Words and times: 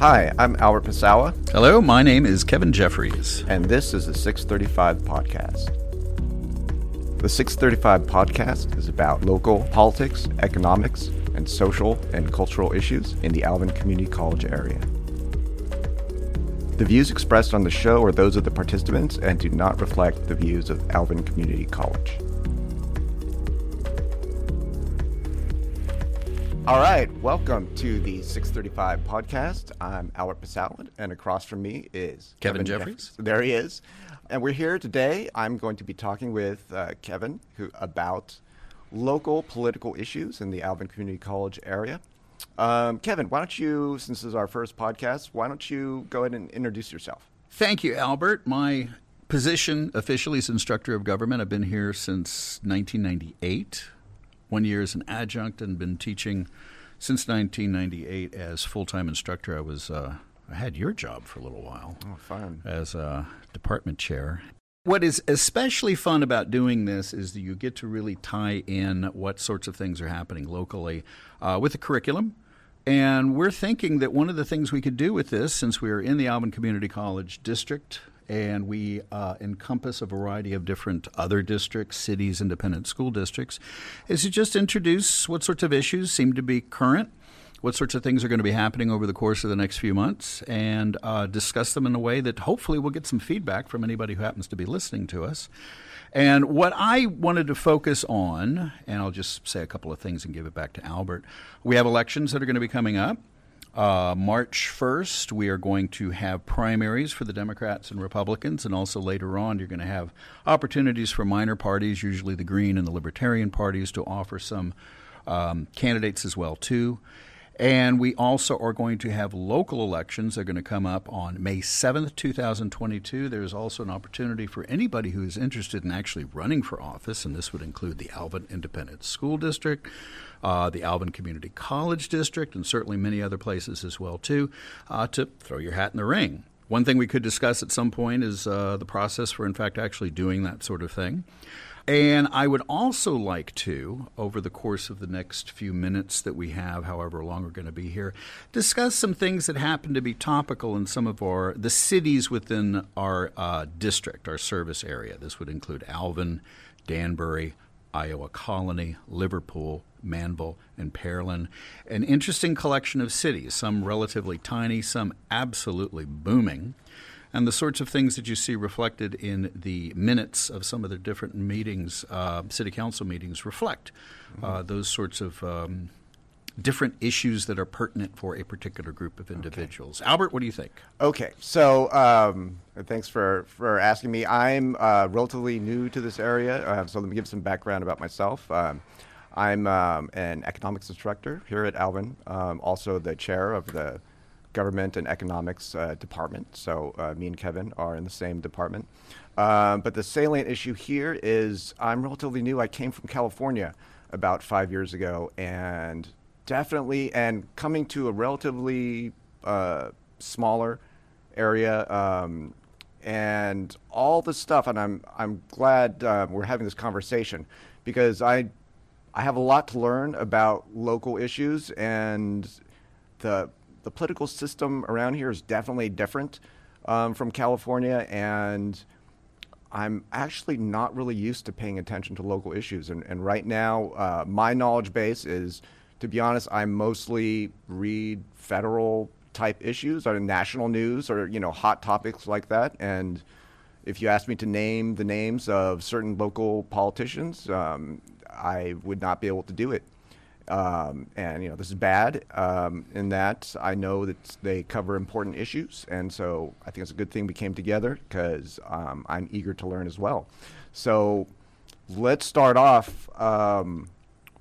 Hi, 0.00 0.32
I'm 0.38 0.56
Albert 0.56 0.84
Pasawa, 0.84 1.34
Hello, 1.50 1.80
my 1.82 2.02
name 2.02 2.24
is 2.24 2.42
Kevin 2.42 2.72
Jeffries. 2.72 3.44
and 3.48 3.64
this 3.66 3.92
is 3.92 4.06
the 4.06 4.14
635 4.14 4.98
Podcast. 5.02 5.76
The 7.18 7.28
635 7.28 8.02
Podcast 8.02 8.78
is 8.78 8.88
about 8.88 9.24
local 9.24 9.64
politics, 9.72 10.26
economics, 10.38 11.08
and 11.34 11.46
social 11.48 11.98
and 12.14 12.32
cultural 12.32 12.72
issues 12.72 13.12
in 13.22 13.32
the 13.32 13.44
Alvin 13.44 13.70
Community 13.70 14.08
College 14.08 14.46
area. 14.46 14.78
The 16.78 16.86
views 16.86 17.10
expressed 17.10 17.52
on 17.52 17.62
the 17.62 17.70
show 17.70 18.02
are 18.02 18.12
those 18.12 18.36
of 18.36 18.44
the 18.44 18.50
participants 18.50 19.18
and 19.18 19.38
do 19.38 19.50
not 19.50 19.80
reflect 19.82 20.28
the 20.28 20.34
views 20.34 20.70
of 20.70 20.90
Alvin 20.92 21.22
Community 21.22 21.66
College. 21.66 22.16
All 26.70 26.78
right, 26.78 27.10
welcome 27.20 27.74
to 27.74 27.98
the 27.98 28.22
635 28.22 29.00
podcast. 29.00 29.72
I'm 29.80 30.12
Albert 30.14 30.40
Pasawa, 30.40 30.86
and 30.98 31.10
across 31.10 31.44
from 31.44 31.62
me 31.62 31.88
is 31.92 32.36
Kevin 32.38 32.64
Jeff- 32.64 32.78
Jeffries. 32.78 33.10
There 33.18 33.42
he 33.42 33.54
is. 33.54 33.82
And 34.30 34.40
we're 34.40 34.52
here 34.52 34.78
today. 34.78 35.28
I'm 35.34 35.58
going 35.58 35.74
to 35.74 35.82
be 35.82 35.94
talking 35.94 36.32
with 36.32 36.72
uh, 36.72 36.92
Kevin 37.02 37.40
who, 37.56 37.72
about 37.74 38.38
local 38.92 39.42
political 39.42 39.96
issues 39.98 40.40
in 40.40 40.52
the 40.52 40.62
Alvin 40.62 40.86
Community 40.86 41.18
College 41.18 41.58
area. 41.64 42.00
Um, 42.56 43.00
Kevin, 43.00 43.28
why 43.28 43.38
don't 43.38 43.58
you, 43.58 43.98
since 43.98 44.20
this 44.20 44.28
is 44.28 44.36
our 44.36 44.46
first 44.46 44.76
podcast, 44.76 45.30
why 45.32 45.48
don't 45.48 45.68
you 45.68 46.06
go 46.08 46.20
ahead 46.20 46.36
and 46.36 46.52
introduce 46.52 46.92
yourself? 46.92 47.28
Thank 47.50 47.82
you, 47.82 47.96
Albert. 47.96 48.46
My 48.46 48.90
position 49.26 49.90
officially 49.92 50.38
is 50.38 50.48
instructor 50.48 50.94
of 50.94 51.02
government. 51.02 51.42
I've 51.42 51.48
been 51.48 51.64
here 51.64 51.92
since 51.92 52.60
1998. 52.62 53.90
One 54.50 54.64
year 54.64 54.82
as 54.82 54.94
an 54.94 55.02
adjunct 55.08 55.62
and 55.62 55.78
been 55.78 55.96
teaching 55.96 56.46
since 56.98 57.26
1998 57.26 58.34
as 58.34 58.64
full-time 58.64 59.08
instructor. 59.08 59.56
I 59.56 59.62
was 59.62 59.90
uh, 59.90 60.16
I 60.50 60.54
had 60.54 60.76
your 60.76 60.92
job 60.92 61.24
for 61.24 61.40
a 61.40 61.42
little 61.42 61.62
while. 61.62 61.96
Oh, 62.04 62.16
fun. 62.16 62.60
as 62.64 62.94
a 62.94 63.26
department 63.52 63.98
chair. 63.98 64.42
What 64.84 65.04
is 65.04 65.22
especially 65.28 65.94
fun 65.94 66.22
about 66.22 66.50
doing 66.50 66.86
this 66.86 67.12
is 67.12 67.34
that 67.34 67.40
you 67.40 67.54
get 67.54 67.76
to 67.76 67.86
really 67.86 68.16
tie 68.16 68.62
in 68.66 69.04
what 69.12 69.38
sorts 69.38 69.68
of 69.68 69.76
things 69.76 70.00
are 70.00 70.08
happening 70.08 70.48
locally 70.48 71.04
uh, 71.40 71.58
with 71.60 71.72
the 71.72 71.78
curriculum. 71.78 72.34
And 72.86 73.36
we're 73.36 73.50
thinking 73.50 73.98
that 73.98 74.12
one 74.12 74.30
of 74.30 74.36
the 74.36 74.44
things 74.44 74.72
we 74.72 74.80
could 74.80 74.96
do 74.96 75.12
with 75.12 75.28
this, 75.28 75.54
since 75.54 75.82
we 75.82 75.90
are 75.90 76.00
in 76.00 76.16
the 76.16 76.26
Alvin 76.26 76.50
Community 76.50 76.88
College 76.88 77.42
district 77.42 78.00
and 78.30 78.68
we 78.68 79.00
uh, 79.10 79.34
encompass 79.40 80.00
a 80.00 80.06
variety 80.06 80.52
of 80.52 80.64
different 80.64 81.08
other 81.16 81.42
districts, 81.42 81.96
cities, 81.96 82.40
independent 82.40 82.86
school 82.86 83.10
districts, 83.10 83.58
is 84.06 84.22
to 84.22 84.30
just 84.30 84.54
introduce 84.54 85.28
what 85.28 85.42
sorts 85.42 85.64
of 85.64 85.72
issues 85.72 86.12
seem 86.12 86.32
to 86.32 86.42
be 86.42 86.60
current 86.60 87.10
what 87.60 87.74
sorts 87.74 87.94
of 87.94 88.02
things 88.02 88.24
are 88.24 88.28
going 88.28 88.38
to 88.38 88.44
be 88.44 88.52
happening 88.52 88.90
over 88.90 89.06
the 89.06 89.12
course 89.12 89.44
of 89.44 89.50
the 89.50 89.56
next 89.56 89.76
few 89.76 89.92
months 89.92 90.40
and 90.42 90.96
uh, 91.02 91.26
discuss 91.26 91.74
them 91.74 91.84
in 91.84 91.94
a 91.94 91.98
way 91.98 92.22
that 92.22 92.38
hopefully 92.38 92.78
we'll 92.78 92.88
get 92.90 93.06
some 93.06 93.18
feedback 93.18 93.68
from 93.68 93.84
anybody 93.84 94.14
who 94.14 94.22
happens 94.22 94.46
to 94.46 94.56
be 94.56 94.64
listening 94.64 95.06
to 95.06 95.24
us. 95.24 95.50
And 96.12 96.46
what 96.46 96.72
I 96.74 97.04
wanted 97.04 97.46
to 97.48 97.54
focus 97.54 98.02
on, 98.08 98.72
and 98.86 99.02
I'll 99.02 99.10
just 99.10 99.46
say 99.46 99.60
a 99.60 99.66
couple 99.66 99.92
of 99.92 99.98
things 99.98 100.24
and 100.24 100.32
give 100.32 100.46
it 100.46 100.54
back 100.54 100.72
to 100.74 100.84
Albert. 100.86 101.22
We 101.62 101.76
have 101.76 101.84
elections 101.84 102.32
that 102.32 102.42
are 102.42 102.46
going 102.46 102.54
to 102.54 102.60
be 102.60 102.68
coming 102.68 102.96
up. 102.96 103.18
Uh, 103.74 104.14
March 104.16 104.68
1st, 104.68 105.30
we 105.30 105.48
are 105.48 105.56
going 105.56 105.86
to 105.86 106.10
have 106.10 106.44
primaries 106.44 107.12
for 107.12 107.24
the 107.24 107.32
Democrats 107.32 107.92
and 107.92 108.02
Republicans, 108.02 108.64
and 108.64 108.74
also 108.74 109.00
later 109.00 109.38
on, 109.38 109.58
you're 109.58 109.68
going 109.68 109.78
to 109.78 109.86
have 109.86 110.12
opportunities 110.44 111.12
for 111.12 111.24
minor 111.24 111.54
parties, 111.54 112.02
usually 112.02 112.34
the 112.34 112.42
Green 112.42 112.76
and 112.76 112.86
the 112.86 112.90
Libertarian 112.90 113.50
parties, 113.50 113.92
to 113.92 114.04
offer 114.04 114.40
some 114.40 114.74
um, 115.26 115.68
candidates 115.76 116.24
as 116.24 116.36
well 116.36 116.56
too. 116.56 116.98
And 117.60 118.00
we 118.00 118.14
also 118.14 118.56
are 118.58 118.72
going 118.72 118.96
to 118.98 119.10
have 119.10 119.34
local 119.34 119.84
elections. 119.84 120.34
They're 120.34 120.44
going 120.44 120.56
to 120.56 120.62
come 120.62 120.86
up 120.86 121.12
on 121.12 121.42
May 121.42 121.58
7th, 121.58 122.16
2022. 122.16 123.28
There's 123.28 123.52
also 123.52 123.82
an 123.82 123.90
opportunity 123.90 124.46
for 124.46 124.64
anybody 124.64 125.10
who 125.10 125.22
is 125.22 125.36
interested 125.36 125.84
in 125.84 125.92
actually 125.92 126.24
running 126.24 126.62
for 126.62 126.80
office, 126.80 127.26
and 127.26 127.36
this 127.36 127.52
would 127.52 127.60
include 127.60 127.98
the 127.98 128.10
Alvin 128.16 128.46
Independent 128.48 129.04
School 129.04 129.36
District, 129.36 129.86
uh, 130.42 130.70
the 130.70 130.82
Alvin 130.82 131.10
Community 131.10 131.50
College 131.54 132.08
District, 132.08 132.54
and 132.54 132.64
certainly 132.66 132.96
many 132.96 133.22
other 133.22 133.38
places 133.38 133.84
as 133.84 134.00
well 134.00 134.18
too, 134.18 134.50
uh, 134.88 135.06
to 135.08 135.26
throw 135.40 135.58
your 135.58 135.72
hat 135.72 135.92
in 135.92 135.96
the 135.96 136.04
ring. 136.04 136.44
One 136.68 136.84
thing 136.84 136.98
we 136.98 137.08
could 137.08 137.24
discuss 137.24 137.62
at 137.64 137.72
some 137.72 137.90
point 137.90 138.22
is 138.22 138.46
uh, 138.46 138.76
the 138.76 138.84
process 138.84 139.32
for, 139.32 139.44
in 139.44 139.54
fact, 139.54 139.76
actually 139.76 140.10
doing 140.10 140.44
that 140.44 140.62
sort 140.62 140.82
of 140.82 140.92
thing. 140.92 141.24
And 141.88 142.28
I 142.30 142.46
would 142.46 142.62
also 142.68 143.16
like 143.16 143.52
to, 143.56 144.06
over 144.16 144.40
the 144.40 144.50
course 144.50 144.90
of 144.90 145.00
the 145.00 145.08
next 145.08 145.50
few 145.50 145.72
minutes 145.72 146.20
that 146.22 146.36
we 146.36 146.50
have, 146.50 146.84
however 146.84 147.24
long 147.24 147.42
we're 147.42 147.50
going 147.50 147.66
to 147.66 147.72
be 147.72 147.88
here, 147.88 148.14
discuss 148.52 148.94
some 148.94 149.14
things 149.14 149.46
that 149.46 149.56
happen 149.56 149.94
to 149.94 150.00
be 150.00 150.14
topical 150.14 150.76
in 150.76 150.86
some 150.86 151.08
of 151.08 151.20
our 151.20 151.54
the 151.54 151.70
cities 151.70 152.30
within 152.30 152.86
our 152.96 153.32
uh, 153.36 153.66
district, 153.76 154.28
our 154.28 154.38
service 154.38 154.84
area. 154.84 155.18
This 155.18 155.40
would 155.40 155.48
include 155.48 155.84
Alvin, 155.88 156.42
Danbury, 156.86 157.54
Iowa 157.92 158.28
Colony, 158.28 158.96
Liverpool, 159.08 159.84
Manvel, 160.04 160.56
and 160.78 160.92
Pearland. 160.92 161.48
An 161.88 162.04
interesting 162.04 162.54
collection 162.54 163.00
of 163.00 163.12
cities, 163.12 163.54
some 163.54 163.84
relatively 163.84 164.38
tiny, 164.38 164.82
some 164.82 165.12
absolutely 165.30 166.04
booming 166.04 166.74
and 167.32 167.46
the 167.46 167.52
sorts 167.52 167.80
of 167.80 167.88
things 167.88 168.16
that 168.16 168.28
you 168.28 168.34
see 168.34 168.56
reflected 168.56 169.14
in 169.14 169.50
the 169.54 169.92
minutes 169.94 170.50
of 170.50 170.64
some 170.64 170.84
of 170.84 170.90
the 170.90 170.98
different 170.98 171.34
meetings, 171.34 172.04
uh, 172.10 172.42
city 172.48 172.70
council 172.70 173.06
meetings, 173.06 173.46
reflect 173.46 173.92
uh, 174.42 174.62
those 174.62 174.88
sorts 174.88 175.20
of 175.20 175.42
um, 175.44 175.90
different 176.62 176.94
issues 177.00 177.46
that 177.46 177.58
are 177.58 177.64
pertinent 177.64 178.16
for 178.16 178.36
a 178.36 178.44
particular 178.44 178.92
group 178.92 179.20
of 179.20 179.30
individuals. 179.30 180.00
Albert, 180.02 180.32
what 180.32 180.40
do 180.40 180.46
you 180.46 180.52
think? 180.52 180.72
Okay, 181.00 181.32
so 181.40 181.90
um, 181.92 182.58
thanks 182.86 183.08
for, 183.08 183.44
for 183.48 183.78
asking 183.78 184.10
me. 184.10 184.26
I'm 184.26 184.76
uh, 184.78 185.08
relatively 185.10 185.58
new 185.58 185.88
to 185.88 186.00
this 186.00 186.18
area, 186.18 186.66
uh, 186.66 186.86
so 186.86 187.00
let 187.00 187.08
me 187.08 187.14
give 187.14 187.28
some 187.28 187.40
background 187.40 187.82
about 187.82 188.00
myself. 188.00 188.50
Um, 188.50 188.80
I'm 189.34 189.66
um, 189.66 190.10
an 190.12 190.42
economics 190.44 190.88
instructor 190.88 191.42
here 191.48 191.64
at 191.64 191.74
Alvin, 191.76 192.16
um, 192.26 192.60
also 192.62 192.98
the 192.98 193.14
chair 193.14 193.52
of 193.52 193.66
the 193.66 194.00
government 194.52 194.96
and 194.96 195.06
economics 195.06 195.74
uh, 195.74 195.94
department. 195.94 196.56
So 196.56 196.94
uh, 196.98 197.14
me 197.16 197.28
and 197.28 197.36
Kevin 197.36 197.72
are 197.76 197.96
in 197.96 198.04
the 198.04 198.10
same 198.10 198.40
department. 198.40 198.86
Um, 199.38 199.80
but 199.80 199.94
the 199.94 200.02
salient 200.02 200.48
issue 200.48 200.74
here 200.74 201.18
is 201.22 201.74
I'm 201.78 202.02
relatively 202.02 202.42
new. 202.42 202.60
I 202.60 202.66
came 202.66 202.90
from 202.90 203.08
California 203.08 203.74
about 204.12 204.42
five 204.42 204.72
years 204.72 204.92
ago, 204.92 205.30
and 205.38 206.08
definitely, 206.50 207.14
and 207.14 207.46
coming 207.54 207.86
to 207.86 208.08
a 208.08 208.10
relatively 208.10 209.12
uh, 209.44 209.90
smaller 210.18 210.80
area. 211.36 211.88
Um, 211.88 212.54
and 213.04 213.76
all 213.88 214.20
the 214.20 214.34
stuff, 214.34 214.66
and 214.66 214.76
I'm 214.76 215.02
I'm 215.16 215.42
glad 215.48 216.02
uh, 216.02 216.26
we're 216.28 216.42
having 216.44 216.64
this 216.64 216.74
conversation 216.74 217.46
because 217.84 218.20
I 218.20 218.48
I 219.14 219.22
have 219.22 219.36
a 219.36 219.40
lot 219.40 219.68
to 219.68 219.78
learn 219.78 220.16
about 220.16 220.66
local 220.74 221.16
issues 221.16 221.70
and 221.70 222.50
the 223.20 223.48
the 223.84 223.90
political 223.92 224.26
system 224.26 224.84
around 224.88 225.14
here 225.14 225.30
is 225.30 225.40
definitely 225.40 225.88
different 225.88 226.40
um, 226.86 227.14
from 227.14 227.30
California, 227.30 228.06
and 228.10 228.84
I'm 229.70 230.04
actually 230.12 230.56
not 230.56 230.96
really 230.96 231.14
used 231.14 231.46
to 231.46 231.52
paying 231.52 231.78
attention 231.78 232.16
to 232.16 232.22
local 232.22 232.52
issues. 232.52 232.90
And, 232.90 233.04
and 233.04 233.24
right 233.24 233.46
now, 233.46 233.90
uh, 233.90 234.24
my 234.26 234.52
knowledge 234.52 234.92
base 234.92 235.24
is, 235.24 235.62
to 236.00 236.08
be 236.08 236.18
honest, 236.18 236.48
I 236.50 236.64
mostly 236.64 237.52
read 237.68 238.22
federal 238.34 239.10
type 239.32 239.58
issues 239.60 240.06
or 240.06 240.18
national 240.18 240.68
news 240.68 241.08
or 241.08 241.28
you 241.28 241.40
know 241.40 241.52
hot 241.52 241.82
topics 241.82 242.26
like 242.26 242.48
that. 242.48 242.74
And 242.80 243.22
if 243.84 244.02
you 244.02 244.08
ask 244.08 244.28
me 244.28 244.34
to 244.36 244.46
name 244.46 244.96
the 244.96 245.04
names 245.04 245.48
of 245.48 245.82
certain 245.82 246.16
local 246.18 246.64
politicians, 246.64 247.48
um, 247.48 248.00
I 248.28 248.74
would 248.82 249.00
not 249.00 249.20
be 249.20 249.26
able 249.28 249.42
to 249.44 249.52
do 249.52 249.72
it. 249.72 249.82
Um, 250.48 251.06
and 251.16 251.44
you 251.44 251.48
know 251.48 251.54
this 251.54 251.68
is 251.68 251.74
bad 251.74 252.24
um, 252.32 252.84
in 252.92 253.10
that 253.10 253.54
I 253.60 253.76
know 253.76 254.04
that 254.04 254.36
they 254.42 254.64
cover 254.64 254.96
important 254.96 255.36
issues, 255.36 255.86
and 255.88 256.12
so 256.12 256.54
I 256.66 256.72
think 256.72 256.82
it's 256.82 256.90
a 256.90 256.94
good 256.94 257.10
thing 257.10 257.26
we 257.26 257.34
came 257.34 257.54
together 257.54 257.98
because 258.08 258.58
um, 258.66 259.06
I'm 259.08 259.28
eager 259.30 259.54
to 259.54 259.66
learn 259.68 259.86
as 259.86 259.98
well. 259.98 260.26
So 260.72 261.28
let's 261.88 262.26
start 262.26 262.56
off 262.56 263.08
um, 263.20 263.88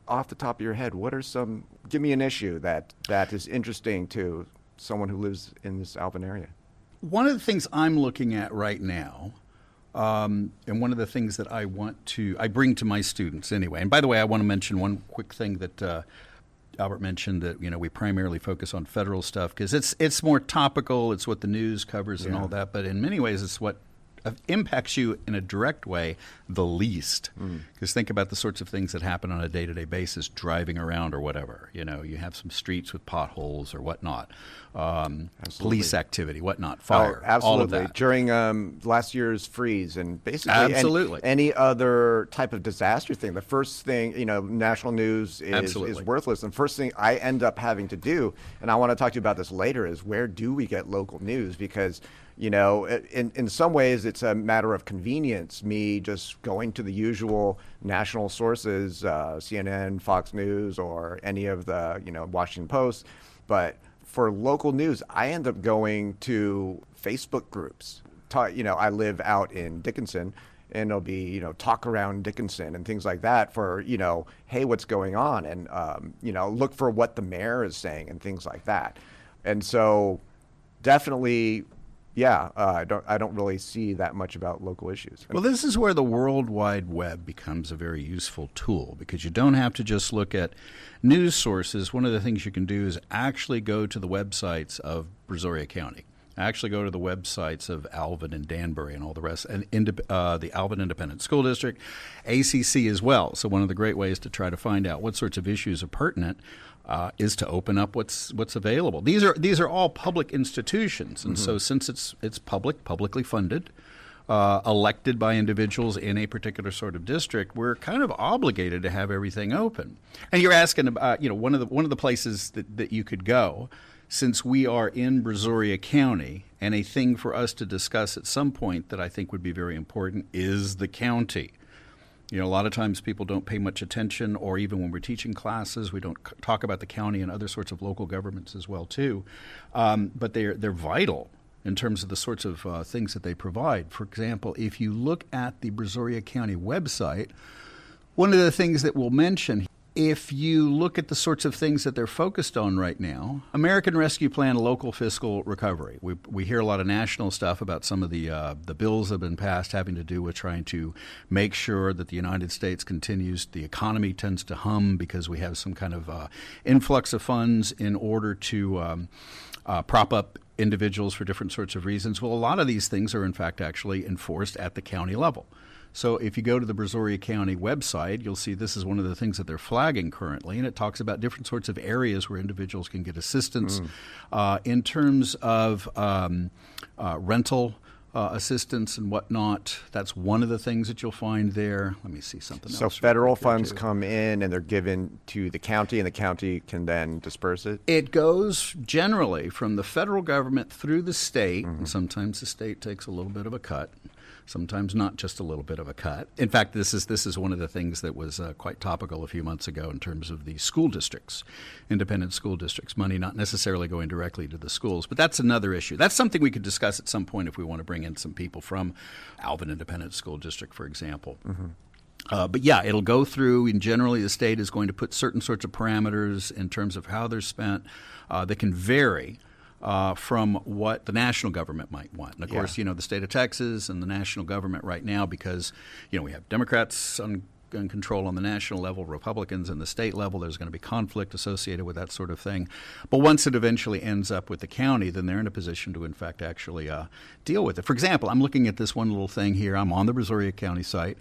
off 0.10 0.28
the 0.28 0.36
top 0.36 0.60
of 0.60 0.64
your 0.64 0.74
head. 0.74 0.94
What 0.94 1.14
are 1.14 1.22
some? 1.22 1.64
Give 1.88 2.02
me 2.02 2.12
an 2.12 2.22
issue 2.22 2.60
that 2.60 2.94
that 3.08 3.32
is 3.32 3.48
interesting 3.48 4.08
to 4.08 4.46
someone 4.78 5.10
who 5.10 5.18
lives 5.18 5.54
in 5.64 5.80
this 5.80 5.96
Alvin 5.96 6.24
area. 6.24 6.50
One 7.02 7.28
of 7.28 7.34
the 7.34 7.40
things 7.40 7.68
I'm 7.72 7.98
looking 7.98 8.34
at 8.34 8.54
right 8.54 8.82
now, 8.82 9.34
um, 9.96 10.52
and 10.68 10.82
one 10.82 10.92
of 10.92 10.98
the 10.98 11.06
things 11.06 11.38
that 11.38 11.52
I 11.52 11.66
want 11.66 12.06
to, 12.08 12.36
I 12.40 12.48
bring 12.48 12.76
to 12.76 12.86
my 12.86 13.02
students 13.02 13.52
anyway. 13.52 13.82
And 13.82 13.90
by 13.90 14.02
the 14.02 14.08
way, 14.08 14.20
I 14.20 14.26
want 14.26 14.42
to 14.42 14.46
mention 14.46 14.80
one 14.80 15.04
quick 15.08 15.34
thing 15.34 15.60
that 15.60 15.82
uh, 15.82 16.02
Albert 16.78 17.02
mentioned 17.02 17.42
that 17.42 17.62
you 17.62 17.70
know 17.70 17.78
we 17.78 17.90
primarily 17.90 18.40
focus 18.40 18.74
on 18.74 18.86
federal 18.86 19.22
stuff 19.22 19.52
because 19.52 19.74
it's 19.74 19.96
it's 20.00 20.24
more 20.24 20.40
topical. 20.40 21.12
It's 21.12 21.28
what 21.28 21.42
the 21.42 21.48
news 21.48 21.86
covers 21.86 22.26
and 22.26 22.36
all 22.36 22.48
that. 22.50 22.74
But 22.74 22.86
in 22.86 23.02
many 23.02 23.20
ways, 23.20 23.44
it's 23.44 23.62
what 23.62 23.78
impacts 24.48 24.98
you 24.98 25.20
in 25.28 25.36
a 25.36 25.42
direct 25.42 25.86
way 25.86 26.18
the 26.48 26.66
least. 26.66 27.30
Because 27.74 27.92
mm. 27.92 27.94
think 27.94 28.10
about 28.10 28.30
the 28.30 28.36
sorts 28.36 28.60
of 28.62 28.68
things 28.68 28.92
that 28.92 29.02
happen 29.02 29.32
on 29.32 29.42
a 29.42 29.50
day 29.50 29.66
to 29.66 29.74
day 29.74 29.86
basis, 29.86 30.28
driving 30.28 30.78
around 30.78 31.14
or 31.14 31.22
whatever. 31.22 31.70
You 31.74 31.86
know, 31.86 32.02
you 32.02 32.18
have 32.18 32.36
some 32.36 32.50
streets 32.50 32.92
with 32.92 33.06
potholes 33.06 33.74
or 33.74 33.82
whatnot, 33.82 34.32
um, 34.76 35.30
police 35.60 35.94
activity, 35.94 36.42
whatnot, 36.42 36.82
fire, 36.82 37.22
oh, 37.24 37.26
absolutely. 37.26 37.60
all 37.60 37.62
of 37.62 37.70
that. 37.70 37.94
During 37.94 38.32
um, 38.32 38.80
last 38.84 39.14
year's 39.14 39.46
freeze 39.46 39.98
and 39.98 40.24
basically 40.24 40.52
absolutely. 40.52 41.20
Any, 41.24 41.50
any, 41.50 41.54
other 41.54 42.28
type 42.32 42.54
of 42.54 42.64
disaster 42.64 43.14
thing, 43.14 43.34
the 43.34 43.42
first 43.42 43.86
thing, 43.86 44.18
you 44.18 44.26
know, 44.26 44.42
national 44.42 44.94
news 44.94 45.42
is, 45.42 45.76
is 45.76 46.02
worthless. 46.02 46.44
And 46.44 46.54
first 46.54 46.78
thing 46.78 46.92
I 46.98 47.16
end 47.18 47.44
up 47.44 47.60
having 47.60 47.88
to 47.90 47.98
do, 47.98 48.34
and 48.62 48.72
I 48.72 48.76
want 48.76 48.92
to 48.92 48.96
talk 48.96 49.14
to 49.14 49.18
you 49.18 49.22
about 49.22 49.38
this 49.38 49.52
later, 49.52 49.86
is 49.86 50.04
where 50.04 50.28
do 50.28 50.54
we 50.54 50.66
get 50.66 50.90
local 50.90 51.22
news? 51.24 51.56
Because 51.56 52.02
you 52.40 52.50
know, 52.50 52.86
in, 52.86 53.34
in 53.36 53.50
some 53.50 53.74
ways, 53.74 54.06
it's 54.06 54.24
a 54.24 54.34
matter 54.34 54.74
of 54.74 54.86
convenience, 54.86 55.62
me 55.62 56.00
just 56.00 56.42
going 56.42 56.72
to 56.72 56.82
the 56.82 56.92
usual 56.92 57.60
national 57.84 58.30
sources, 58.30 59.04
uh, 59.04 59.36
CNN, 59.40 60.02
Fox 60.02 60.34
News, 60.34 60.80
or 60.80 61.20
any 61.22 61.48
of 61.48 61.66
the, 61.66 62.02
you 62.06 62.14
know, 62.14 62.24
Washington 62.26 62.70
Post. 62.70 63.06
But 63.48 63.76
for 64.04 64.32
local 64.32 64.72
news, 64.72 65.04
I 65.10 65.32
end 65.32 65.48
up 65.48 65.62
going 65.62 66.16
to 66.22 66.82
Facebook 67.04 67.50
groups. 67.50 68.04
Talk, 68.30 68.56
you 68.56 68.64
know, 68.64 68.76
I 68.76 68.88
live 68.88 69.20
out 69.20 69.52
in 69.52 69.82
Dickinson, 69.82 70.34
and 70.72 70.92
it'll 70.92 71.02
be 71.02 71.24
you 71.24 71.42
know 71.42 71.52
talk 71.54 71.86
around 71.86 72.24
Dickinson 72.24 72.74
and 72.74 72.86
things 72.86 73.04
like 73.04 73.22
that 73.22 73.52
for 73.54 73.82
you 73.82 73.98
know 73.98 74.28
hey 74.46 74.66
what's 74.66 74.86
going 74.86 75.16
on 75.16 75.46
and 75.46 75.68
um, 75.70 76.14
you 76.22 76.32
know 76.32 76.48
look 76.48 76.76
for 76.76 76.92
what 76.92 77.16
the 77.16 77.24
mayor 77.24 77.64
is 77.64 77.76
saying 77.76 78.08
and 78.08 78.22
things 78.22 78.46
like 78.46 78.66
that, 78.66 78.98
and 79.44 79.64
so 79.64 80.22
definitely 80.84 81.66
yeah, 82.20 82.50
uh, 82.58 82.74
I 82.76 82.84
don't 82.84 83.06
I 83.08 83.18
don't 83.18 83.34
really 83.34 83.58
see 83.58 83.94
that 83.94 84.14
much 84.14 84.36
about 84.36 84.62
local 84.62 84.90
issues. 84.90 85.26
Well, 85.32 85.42
this 85.42 85.64
is 85.64 85.78
where 85.78 85.94
the 85.94 86.04
World 86.04 86.50
Wide 86.50 86.90
Web 86.90 87.26
becomes 87.26 87.72
a 87.72 87.76
very 87.76 88.04
useful 88.04 88.50
tool 88.56 88.96
because 89.00 89.24
you 89.24 89.30
don't 89.30 89.54
have 89.54 89.74
to 89.76 89.86
just 89.86 90.12
look 90.12 90.36
at 90.36 90.52
news 91.02 91.34
sources. 91.34 91.94
One 91.94 92.04
of 92.04 92.12
the 92.12 92.20
things 92.20 92.46
you 92.46 92.52
can 92.52 92.66
do 92.66 92.86
is 92.86 93.00
actually 93.10 93.62
go 93.62 93.88
to 93.88 94.00
the 94.00 94.08
websites 94.08 94.82
of 94.82 95.08
Brazoria 95.30 95.68
County. 95.68 96.04
Actually, 96.38 96.70
go 96.70 96.84
to 96.84 96.92
the 96.92 97.00
websites 97.00 97.70
of 97.70 97.88
Alvin 97.92 98.34
and 98.34 98.48
Danbury 98.48 98.96
and 98.96 99.04
all 99.04 99.14
the 99.14 99.22
rest, 99.22 99.46
and 99.46 100.02
uh, 100.10 100.38
the 100.38 100.52
Alvin 100.54 100.80
Independent 100.80 101.22
School 101.22 101.44
District, 101.44 101.82
ACC 102.26 102.88
as 102.88 103.02
well. 103.02 103.36
So, 103.36 103.48
one 103.50 103.62
of 103.62 103.68
the 103.70 103.74
great 103.74 103.98
ways 103.98 104.20
to 104.20 104.30
try 104.30 104.50
to 104.50 104.58
find 104.58 104.88
out 104.88 105.02
what 105.02 105.16
sorts 105.16 105.38
of 105.38 105.48
issues 105.48 105.84
are 105.84 105.88
pertinent 105.88 106.40
uh, 106.90 107.12
is 107.20 107.36
to 107.36 107.48
open 107.48 107.78
up 107.78 107.96
what's 107.96 108.34
what's 108.34 108.56
available. 108.56 109.00
These 109.00 109.24
are 109.24 109.36
these 109.36 109.60
are 109.60 109.70
all 109.70 109.90
public 109.90 110.34
institutions, 110.34 111.24
and 111.24 111.36
mm-hmm. 111.36 111.46
so 111.46 111.58
since 111.60 111.88
it's 111.88 112.16
it's 112.22 112.40
public, 112.40 112.84
publicly 112.84 113.22
funded, 113.22 113.70
uh, 114.28 114.62
elected 114.66 115.20
by 115.20 115.36
individuals 115.36 115.96
in 115.96 116.18
a 116.18 116.26
particular 116.26 116.72
sort 116.72 116.96
of 116.96 117.06
district, 117.06 117.56
we're 117.56 117.76
kind 117.76 118.02
of 118.02 118.12
obligated 118.18 118.82
to 118.82 118.90
have 118.90 119.12
everything 119.12 119.54
open. 119.54 119.98
And 120.32 120.42
you're 120.42 120.52
asking 120.52 120.88
about 120.88 121.22
you 121.22 121.30
know 121.30 121.36
one 121.36 121.54
of 121.54 121.60
the 121.60 121.68
one 121.68 121.86
of 121.86 121.92
the 121.92 121.96
places 121.96 122.50
that, 122.52 122.78
that 122.78 122.92
you 122.92 123.04
could 123.04 123.24
go, 123.24 123.70
since 124.08 124.44
we 124.44 124.66
are 124.66 124.88
in 124.88 125.24
Brazoria 125.24 125.80
County, 125.80 126.46
and 126.60 126.74
a 126.74 126.82
thing 126.82 127.16
for 127.16 127.36
us 127.36 127.54
to 127.54 127.68
discuss 127.68 128.18
at 128.18 128.26
some 128.26 128.52
point 128.52 128.90
that 128.90 129.00
I 129.00 129.10
think 129.10 129.32
would 129.32 129.44
be 129.44 129.52
very 129.52 129.76
important 129.76 130.26
is 130.34 130.78
the 130.78 130.88
county. 130.88 131.52
You 132.32 132.40
know, 132.40 132.46
a 132.46 132.48
lot 132.48 132.68
of 132.68 132.72
times 132.72 133.02
people 133.02 133.26
don't 133.26 133.46
pay 133.46 133.58
much 133.58 133.82
attention, 133.82 134.36
or 134.36 134.60
even 134.60 134.80
when 134.80 134.92
we're 134.92 135.00
teaching 135.00 135.34
classes, 135.34 135.92
we 135.92 136.00
don't 136.00 136.18
c- 136.28 136.36
talk 136.42 136.64
about 136.64 136.80
the 136.80 136.86
county 136.86 137.22
and 137.22 137.32
other 137.32 137.48
sorts 137.48 137.72
of 137.72 137.82
local 137.82 138.06
governments 138.06 138.56
as 138.56 138.68
well 138.68 138.86
too. 138.86 139.24
Um, 139.74 140.12
but 140.14 140.34
they're 140.34 140.54
they're 140.54 140.72
vital 140.72 141.32
in 141.66 141.76
terms 141.76 142.04
of 142.04 142.10
the 142.10 142.16
sorts 142.16 142.46
of 142.46 142.66
uh, 142.66 142.84
things 142.84 143.14
that 143.14 143.24
they 143.24 143.34
provide. 143.34 143.92
For 143.92 144.04
example, 144.04 144.56
if 144.58 144.80
you 144.80 144.94
look 144.94 145.26
at 145.34 145.60
the 145.62 145.72
Brazoria 145.72 146.24
County 146.24 146.56
website, 146.56 147.30
one 148.16 148.32
of 148.32 148.40
the 148.40 148.52
things 148.52 148.84
that 148.84 148.96
we'll 148.96 149.10
mention 149.10 149.68
if 149.96 150.32
you 150.32 150.72
look 150.72 150.98
at 150.98 151.08
the 151.08 151.16
sorts 151.16 151.46
of 151.46 151.56
things 151.56 151.84
that 151.84 151.96
they're 151.96 152.08
focused 152.08 152.56
on 152.56 152.78
right 152.78 153.00
now, 153.00 153.42
American 153.54 153.98
Rescue 153.98 154.30
Plan, 154.30 154.56
local 154.56 154.92
fiscal 154.92 155.44
recovery. 155.44 155.98
We, 156.02 156.16
we 156.28 156.46
hear 156.46 156.60
a 156.60 156.66
lot 156.66 156.80
of 156.80 156.88
national 156.88 157.32
stuff 157.32 157.62
about 157.62 157.84
some 157.84 158.04
of 158.04 158.10
the 158.10 158.30
uh, 158.30 158.56
the 158.66 158.76
bills 158.76 159.10
that 159.10 159.16
have 159.16 159.22
been 159.22 159.36
passed 159.36 159.72
having 159.72 159.96
to 159.96 160.04
do 160.04 160.22
with 160.22 160.36
trying 160.36 160.64
to 160.66 160.94
make 161.30 161.54
sure 161.54 161.94
that 161.94 162.10
the 162.10 162.16
United 162.16 162.52
States 162.52 162.84
continues. 162.84 163.48
The 163.48 163.64
economy 163.64 164.14
tends 164.14 164.44
to 164.46 164.56
hum 164.56 164.98
because 164.98 165.28
we 165.28 165.40
have 165.40 165.58
some 165.58 165.74
kind 165.74 165.94
of 165.94 166.10
uh, 166.10 166.28
influx 166.64 167.12
of 167.14 167.22
funds 167.22 167.72
in 167.74 167.96
order 167.96 168.36
to 168.36 168.80
um, 168.80 169.10
uh, 169.66 169.82
prop 169.82 170.14
up 170.14 170.40
individuals 170.58 171.14
for 171.14 171.24
different 171.24 171.52
sorts 171.52 171.76
of 171.76 171.86
reasons. 171.86 172.22
Well, 172.22 172.34
a 172.34 172.36
lot 172.36 172.60
of 172.60 172.68
these 172.68 172.88
things 172.88 173.16
are 173.16 173.26
in 173.26 173.34
fact 173.34 173.62
actually 173.62 174.06
enforced 174.06 174.56
at 174.58 174.76
the 174.76 174.82
county 174.82 175.16
level. 175.16 175.48
So 175.94 176.18
if 176.18 176.38
you 176.38 176.44
go 176.44 176.60
to 176.60 176.66
the 176.66 176.76
Brazoria 176.76 177.20
County 177.20 177.56
website, 177.56 178.24
you'll 178.24 178.36
see 178.36 178.54
this 178.54 178.78
is 178.78 178.86
one 178.86 179.00
of 179.00 179.06
the 179.06 179.16
things 179.16 179.38
that 179.38 179.48
they're 179.48 179.58
flagging 179.58 180.12
currently, 180.12 180.58
and 180.58 180.68
it 180.68 180.76
talks 180.76 181.00
about 181.00 181.20
different 181.20 181.48
sorts 181.48 181.70
of 181.70 181.78
areas 181.78 182.30
where 182.30 182.40
individuals 182.40 182.88
can 182.88 183.04
get 183.04 183.18
assistance 183.18 183.80
mm. 183.80 183.90
uh, 184.32 184.60
in 184.64 184.84
terms 184.84 185.36
of 185.36 185.90
um, 185.98 186.52
uh, 186.98 187.18
rental. 187.20 187.76
Uh, 188.12 188.32
assistance 188.34 188.98
and 188.98 189.12
whatnot. 189.12 189.78
That's 189.92 190.16
one 190.16 190.42
of 190.42 190.50
the 190.50 190.58
things 190.58 190.88
that 190.88 191.04
you'll 191.04 191.12
find 191.12 191.54
there. 191.54 191.96
Let 192.04 192.12
me 192.12 192.22
see 192.22 192.40
something 192.40 192.72
so 192.72 192.86
else. 192.86 192.96
So 192.96 193.02
federal 193.02 193.36
funds 193.36 193.72
come 193.72 194.02
in 194.02 194.42
and 194.42 194.52
they're 194.52 194.62
given 194.62 195.20
to 195.28 195.52
the 195.52 195.60
county, 195.60 196.00
and 196.00 196.08
the 196.08 196.12
county 196.12 196.62
can 196.62 196.88
then 196.88 197.20
disperse 197.20 197.68
it. 197.68 197.82
It 197.86 198.10
goes 198.10 198.76
generally 198.84 199.50
from 199.50 199.76
the 199.76 199.84
federal 199.84 200.24
government 200.24 200.74
through 200.74 201.04
the 201.04 201.14
state, 201.14 201.68
mm-hmm. 201.68 201.78
and 201.78 201.88
sometimes 201.88 202.40
the 202.40 202.48
state 202.48 202.82
takes 202.82 203.06
a 203.06 203.12
little 203.12 203.32
bit 203.32 203.46
of 203.46 203.54
a 203.54 203.60
cut 203.60 203.92
sometimes 204.50 204.96
not 204.96 205.16
just 205.16 205.40
a 205.40 205.44
little 205.44 205.64
bit 205.64 205.80
of 205.80 205.88
a 205.88 205.94
cut. 205.94 206.28
In 206.38 206.50
fact, 206.50 206.74
this 206.74 206.94
is 206.94 207.06
this 207.06 207.26
is 207.26 207.38
one 207.38 207.54
of 207.54 207.60
the 207.60 207.68
things 207.68 208.02
that 208.02 208.16
was 208.16 208.40
uh, 208.40 208.54
quite 208.58 208.80
topical 208.80 209.24
a 209.24 209.28
few 209.28 209.44
months 209.44 209.68
ago 209.68 209.90
in 209.90 210.00
terms 210.00 210.32
of 210.32 210.46
the 210.46 210.58
school 210.58 210.88
districts, 210.88 211.44
independent 211.90 212.34
school 212.34 212.58
districts, 212.58 212.98
money 212.98 213.18
not 213.18 213.36
necessarily 213.36 213.88
going 213.88 214.08
directly 214.08 214.48
to 214.48 214.58
the 214.58 214.70
schools, 214.70 215.06
but 215.06 215.18
that's 215.18 215.40
another 215.40 215.74
issue. 215.74 215.96
That's 215.96 216.16
something 216.16 216.42
we 216.42 216.52
could 216.52 216.64
discuss 216.64 217.00
at 217.00 217.08
some 217.08 217.26
point 217.26 217.48
if 217.48 217.58
we 217.58 217.64
want 217.64 217.80
to 217.80 217.84
bring 217.84 218.04
in 218.04 218.16
some 218.16 218.34
people 218.34 218.62
from 218.62 218.94
Alvin 219.40 219.70
Independent 219.70 220.14
School 220.14 220.38
District, 220.38 220.74
for 220.74 220.86
example. 220.86 221.38
Mm-hmm. 221.48 221.68
Uh, 222.32 222.48
but 222.48 222.64
yeah, 222.64 222.84
it'll 222.84 223.02
go 223.02 223.24
through, 223.26 223.68
and 223.68 223.82
generally 223.82 224.22
the 224.22 224.30
state 224.30 224.60
is 224.60 224.70
going 224.70 224.88
to 224.88 224.94
put 224.94 225.14
certain 225.14 225.42
sorts 225.42 225.64
of 225.64 225.72
parameters 225.72 226.52
in 226.52 226.70
terms 226.70 226.96
of 226.96 227.08
how 227.08 227.28
they're 227.28 227.42
spent 227.42 227.86
uh, 228.30 228.46
that 228.46 228.58
can 228.58 228.74
vary 228.74 229.40
uh, 229.82 230.14
from 230.14 230.56
what 230.66 231.06
the 231.06 231.12
national 231.12 231.52
government 231.52 231.92
might 231.92 232.14
want. 232.14 232.36
And 232.36 232.44
of 232.44 232.50
yeah. 232.50 232.56
course, 232.56 232.78
you 232.78 232.84
know, 232.84 232.94
the 232.94 233.02
state 233.02 233.24
of 233.24 233.30
Texas 233.30 233.90
and 233.90 234.02
the 234.02 234.08
national 234.08 234.46
government 234.46 234.84
right 234.84 235.04
now, 235.04 235.26
because, 235.26 235.74
you 236.12 236.20
know, 236.20 236.24
we 236.24 236.32
have 236.32 236.48
Democrats 236.50 237.20
on 237.20 237.44
control 237.70 238.26
on 238.26 238.36
the 238.36 238.42
national 238.42 238.80
level, 238.82 239.06
Republicans 239.06 239.70
in 239.70 239.78
the 239.78 239.86
state 239.86 240.14
level. 240.16 240.40
There's 240.40 240.58
going 240.58 240.68
to 240.68 240.72
be 240.72 240.80
conflict 240.80 241.34
associated 241.34 241.86
with 241.86 241.96
that 241.96 242.12
sort 242.12 242.32
of 242.32 242.40
thing. 242.40 242.68
But 243.10 243.20
once 243.20 243.46
it 243.46 243.54
eventually 243.54 244.02
ends 244.02 244.32
up 244.32 244.50
with 244.50 244.60
the 244.60 244.68
county, 244.68 245.10
then 245.12 245.28
they're 245.28 245.40
in 245.40 245.46
a 245.48 245.52
position 245.52 245.94
to, 245.94 246.04
in 246.04 246.14
fact, 246.14 246.42
actually 246.42 246.90
uh, 246.90 247.06
deal 247.46 247.64
with 247.64 247.78
it. 247.78 247.86
For 247.86 247.94
example, 247.94 248.30
I'm 248.30 248.42
looking 248.42 248.68
at 248.68 248.78
this 248.78 248.96
one 248.96 249.10
little 249.12 249.28
thing 249.28 249.54
here. 249.54 249.76
I'm 249.76 249.94
on 249.94 250.08
the 250.08 250.14
Brazoria 250.14 250.56
County 250.56 250.84
site. 250.84 251.18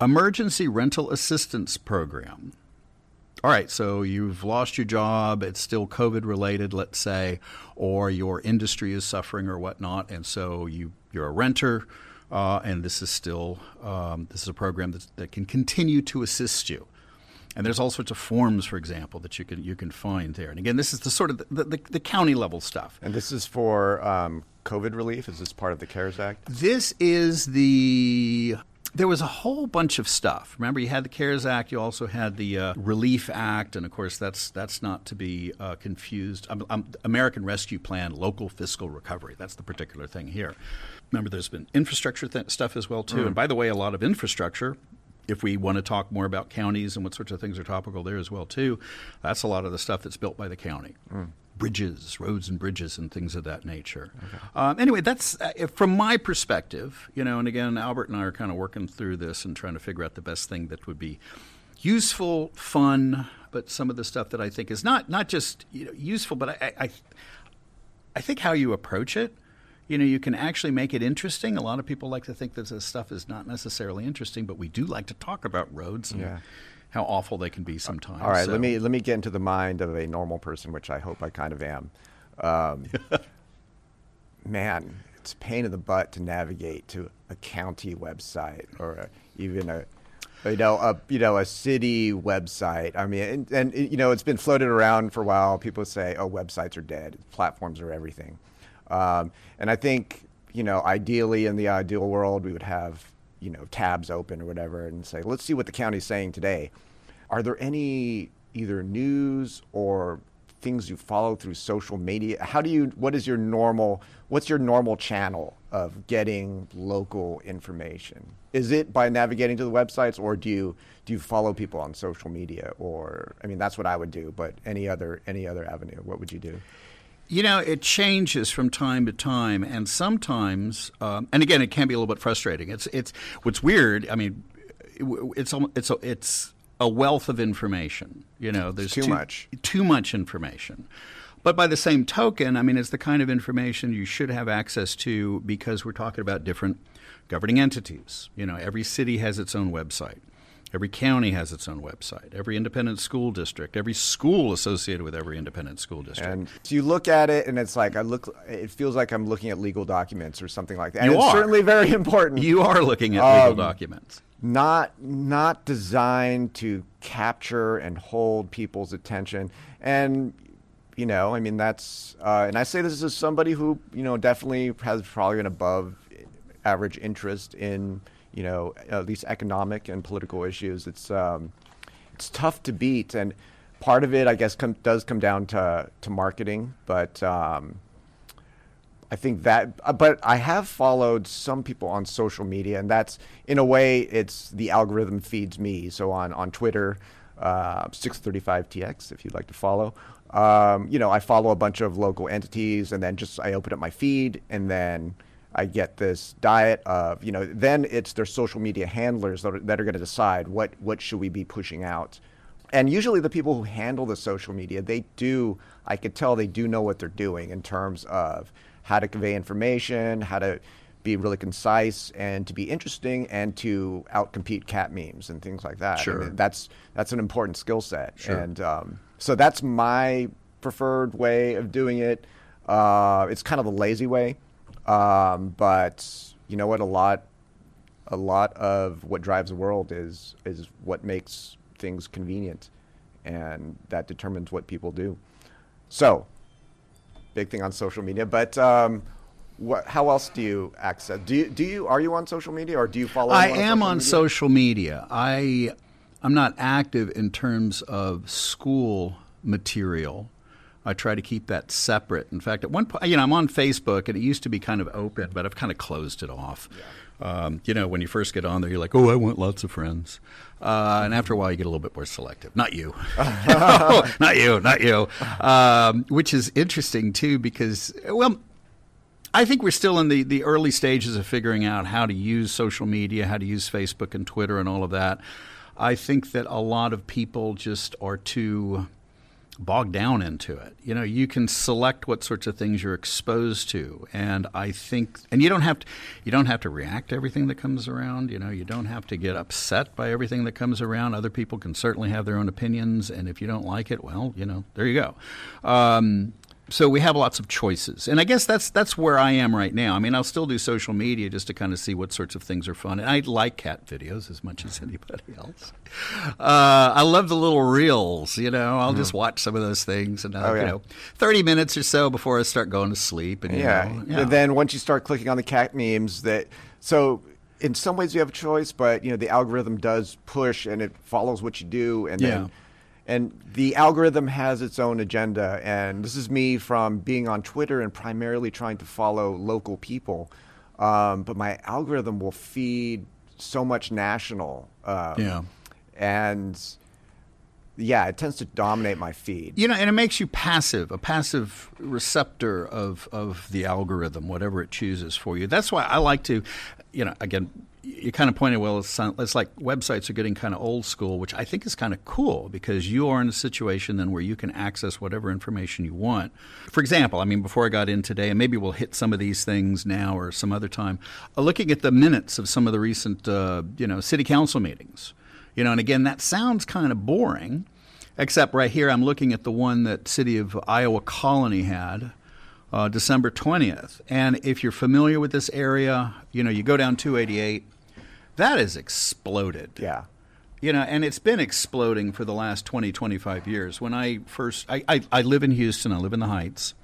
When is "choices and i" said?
307.48-308.24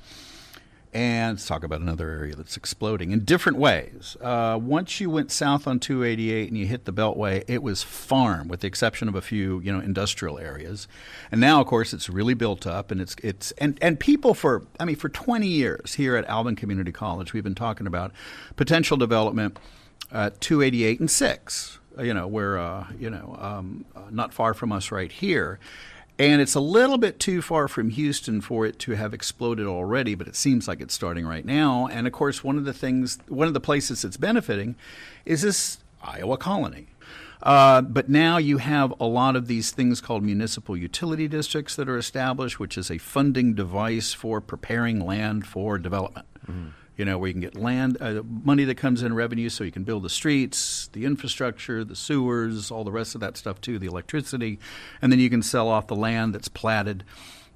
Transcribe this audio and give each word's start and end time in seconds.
and 0.94 1.32
let's 1.32 1.46
talk 1.46 1.64
about 1.64 1.80
another 1.80 2.08
area 2.08 2.36
that's 2.36 2.56
exploding 2.56 3.10
in 3.10 3.24
different 3.24 3.58
ways. 3.58 4.16
Uh, 4.20 4.56
once 4.62 5.00
you 5.00 5.10
went 5.10 5.32
south 5.32 5.66
on 5.66 5.80
288 5.80 6.48
and 6.48 6.56
you 6.56 6.66
hit 6.66 6.84
the 6.84 6.92
Beltway, 6.92 7.42
it 7.48 7.64
was 7.64 7.82
farm, 7.82 8.46
with 8.46 8.60
the 8.60 8.68
exception 8.68 9.08
of 9.08 9.16
a 9.16 9.20
few, 9.20 9.58
you 9.60 9.72
know, 9.72 9.80
industrial 9.80 10.38
areas. 10.38 10.86
And 11.32 11.40
now, 11.40 11.60
of 11.60 11.66
course, 11.66 11.92
it's 11.92 12.08
really 12.08 12.34
built 12.34 12.64
up, 12.64 12.92
and 12.92 13.00
it's 13.00 13.16
it's 13.24 13.50
and 13.52 13.76
and 13.82 13.98
people 13.98 14.34
for 14.34 14.62
I 14.78 14.84
mean 14.84 14.94
for 14.94 15.08
20 15.08 15.48
years 15.48 15.94
here 15.94 16.14
at 16.16 16.24
Alvin 16.26 16.54
Community 16.54 16.92
College, 16.92 17.32
we've 17.32 17.42
been 17.42 17.56
talking 17.56 17.88
about 17.88 18.12
potential 18.54 18.96
development 18.96 19.58
at 20.14 20.40
288 20.40 21.00
and 21.00 21.10
six. 21.10 21.78
You 22.00 22.14
know, 22.14 22.26
where 22.26 22.58
uh, 22.58 22.86
you 22.98 23.10
know 23.10 23.36
um, 23.40 23.84
uh, 23.94 24.00
not 24.10 24.32
far 24.32 24.54
from 24.54 24.72
us 24.72 24.90
right 24.90 25.12
here. 25.12 25.58
And 26.16 26.40
it's 26.40 26.54
a 26.54 26.60
little 26.60 26.96
bit 26.96 27.18
too 27.18 27.42
far 27.42 27.66
from 27.66 27.90
Houston 27.90 28.40
for 28.40 28.64
it 28.64 28.78
to 28.80 28.92
have 28.92 29.12
exploded 29.12 29.66
already, 29.66 30.14
but 30.14 30.28
it 30.28 30.36
seems 30.36 30.68
like 30.68 30.80
it's 30.80 30.94
starting 30.94 31.26
right 31.26 31.44
now. 31.44 31.88
And 31.88 32.06
of 32.06 32.12
course, 32.12 32.44
one 32.44 32.56
of 32.56 32.64
the 32.64 32.72
things, 32.72 33.18
one 33.26 33.48
of 33.48 33.54
the 33.54 33.58
places 33.58 34.04
it's 34.04 34.16
benefiting 34.16 34.76
is 35.24 35.42
this 35.42 35.78
Iowa 36.02 36.36
colony. 36.36 36.86
Uh, 37.42 37.82
but 37.82 38.08
now 38.08 38.38
you 38.38 38.58
have 38.58 38.94
a 39.00 39.06
lot 39.06 39.34
of 39.34 39.48
these 39.48 39.72
things 39.72 40.00
called 40.00 40.22
municipal 40.22 40.76
utility 40.76 41.26
districts 41.26 41.74
that 41.74 41.88
are 41.88 41.98
established, 41.98 42.60
which 42.60 42.78
is 42.78 42.92
a 42.92 42.98
funding 42.98 43.52
device 43.54 44.12
for 44.12 44.40
preparing 44.40 45.04
land 45.04 45.46
for 45.46 45.78
development. 45.78 46.26
Mm-hmm 46.48 46.68
you 46.96 47.04
know, 47.04 47.18
where 47.18 47.28
you 47.28 47.34
can 47.34 47.40
get 47.40 47.56
land, 47.56 47.98
uh, 48.00 48.22
money 48.24 48.64
that 48.64 48.76
comes 48.76 49.02
in 49.02 49.14
revenue 49.14 49.48
so 49.48 49.64
you 49.64 49.72
can 49.72 49.84
build 49.84 50.02
the 50.02 50.10
streets, 50.10 50.88
the 50.92 51.04
infrastructure, 51.04 51.84
the 51.84 51.96
sewers, 51.96 52.70
all 52.70 52.84
the 52.84 52.92
rest 52.92 53.14
of 53.14 53.20
that 53.20 53.36
stuff 53.36 53.60
too, 53.60 53.78
the 53.78 53.86
electricity. 53.86 54.58
And 55.02 55.10
then 55.10 55.18
you 55.18 55.30
can 55.30 55.42
sell 55.42 55.68
off 55.68 55.86
the 55.88 55.96
land 55.96 56.34
that's 56.34 56.48
platted. 56.48 57.04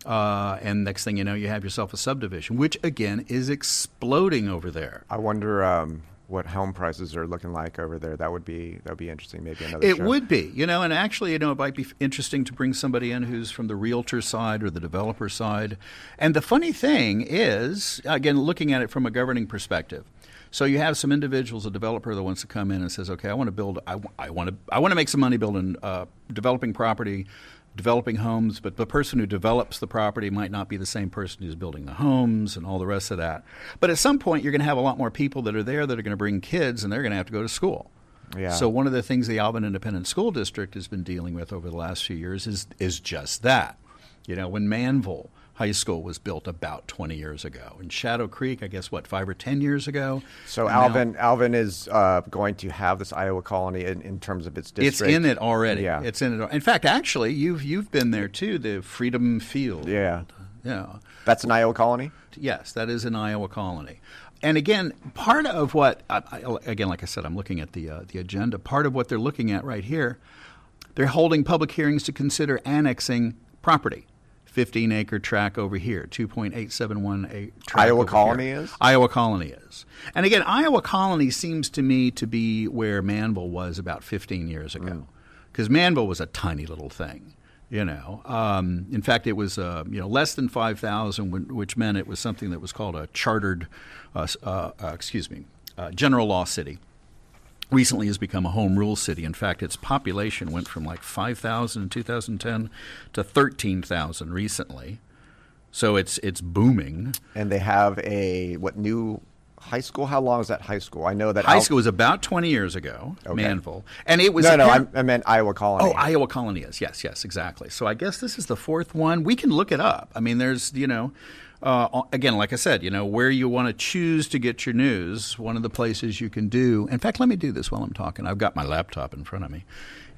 Uh, 0.05 0.59
and 0.63 0.85
next 0.85 1.05
thing 1.05 1.17
you 1.17 1.25
know, 1.25 1.35
you 1.35 1.49
have 1.49 1.65
yourself 1.65 1.93
a 1.93 1.97
subdivision, 1.97 2.57
which 2.57 2.79
again 2.83 3.25
is 3.29 3.49
exploding 3.49 4.49
over 4.49 4.71
there. 4.71 5.05
I 5.11 5.19
wonder 5.19 5.65
um, 5.65 6.03
what 6.29 6.45
home 6.47 6.75
prices 6.75 7.17
are 7.17 7.27
looking 7.27 7.53
like 7.53 7.79
over 7.79 7.99
there. 7.99 8.17
That 8.17 8.31
would 8.31 8.45
be 8.45 8.79
that 8.85 8.91
would 8.91 8.99
be 8.99 9.11
interesting. 9.11 9.43
Maybe 9.43 9.65
another. 9.65 9.85
It 9.85 9.97
show. 9.97 10.05
would 10.05 10.29
be, 10.29 10.53
you 10.55 10.67
know, 10.67 10.83
and 10.83 10.93
actually, 10.93 11.33
you 11.33 11.39
know, 11.39 11.51
it 11.51 11.59
might 11.59 11.75
be 11.75 11.87
interesting 11.99 12.45
to 12.45 12.53
bring 12.53 12.75
somebody 12.75 13.11
in 13.11 13.25
who's 13.25 13.51
from 13.51 13.67
the 13.67 13.75
realtor 13.75 14.21
side 14.21 14.63
or 14.63 14.71
the 14.71 14.81
developer 14.81 15.29
side. 15.29 15.79
And 16.19 16.35
the 16.35 16.43
funny 16.43 16.73
thing 16.73 17.25
is, 17.27 18.01
again, 18.05 18.41
looking 18.41 18.73
at 18.73 18.83
it 18.83 18.91
from 18.91 19.07
a 19.07 19.11
governing 19.11 19.47
perspective. 19.47 20.05
So 20.51 20.65
you 20.65 20.79
have 20.79 20.97
some 20.97 21.13
individuals, 21.13 21.67
a 21.67 21.71
developer 21.71 22.15
that 22.15 22.23
wants 22.23 22.41
to 22.43 22.47
come 22.47 22.71
in 22.71 22.81
and 22.81 22.93
says, 22.93 23.11
"Okay, 23.11 23.29
I 23.29 23.35
want 23.35 23.49
to 23.49 23.53
build. 23.53 23.81
I, 23.87 24.01
I 24.19 24.31
want 24.31 24.51
to. 24.51 24.57
I 24.71 24.79
want 24.79 24.93
to 24.93 24.97
make 24.97 25.09
some 25.09 25.21
money 25.21 25.39
building, 25.39 25.77
uh, 25.83 26.07
developing 26.33 26.73
property." 26.73 27.27
Developing 27.77 28.17
homes, 28.17 28.61
but 28.61 28.77
the 28.77 28.87
person 28.87 29.19
who 29.19 29.27
develops 29.27 29.79
the 29.79 29.87
property 29.87 30.31
might 30.31 30.51
not 30.51 30.69
be 30.69 30.77
the 30.77 30.87
same 30.87 31.11
person 31.11 31.45
who's 31.45 31.55
building 31.55 31.87
the 31.87 31.95
homes 31.95 32.57
and 32.57 32.67
all 32.67 32.79
the 32.79 32.87
rest 32.87 33.11
of 33.11 33.19
that. 33.19 33.45
But 33.81 33.91
at 33.91 33.99
some 33.99 34.19
point, 34.19 34.43
you're 34.43 34.51
going 34.51 34.61
to 34.61 34.67
have 34.67 34.77
a 34.77 34.83
lot 34.83 34.99
more 34.99 35.11
people 35.11 35.43
that 35.43 35.55
are 35.55 35.63
there 35.63 35.87
that 35.87 35.99
are 35.99 36.03
going 36.03 36.11
to 36.11 36.17
bring 36.17 36.41
kids, 36.41 36.83
and 36.83 36.93
they're 36.93 37.03
going 37.03 37.13
to 37.13 37.17
have 37.17 37.27
to 37.27 37.33
go 37.33 37.43
to 37.43 37.49
school. 37.49 37.91
Yeah. 38.37 38.51
So 38.51 38.69
one 38.69 38.87
of 38.87 38.93
the 38.93 39.03
things 39.03 39.27
the 39.27 39.39
Alvin 39.39 39.65
Independent 39.65 40.07
School 40.07 40.31
District 40.31 40.75
has 40.75 40.89
been 40.89 41.03
dealing 41.03 41.35
with 41.35 41.53
over 41.53 41.71
the 41.71 41.77
last 41.77 42.05
few 42.05 42.17
years 42.17 42.47
is 42.47 42.67
is 42.79 43.01
just 43.01 43.43
that. 43.43 43.79
You 44.27 44.37
know, 44.37 44.49
when 44.49 44.69
Manvel 44.69 45.29
High 45.59 45.73
School 45.73 46.05
was 46.05 46.19
built 46.19 46.47
about 46.47 46.87
20 46.87 47.17
years 47.17 47.45
ago. 47.45 47.79
In 47.83 47.89
Shadow 47.89 48.29
Creek, 48.29 48.63
I 48.63 48.69
guess, 48.69 48.93
what, 48.93 49.09
five 49.09 49.29
or 49.29 49.35
10 49.35 49.61
years 49.61 49.89
ago? 49.89 50.23
So 50.47 50.69
Alvin 50.69 51.15
now, 51.15 51.19
Alvin 51.19 51.53
is 51.53 51.89
uh, 51.91 52.21
going 52.31 52.55
to 52.57 52.69
have 52.69 53.01
this 53.01 53.13
Iowa 53.13 53.43
colony 53.43 53.85
in, 53.85 54.01
in, 54.03 54.21
terms 54.21 54.47
of 54.47 54.57
its 54.57 54.71
district. 54.71 55.11
It's 55.11 55.17
in 55.17 55.25
it 55.25 55.37
already. 55.39 55.83
Yeah. 55.83 56.01
It's 56.01 56.23
in 56.23 56.41
it. 56.41 56.53
In 56.53 56.61
fact, 56.61 56.85
actually, 56.85 57.33
you've, 57.33 57.65
you've 57.65 57.91
been 57.91 58.13
there 58.13 58.29
too, 58.29 58.59
the 58.59 58.83
Freedom 58.83 59.41
Field. 59.41 59.89
Yeah. 59.89 60.23
Yeah. 60.63 60.99
That's 61.25 61.43
an 61.43 61.51
Iowa 61.51 61.75
colony? 61.75 62.13
Yes, 62.37 62.71
that 62.75 62.89
is 62.89 63.05
an 63.05 63.17
Iowa 63.17 63.49
colony. 63.49 63.99
And 64.41 64.57
again, 64.57 64.93
part 65.15 65.45
of 65.45 65.75
what, 65.75 66.03
I, 66.09 66.41
again, 66.67 66.89
like 66.89 67.03
I 67.03 67.07
said, 67.07 67.25
I'm 67.25 67.35
looking 67.35 67.59
at 67.59 67.73
the, 67.73 67.91
uh, 67.91 68.01
the 68.07 68.21
agenda. 68.21 68.61
Part 68.61 68.87
of 68.87 68.95
what 68.95 69.09
they're 69.09 69.19
looking 69.19 69.51
at 69.51 69.65
right 69.65 69.83
here, 69.83 70.19
they're 70.95 71.07
holding 71.07 71.43
public 71.43 71.73
hearings 71.73 72.05
to 72.05 72.13
consider 72.13 72.61
annexing 72.65 73.35
property. 73.61 74.07
15 74.59 74.91
acre 74.91 75.21
track 75.21 75.57
over 75.57 75.77
here, 75.77 76.09
2.871 76.11 77.53
track. 77.65 77.87
Iowa 77.87 78.05
Colony 78.05 78.47
here. 78.47 78.63
is? 78.63 78.75
Iowa 78.81 79.09
Colony 79.09 79.51
is. 79.51 79.87
And 80.17 80.27
again, 80.27 80.43
Iowa 80.43 80.83
Colony 80.83 81.31
seems 81.31 81.71
to 81.71 81.81
me 81.81 82.11
to 82.11 82.27
be 82.27 82.67
where 82.67 83.01
Manvel 83.01 83.51
was 83.51 83.79
about 83.79 84.03
15 84.03 84.49
years 84.49 84.75
ago. 84.75 85.07
Because 85.53 85.69
mm. 85.69 85.77
Manvel 85.77 86.09
was 86.09 86.21
a 86.21 86.27
tiny 86.27 86.67
little 86.67 86.91
thing. 86.91 87.35
You 87.71 87.85
know, 87.85 88.21
um, 88.25 88.87
in 88.91 89.01
fact, 89.01 89.29
it 89.29 89.35
was 89.35 89.59
uh, 89.59 89.85
you 89.89 90.01
know 90.01 90.09
less 90.09 90.35
than 90.35 90.49
five 90.49 90.81
thousand, 90.81 91.55
which 91.55 91.77
meant 91.77 91.99
it 91.99 92.07
was 92.09 92.19
something 92.19 92.49
that 92.51 92.61
was 92.61 92.73
called 92.73 92.97
a 92.97 93.09
chartered, 93.09 93.69
uh, 94.17 94.27
uh, 94.43 94.71
uh 94.83 94.87
excuse 94.95 95.31
me, 95.31 95.45
uh, 95.77 95.91
general 95.91 96.27
law 96.27 96.45
city 96.45 96.79
recently 97.71 98.07
has 98.07 98.19
become 98.19 98.47
a 98.47 98.51
home 98.51 98.79
rule 98.79 98.97
city. 98.97 99.25
In 99.25 99.35
fact, 99.35 99.63
its 99.63 99.77
population 99.77 100.51
went 100.51 100.69
from 100.69 100.85
like 100.85 101.03
5,000 101.03 101.83
in 101.83 101.89
2010 101.89 102.71
to 103.13 103.25
13,000 103.25 104.33
recently. 104.33 104.99
So 105.71 105.97
it's 105.97 106.19
it's 106.19 106.41
booming. 106.41 107.15
And 107.35 107.53
they 107.53 107.59
have 107.59 107.99
a 107.99 108.57
what 108.57 108.77
new 108.77 109.21
high 109.61 109.81
school? 109.81 110.07
How 110.07 110.21
long 110.21 110.41
is 110.41 110.49
that 110.49 110.63
high 110.63 110.79
school? 110.79 111.07
I 111.07 111.15
know 111.15 111.33
that 111.33 111.45
high 111.45 111.57
Al- 111.57 111.61
school 111.61 111.77
was 111.77 111.87
about 111.87 112.23
20 112.23 112.49
years 112.49 112.75
ago, 112.75 113.17
okay. 113.27 113.43
Manvel. 113.43 113.83
And 114.07 114.21
it 114.21 114.33
was 114.33 114.45
No, 114.45 114.57
no, 114.57 114.69
I, 114.69 114.87
I 114.95 115.03
meant 115.03 115.25
Iowa 115.27 115.55
Colony. 115.55 115.91
Oh, 115.91 115.93
Iowa 115.97 116.27
Colony 116.27 116.61
is. 116.61 116.81
Yes, 116.81 117.05
yes, 117.05 117.25
exactly. 117.25 117.69
So 117.69 117.87
I 117.87 117.95
guess 117.95 118.19
this 118.19 118.39
is 118.39 118.47
the 118.47 118.57
fourth 118.57 118.95
one. 118.95 119.25
We 119.25 119.37
can 119.37 119.51
look 119.51 119.71
it 119.73 119.81
up. 119.81 120.11
I 120.15 120.21
mean, 120.21 120.39
there's, 120.39 120.73
you 120.73 120.87
know, 120.87 121.13
uh, 121.63 122.03
again, 122.13 122.37
like 122.37 122.53
I 122.53 122.57
said, 122.57 122.83
you 122.83 122.91
know, 122.91 123.05
where 123.05 123.31
you 123.31 123.49
want 123.49 123.67
to 123.69 123.73
choose 123.73 124.29
to 124.29 124.39
get 124.39 124.65
your 124.65 124.75
news, 124.75 125.39
one 125.39 125.57
of 125.57 125.63
the 125.63 125.71
places 125.71 126.21
you 126.21 126.31
can 126.31 126.49
do. 126.49 126.87
In 126.91 126.99
fact, 126.99 127.19
let 127.19 127.29
me 127.29 127.37
do 127.37 127.51
this 127.51 127.73
while 127.73 127.83
I'm 127.83 127.93
talking. 127.93 128.27
I've 128.27 128.39
got 128.39 128.55
my 128.55 128.65
laptop 128.65 129.13
in 129.13 129.25
front 129.25 129.45
of 129.45 129.51
me. 129.51 129.65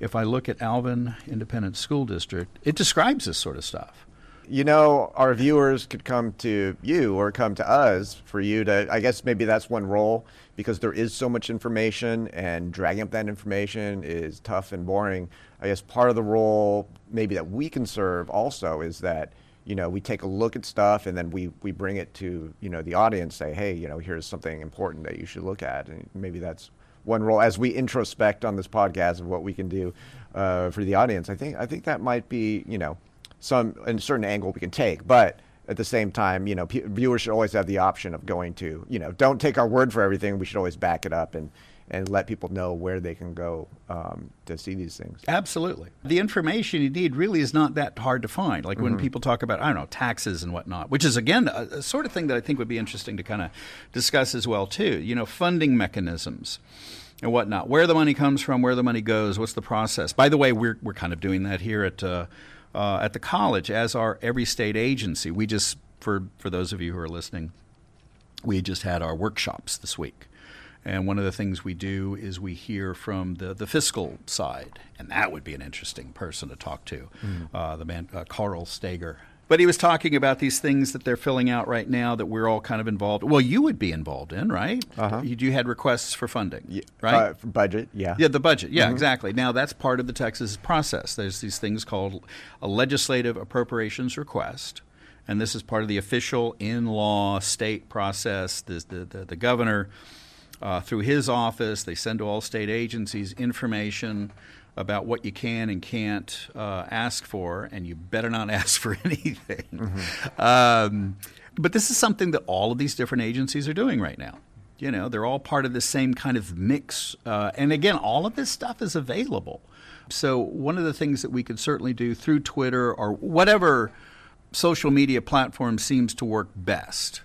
If 0.01 0.15
I 0.15 0.23
look 0.25 0.49
at 0.49 0.61
Alvin 0.61 1.15
Independent 1.27 1.77
School 1.77 2.05
District, 2.05 2.59
it 2.63 2.77
describes 2.77 3.25
this 3.25 3.39
sort 3.39 3.57
of 3.57 3.65
stuff. 3.65 4.07
You 4.49 4.65
know, 4.65 5.13
our 5.15 5.33
viewers 5.33 5.87
could 5.87 6.05
come 6.05 6.33
to 6.39 6.77
you 6.83 7.15
or 7.15 7.31
come 7.31 7.55
to 7.55 7.71
us 7.71 8.21
for 8.25 8.41
you 8.41 8.65
to, 8.65 8.89
I 8.91 9.01
guess 9.01 9.25
maybe 9.25 9.45
that's 9.45 9.71
one 9.71 9.87
role 9.87 10.27
because 10.57 10.81
there 10.81 10.93
is 10.93 11.15
so 11.15 11.29
much 11.29 11.49
information 11.49 12.29
and 12.29 12.73
dragging 12.73 13.03
up 13.03 13.13
that 13.13 13.29
information 13.29 14.03
is 14.03 14.41
tough 14.41 14.73
and 14.73 14.85
boring. 14.85 15.29
I 15.61 15.69
guess 15.69 15.81
part 15.81 16.11
of 16.11 16.17
the 16.17 16.23
role 16.23 16.89
maybe 17.11 17.37
that 17.37 17.49
we 17.49 17.71
can 17.71 17.87
serve 17.87 18.29
also 18.29 18.81
is 18.81 18.99
that 18.99 19.33
you 19.71 19.77
know, 19.77 19.89
we 19.89 20.01
take 20.01 20.23
a 20.23 20.27
look 20.27 20.57
at 20.57 20.67
stuff 20.67 21.07
and 21.07 21.17
then 21.17 21.31
we, 21.31 21.49
we 21.63 21.71
bring 21.71 21.97
it 21.97 22.13
to, 22.15 22.53
you 22.59 22.69
know, 22.69 22.83
the 22.83 22.95
audience, 22.95 23.37
say, 23.37 23.55
hey, 23.55 23.73
you 23.73 23.87
know, 23.87 23.99
here's 23.99 24.27
something 24.27 24.61
important 24.61 25.05
that 25.05 25.17
you 25.17 25.25
should 25.25 25.45
look 25.45 25.63
at. 25.63 25.87
And 25.87 26.11
maybe 26.13 26.41
that's 26.41 26.73
one 27.05 27.23
role 27.23 27.41
as 27.41 27.57
we 27.57 27.73
introspect 27.73 28.45
on 28.45 28.57
this 28.57 28.67
podcast 28.67 29.21
of 29.21 29.27
what 29.27 29.45
we 29.45 29.55
can 29.55 29.69
do 29.69 29.95
uh, 30.35 30.71
for 30.71 30.83
the 30.83 30.97
audience. 30.97 31.31
I 31.31 31.37
think, 31.37 31.57
I 31.57 31.67
think 31.67 31.85
that 31.85 32.01
might 32.01 32.29
be, 32.29 32.65
you 32.67 32.79
know, 32.79 32.99
some, 33.39 33.77
a 33.87 33.97
certain 34.01 34.25
angle 34.25 34.51
we 34.51 34.59
can 34.59 34.73
take. 34.73 35.07
But 35.07 35.39
at 35.69 35.77
the 35.77 35.85
same 35.85 36.11
time, 36.11 36.49
you 36.49 36.57
know, 36.57 36.67
p- 36.67 36.81
viewers 36.81 37.23
should 37.23 37.33
always 37.33 37.53
have 37.53 37.67
the 37.67 37.79
option 37.79 38.13
of 38.13 38.27
going 38.27 38.55
to, 38.55 38.85
you 38.89 38.99
know, 38.99 39.13
don't 39.13 39.41
take 39.41 39.57
our 39.57 39.69
word 39.69 39.93
for 39.93 40.03
everything. 40.03 40.41
We 40.41 40.47
should 40.47 40.57
always 40.57 40.77
back 40.77 41.07
it 41.07 41.13
up 41.13 41.37
and, 41.37 41.49
and 41.91 42.09
let 42.09 42.27
people 42.27 42.53
know 42.53 42.73
where 42.73 43.01
they 43.01 43.15
can 43.15 43.35
go 43.35 43.67
um, 43.89 44.31
to 44.47 44.57
see 44.57 44.75
these 44.75 44.97
things. 44.97 45.21
Absolutely. 45.27 45.91
The 46.05 46.19
information 46.19 46.83
you 46.83 46.91
need 46.91 47.17
really 47.17 47.41
is 47.41 47.53
not 47.53 47.75
that 47.75 47.99
hard 47.99 48.23
to 48.23 48.29
find. 48.29 48.65
Like 48.65 48.79
when 48.79 48.93
mm-hmm. 48.93 49.03
people 49.03 49.21
talk 49.21 49.43
about, 49.43 49.61
I 49.61 49.67
don't 49.67 49.75
know, 49.75 49.87
taxes 49.91 50.43
and 50.43 50.53
whatnot, 50.53 50.91
which 50.91 51.05
is, 51.05 51.17
again, 51.17 51.49
a, 51.49 51.63
a 51.79 51.83
sort 51.83 52.07
of 52.07 52.13
thing 52.13 52.29
that 52.29 52.37
I 52.37 52.41
think 52.41 52.59
would 52.59 52.69
be 52.69 52.79
interesting 52.79 53.17
to 53.17 53.23
kind 53.23 53.43
of 53.43 53.51
discuss 53.93 54.35
as 54.35 54.47
well, 54.47 54.67
too. 54.67 55.01
You 55.01 55.17
know, 55.17 55.27
funding 55.27 55.77
mechanisms 55.77 56.61
and 57.23 57.33
whatnot, 57.33 57.69
where 57.69 57.87
the 57.87 57.95
money 57.95 58.15
comes 58.15 58.41
from, 58.41 58.63
where 58.63 58.77
the 58.77 58.85
money 58.85 59.01
goes, 59.01 59.39
what's 59.39 59.55
the 59.55 59.63
process. 59.63 60.13
By 60.13 60.29
the 60.29 60.37
way, 60.37 60.53
we're, 60.53 60.79
we're 60.83 60.95
kind 60.95 61.13
of 61.13 61.21
doing 61.21 61.43
that 61.43 61.61
here 61.61 61.83
at, 61.85 62.05
uh, 62.05 62.27
uh, 62.73 63.01
at 63.03 63.15
the 63.15 63.19
college 63.19 63.71
as 63.71 63.97
our 63.97 64.19
every 64.23 64.45
state 64.45 64.77
agency. 64.77 65.31
We 65.31 65.47
just, 65.47 65.77
for, 65.99 66.23
for 66.39 66.51
those 66.51 66.73
of 66.73 66.81
you 66.81 66.93
who 66.93 66.99
are 67.01 67.09
listening, 67.09 67.51
we 68.45 68.63
just 68.63 68.85
had 68.85 69.03
our 69.03 69.15
workshops 69.15 69.77
this 69.77 69.99
week 69.99 70.29
And 70.85 71.07
one 71.07 71.19
of 71.19 71.25
the 71.25 71.33
things 71.33 71.63
we 71.63 71.75
do 71.75 72.15
is 72.15 72.41
we 72.41 72.55
hear 72.55 72.95
from 72.95 73.35
the, 73.35 73.53
the 73.53 73.67
fiscal 73.67 74.19
side, 74.27 74.79
and 74.99 75.09
that 75.11 75.31
would 75.31 75.45
be 75.45 75.55
an 75.55 75.61
interesting 75.61 76.13
person 76.13 76.49
to 76.49 76.57
talk 76.57 76.85
to, 76.87 77.09
mm. 77.23 77.49
uh, 77.53 77.77
the 77.77 77.85
man 77.85 78.09
uh, 78.15 78.25
Carl 78.25 78.65
Stager. 78.65 79.19
But 79.47 79.59
he 79.59 79.67
was 79.67 79.77
talking 79.77 80.15
about 80.15 80.39
these 80.39 80.61
things 80.61 80.93
that 80.93 81.03
they're 81.03 81.17
filling 81.17 81.51
out 81.51 81.67
right 81.67 81.91
now 81.91 82.15
that 82.15 82.27
we're 82.27 82.47
all 82.47 82.61
kind 82.61 82.81
of 82.81 82.87
involved. 82.87 83.25
Well, 83.25 83.41
you 83.41 83.61
would 83.63 83.81
be 83.81 83.91
involved 83.91 84.33
in, 84.33 84.49
right? 84.49 84.85
Uh-huh. 84.97 85.23
You, 85.25 85.35
you 85.37 85.51
had 85.51 85.67
requests 85.67 86.15
for 86.15 86.29
funding, 86.29 86.67
yeah, 86.69 86.83
right? 87.01 87.15
Uh, 87.15 87.35
for 87.35 87.49
budget, 87.49 87.89
yeah. 87.93 88.15
Yeah, 88.17 88.29
the 88.29 88.39
budget, 88.39 88.71
yeah, 88.71 88.85
mm-hmm. 88.85 88.93
exactly. 88.93 89.33
Now 89.33 89.51
that's 89.51 89.73
part 89.73 89.99
of 89.99 90.07
the 90.07 90.13
Texas 90.13 90.57
process. 90.57 91.17
There's 91.17 91.41
these 91.41 91.59
things 91.59 91.85
called 91.85 92.25
a 92.63 92.69
legislative 92.69 93.37
appropriations 93.37 94.17
request, 94.17 94.83
and 95.27 95.41
this 95.41 95.57
is 95.57 95.65
part 95.65 95.83
of 95.83 95.89
the 95.89 95.99
official 95.99 96.55
in-law 96.61 97.41
state 97.41 97.89
process. 97.89 98.61
The 98.61 98.85
the, 98.89 99.05
the, 99.05 99.25
the 99.25 99.37
governor, 99.37 99.89
uh, 100.63 100.81
through 100.81 101.01
his 101.01 101.29
office, 101.29 101.83
they 101.83 101.95
send 101.95 102.19
to 102.19 102.27
all 102.27 102.41
state 102.41 102.69
agencies 102.69 103.33
information 103.35 104.33
about 104.77 105.07
what 105.07 105.25
you 105.25 105.33
can 105.33 105.69
and 105.69 105.83
can't 105.83 106.49
uh, 106.55 106.87
ask 106.91 107.25
for, 107.25 107.69
and 107.73 107.87
you 107.87 107.95
better 107.95 108.31
not 108.31 108.51
ask 108.51 108.81
for 108.81 108.97
anything. 109.05 109.65
Mm-hmm. 109.73 110.41
Um, 110.41 111.17
but 111.57 111.73
this 111.73 111.91
is 111.91 111.97
something 111.97 112.31
that 112.33 112.43
all 112.47 112.73
of 112.73 112.79
these 112.79 112.95
different 112.95 113.23
agencies 113.23 113.69
are 113.69 113.75
doing 113.75 114.01
right 114.01 114.19
now. 114.19 114.39
You 114.79 114.91
know, 114.91 115.09
they're 115.09 115.27
all 115.27 115.39
part 115.39 115.67
of 115.67 115.75
the 115.75 115.81
same 115.81 116.15
kind 116.15 116.37
of 116.37 116.57
mix. 116.57 117.15
Uh, 117.27 117.51
and 117.55 117.71
again, 117.73 117.97
all 117.97 118.25
of 118.25 118.35
this 118.35 118.51
stuff 118.51 118.81
is 118.81 118.97
available. 118.97 119.61
So, 120.09 120.39
one 120.39 120.79
of 120.79 120.85
the 120.85 120.95
things 120.95 121.23
that 121.23 121.31
we 121.31 121.43
could 121.43 121.59
certainly 121.61 121.93
do 121.93 122.15
through 122.15 122.41
Twitter 122.41 122.93
or 122.93 123.13
whatever 123.13 123.93
social 124.53 124.91
media 124.91 125.21
platform 125.21 125.79
seems 125.79 126.15
to 126.15 126.25
work 126.25 126.49
best 126.57 127.21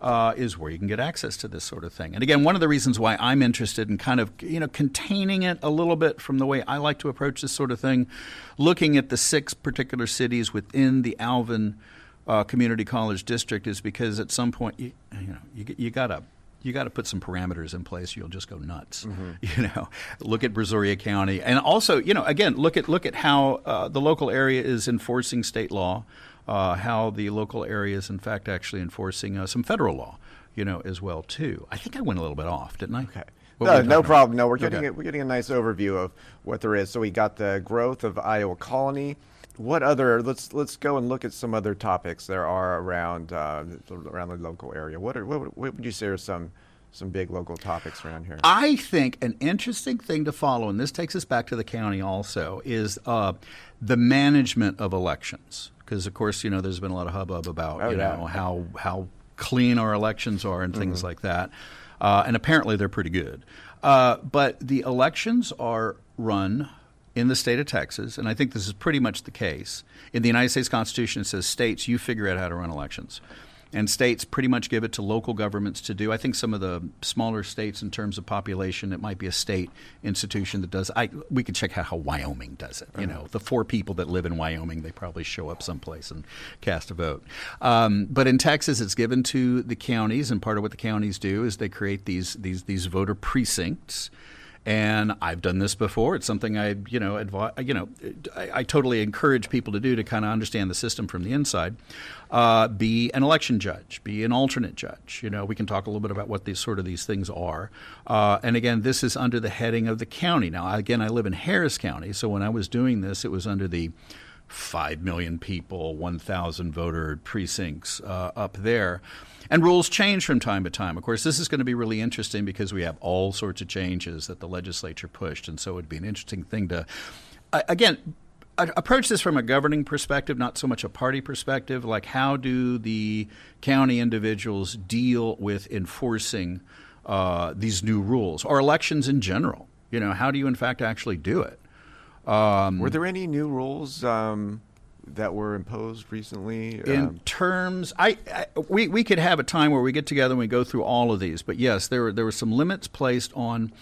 uh, 0.00 0.32
is 0.36 0.56
where 0.56 0.70
you 0.70 0.78
can 0.78 0.86
get 0.86 1.00
access 1.00 1.36
to 1.38 1.48
this 1.48 1.64
sort 1.64 1.84
of 1.84 1.92
thing. 1.92 2.14
And 2.14 2.22
again, 2.22 2.44
one 2.44 2.54
of 2.54 2.60
the 2.60 2.68
reasons 2.68 2.98
why 2.98 3.16
I'm 3.18 3.42
interested 3.42 3.90
in 3.90 3.98
kind 3.98 4.20
of 4.20 4.30
you 4.40 4.60
know 4.60 4.68
containing 4.68 5.42
it 5.42 5.58
a 5.62 5.70
little 5.70 5.96
bit 5.96 6.20
from 6.20 6.38
the 6.38 6.46
way 6.46 6.62
I 6.62 6.76
like 6.76 6.98
to 7.00 7.08
approach 7.08 7.42
this 7.42 7.52
sort 7.52 7.70
of 7.70 7.80
thing, 7.80 8.06
looking 8.56 8.96
at 8.96 9.08
the 9.08 9.16
six 9.16 9.54
particular 9.54 10.06
cities 10.06 10.52
within 10.52 11.02
the 11.02 11.16
Alvin 11.18 11.78
uh, 12.26 12.44
Community 12.44 12.84
College 12.84 13.24
District, 13.24 13.66
is 13.66 13.80
because 13.80 14.20
at 14.20 14.30
some 14.30 14.52
point 14.52 14.78
you, 14.78 14.92
you 15.20 15.26
know 15.26 15.38
you, 15.54 15.74
you 15.76 15.90
gotta 15.90 16.22
you 16.62 16.72
got 16.72 16.84
to 16.84 16.90
put 16.90 17.06
some 17.06 17.20
parameters 17.20 17.72
in 17.72 17.84
place. 17.84 18.16
You'll 18.16 18.28
just 18.28 18.48
go 18.48 18.58
nuts. 18.58 19.04
Mm-hmm. 19.04 19.30
You 19.56 19.68
know, 19.74 19.88
look 20.20 20.44
at 20.44 20.52
Brazoria 20.52 20.98
County, 20.98 21.42
and 21.42 21.58
also, 21.58 21.98
you 21.98 22.14
know, 22.14 22.24
again, 22.24 22.54
look 22.54 22.76
at 22.76 22.88
look 22.88 23.06
at 23.06 23.14
how 23.14 23.60
uh, 23.64 23.88
the 23.88 24.00
local 24.00 24.30
area 24.30 24.62
is 24.62 24.86
enforcing 24.86 25.42
state 25.42 25.70
law 25.70 26.04
uh, 26.48 26.74
how 26.74 27.10
the 27.10 27.30
local 27.30 27.64
area 27.64 27.96
is, 27.96 28.08
in 28.08 28.18
fact, 28.18 28.48
actually 28.48 28.80
enforcing 28.80 29.36
uh, 29.36 29.46
some 29.46 29.62
federal 29.62 29.96
law, 29.96 30.18
you 30.54 30.64
know, 30.64 30.80
as 30.84 31.02
well 31.02 31.22
too. 31.22 31.66
I 31.70 31.76
think 31.76 31.96
I 31.96 32.00
went 32.00 32.18
a 32.18 32.22
little 32.22 32.36
bit 32.36 32.46
off, 32.46 32.78
didn't 32.78 32.96
I? 32.96 33.02
Okay. 33.02 33.24
no, 33.60 33.82
no 33.82 34.02
problem. 34.02 34.36
No, 34.36 34.48
we're 34.48 34.56
getting 34.56 34.78
okay. 34.78 34.86
a, 34.88 34.92
we're 34.92 35.02
getting 35.02 35.20
a 35.20 35.26
nice 35.26 35.50
overview 35.50 35.96
of 35.96 36.12
what 36.44 36.60
there 36.60 36.74
is. 36.74 36.90
So 36.90 37.00
we 37.00 37.10
got 37.10 37.36
the 37.36 37.60
growth 37.64 38.02
of 38.02 38.18
Iowa 38.18 38.56
Colony. 38.56 39.16
What 39.56 39.82
other? 39.82 40.22
Let's 40.22 40.52
let's 40.52 40.76
go 40.76 40.96
and 40.96 41.08
look 41.08 41.24
at 41.24 41.32
some 41.32 41.52
other 41.52 41.74
topics 41.74 42.26
there 42.26 42.46
are 42.46 42.80
around 42.80 43.32
uh, 43.32 43.64
around 43.90 44.28
the 44.28 44.36
local 44.36 44.72
area. 44.74 44.98
What 44.98 45.16
are 45.16 45.26
what, 45.26 45.58
what 45.58 45.74
would 45.74 45.84
you 45.84 45.90
say 45.90 46.06
are 46.06 46.16
some 46.16 46.52
some 46.92 47.10
big 47.10 47.30
local 47.30 47.56
topics 47.56 48.04
around 48.04 48.26
here? 48.26 48.38
I 48.44 48.76
think 48.76 49.18
an 49.22 49.36
interesting 49.40 49.98
thing 49.98 50.24
to 50.24 50.32
follow, 50.32 50.68
and 50.68 50.78
this 50.78 50.92
takes 50.92 51.16
us 51.16 51.24
back 51.24 51.48
to 51.48 51.56
the 51.56 51.64
county 51.64 52.00
also, 52.00 52.62
is 52.64 53.00
uh, 53.04 53.32
the 53.82 53.96
management 53.96 54.80
of 54.80 54.92
elections 54.92 55.72
because 55.88 56.06
of 56.06 56.12
course 56.12 56.44
you 56.44 56.50
know 56.50 56.60
there's 56.60 56.80
been 56.80 56.90
a 56.90 56.94
lot 56.94 57.06
of 57.06 57.14
hubbub 57.14 57.48
about 57.48 57.80
oh, 57.80 57.90
you 57.90 57.96
know 57.96 58.26
how 58.26 58.64
how 58.76 59.08
clean 59.36 59.78
our 59.78 59.94
elections 59.94 60.44
are 60.44 60.62
and 60.62 60.76
things 60.76 60.98
mm-hmm. 60.98 61.06
like 61.06 61.22
that, 61.22 61.50
uh, 62.00 62.24
and 62.26 62.36
apparently 62.36 62.76
they're 62.76 62.88
pretty 62.88 63.10
good. 63.10 63.44
Uh, 63.82 64.16
but 64.16 64.58
the 64.60 64.80
elections 64.80 65.52
are 65.58 65.96
run 66.18 66.68
in 67.14 67.28
the 67.28 67.36
state 67.36 67.58
of 67.58 67.66
Texas, 67.66 68.18
and 68.18 68.28
I 68.28 68.34
think 68.34 68.52
this 68.52 68.66
is 68.66 68.72
pretty 68.72 69.00
much 69.00 69.22
the 69.22 69.30
case. 69.30 69.82
In 70.12 70.22
the 70.22 70.28
United 70.28 70.50
States 70.50 70.68
Constitution, 70.68 71.22
it 71.22 71.26
says 71.26 71.46
states 71.46 71.88
you 71.88 71.96
figure 71.98 72.28
out 72.28 72.36
how 72.36 72.48
to 72.48 72.54
run 72.54 72.70
elections 72.70 73.20
and 73.72 73.88
states 73.90 74.24
pretty 74.24 74.48
much 74.48 74.70
give 74.70 74.84
it 74.84 74.92
to 74.92 75.02
local 75.02 75.34
governments 75.34 75.80
to 75.82 75.94
do. 75.94 76.10
I 76.12 76.16
think 76.16 76.34
some 76.34 76.54
of 76.54 76.60
the 76.60 76.82
smaller 77.02 77.42
states, 77.42 77.82
in 77.82 77.90
terms 77.90 78.18
of 78.18 78.24
population, 78.26 78.92
it 78.92 79.00
might 79.00 79.18
be 79.18 79.26
a 79.26 79.32
state 79.32 79.70
institution 80.02 80.60
that 80.62 80.70
does. 80.70 80.90
I 80.96 81.10
we 81.30 81.44
could 81.44 81.54
check 81.54 81.76
out 81.76 81.86
how 81.86 81.96
Wyoming 81.96 82.54
does 82.54 82.82
it. 82.82 82.88
You 82.98 83.06
know, 83.06 83.26
the 83.30 83.40
four 83.40 83.64
people 83.64 83.94
that 83.96 84.08
live 84.08 84.26
in 84.26 84.36
Wyoming, 84.36 84.82
they 84.82 84.92
probably 84.92 85.24
show 85.24 85.48
up 85.50 85.62
someplace 85.62 86.10
and 86.10 86.24
cast 86.60 86.90
a 86.90 86.94
vote. 86.94 87.24
Um, 87.60 88.06
but 88.10 88.26
in 88.26 88.38
Texas, 88.38 88.80
it's 88.80 88.94
given 88.94 89.22
to 89.24 89.62
the 89.62 89.76
counties, 89.76 90.30
and 90.30 90.40
part 90.40 90.56
of 90.56 90.62
what 90.62 90.70
the 90.70 90.76
counties 90.76 91.18
do 91.18 91.44
is 91.44 91.58
they 91.58 91.68
create 91.68 92.06
these 92.06 92.34
these 92.34 92.64
these 92.64 92.86
voter 92.86 93.14
precincts 93.14 94.10
and 94.66 95.14
I've 95.22 95.40
done 95.40 95.58
this 95.58 95.74
before. 95.74 96.14
It's 96.14 96.26
something 96.26 96.58
I, 96.58 96.76
you 96.88 97.00
know, 97.00 97.18
you 97.58 97.74
know, 97.74 97.88
I, 98.36 98.50
I, 98.54 98.62
totally 98.62 99.00
encourage 99.02 99.48
people 99.48 99.72
to 99.72 99.80
do 99.80 99.96
to 99.96 100.04
kind 100.04 100.24
of 100.24 100.30
understand 100.30 100.70
the 100.70 100.74
system 100.74 101.08
from 101.08 101.24
the 101.24 101.32
inside. 101.32 101.76
Uh, 102.30 102.68
be 102.68 103.10
an 103.12 103.22
election 103.22 103.60
judge, 103.60 104.02
be 104.04 104.24
an 104.24 104.32
alternate 104.32 104.74
judge. 104.74 105.20
You 105.22 105.30
know, 105.30 105.44
we 105.44 105.54
can 105.54 105.64
talk 105.64 105.86
a 105.86 105.90
little 105.90 106.00
bit 106.00 106.10
about 106.10 106.28
what 106.28 106.44
these 106.44 106.58
sort 106.58 106.78
of 106.78 106.84
these 106.84 107.06
things 107.06 107.30
are. 107.30 107.70
Uh, 108.06 108.38
and 108.42 108.56
again, 108.56 108.82
this 108.82 109.02
is 109.02 109.16
under 109.16 109.40
the 109.40 109.48
heading 109.48 109.88
of 109.88 109.98
the 109.98 110.06
county. 110.06 110.50
Now, 110.50 110.74
again, 110.74 111.00
I 111.00 111.08
live 111.08 111.24
in 111.24 111.32
Harris 111.32 111.78
County, 111.78 112.12
so 112.12 112.28
when 112.28 112.42
I 112.42 112.50
was 112.50 112.68
doing 112.68 113.00
this, 113.00 113.24
it 113.24 113.30
was 113.30 113.46
under 113.46 113.66
the 113.66 113.90
5 114.48 115.02
million 115.02 115.38
people, 115.38 115.94
1,000 115.96 116.72
voter 116.72 117.20
precincts 117.22 118.00
uh, 118.00 118.32
up 118.34 118.56
there. 118.56 119.00
And 119.50 119.62
rules 119.62 119.88
change 119.88 120.26
from 120.26 120.40
time 120.40 120.64
to 120.64 120.70
time. 120.70 120.96
Of 120.96 121.04
course, 121.04 121.22
this 121.22 121.38
is 121.38 121.48
going 121.48 121.60
to 121.60 121.64
be 121.64 121.74
really 121.74 122.00
interesting 122.00 122.44
because 122.44 122.72
we 122.72 122.82
have 122.82 122.96
all 123.00 123.32
sorts 123.32 123.60
of 123.60 123.68
changes 123.68 124.26
that 124.26 124.40
the 124.40 124.48
legislature 124.48 125.08
pushed. 125.08 125.48
And 125.48 125.58
so 125.58 125.72
it 125.72 125.74
would 125.74 125.88
be 125.88 125.96
an 125.96 126.04
interesting 126.04 126.42
thing 126.42 126.68
to, 126.68 126.86
uh, 127.52 127.62
again, 127.68 128.14
approach 128.58 129.08
this 129.08 129.20
from 129.20 129.36
a 129.36 129.42
governing 129.42 129.84
perspective, 129.84 130.36
not 130.36 130.58
so 130.58 130.66
much 130.66 130.84
a 130.84 130.88
party 130.88 131.20
perspective. 131.20 131.84
Like, 131.84 132.06
how 132.06 132.36
do 132.36 132.78
the 132.78 133.28
county 133.60 134.00
individuals 134.00 134.74
deal 134.74 135.36
with 135.36 135.70
enforcing 135.70 136.60
uh, 137.06 137.54
these 137.56 137.82
new 137.82 138.00
rules 138.00 138.44
or 138.44 138.58
elections 138.58 139.08
in 139.08 139.20
general? 139.20 139.68
You 139.90 140.00
know, 140.00 140.12
how 140.12 140.30
do 140.30 140.38
you, 140.38 140.46
in 140.46 140.54
fact, 140.54 140.82
actually 140.82 141.16
do 141.16 141.40
it? 141.40 141.58
Um, 142.28 142.78
were 142.78 142.90
there 142.90 143.06
any 143.06 143.26
new 143.26 143.48
rules 143.48 144.04
um, 144.04 144.60
that 145.06 145.32
were 145.32 145.54
imposed 145.54 146.12
recently? 146.12 146.80
In 146.86 147.00
um, 147.00 147.20
terms, 147.24 147.94
I, 147.98 148.18
I, 148.32 148.46
we 148.68 148.86
we 148.86 149.02
could 149.02 149.18
have 149.18 149.40
a 149.40 149.44
time 149.44 149.72
where 149.72 149.80
we 149.80 149.92
get 149.92 150.06
together 150.06 150.32
and 150.32 150.38
we 150.38 150.46
go 150.46 150.62
through 150.62 150.84
all 150.84 151.10
of 151.10 151.20
these. 151.20 151.40
But 151.40 151.56
yes, 151.58 151.88
there 151.88 152.02
were 152.02 152.12
there 152.12 152.26
were 152.26 152.32
some 152.32 152.52
limits 152.52 152.86
placed 152.86 153.32
on 153.34 153.72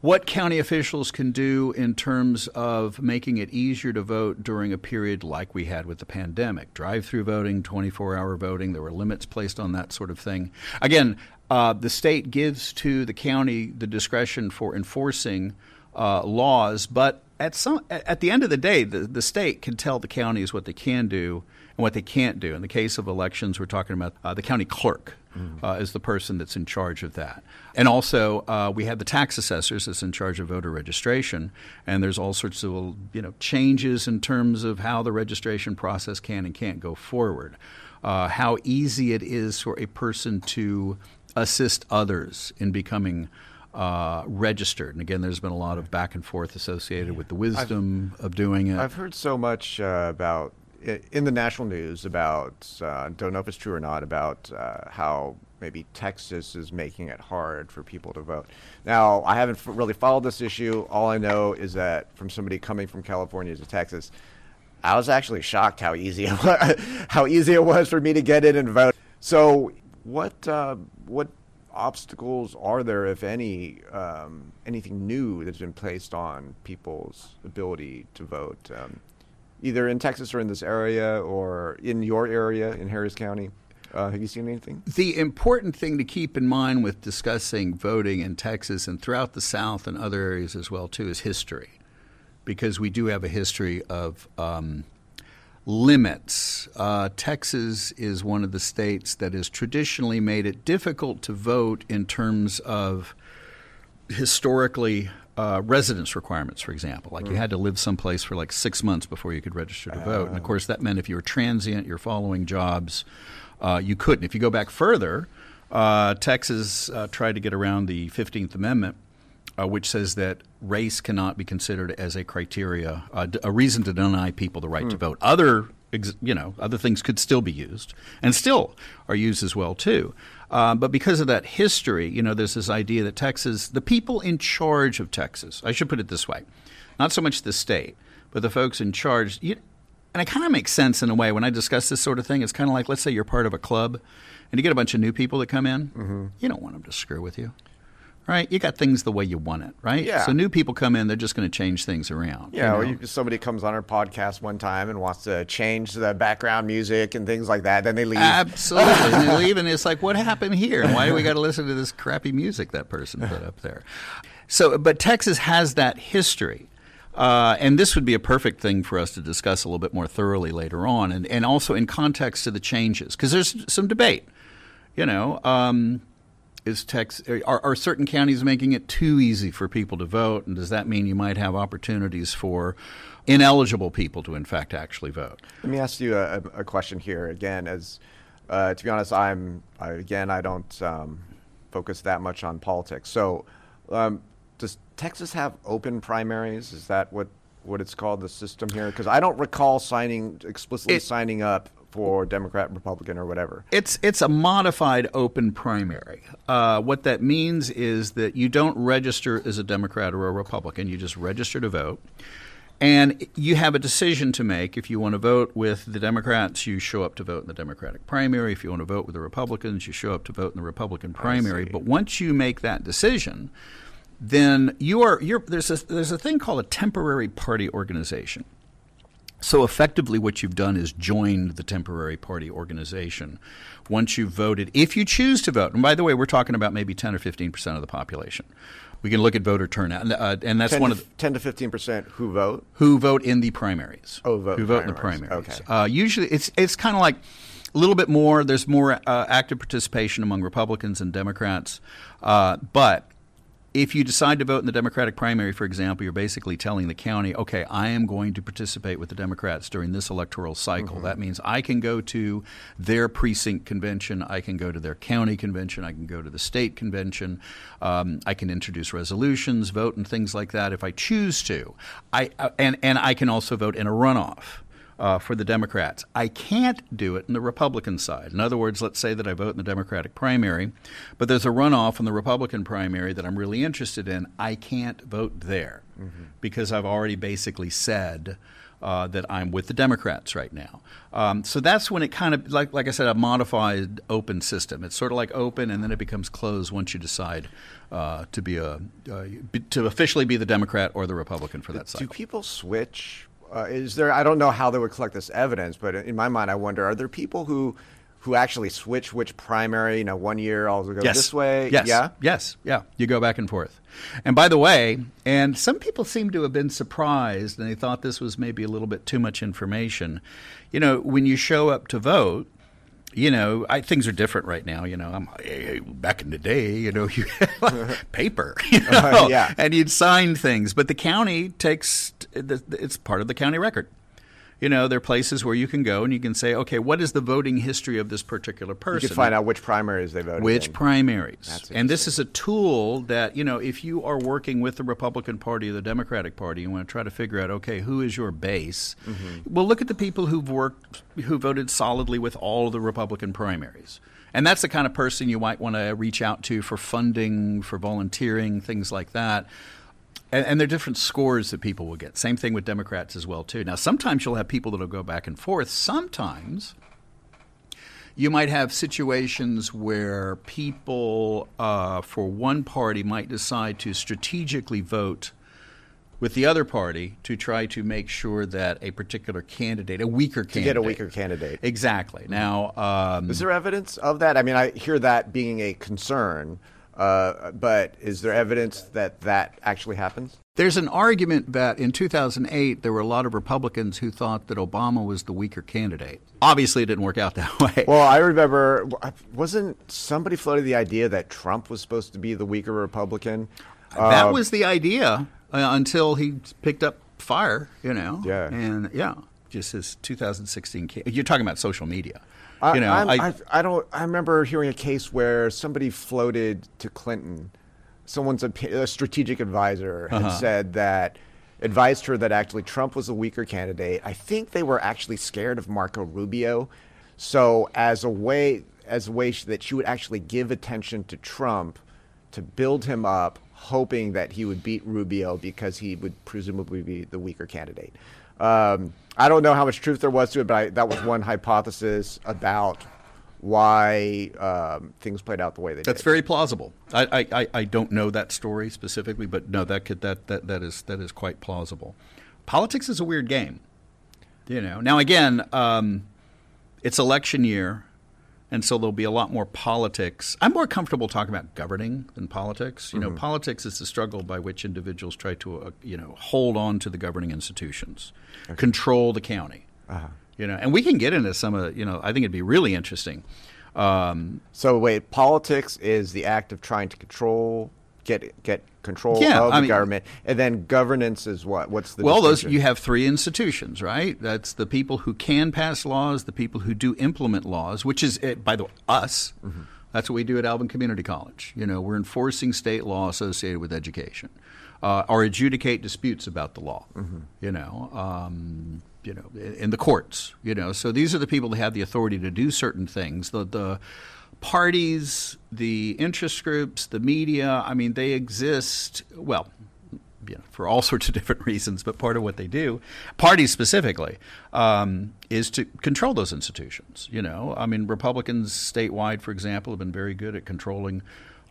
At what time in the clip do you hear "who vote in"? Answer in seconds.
242.74-243.40, 244.60-244.86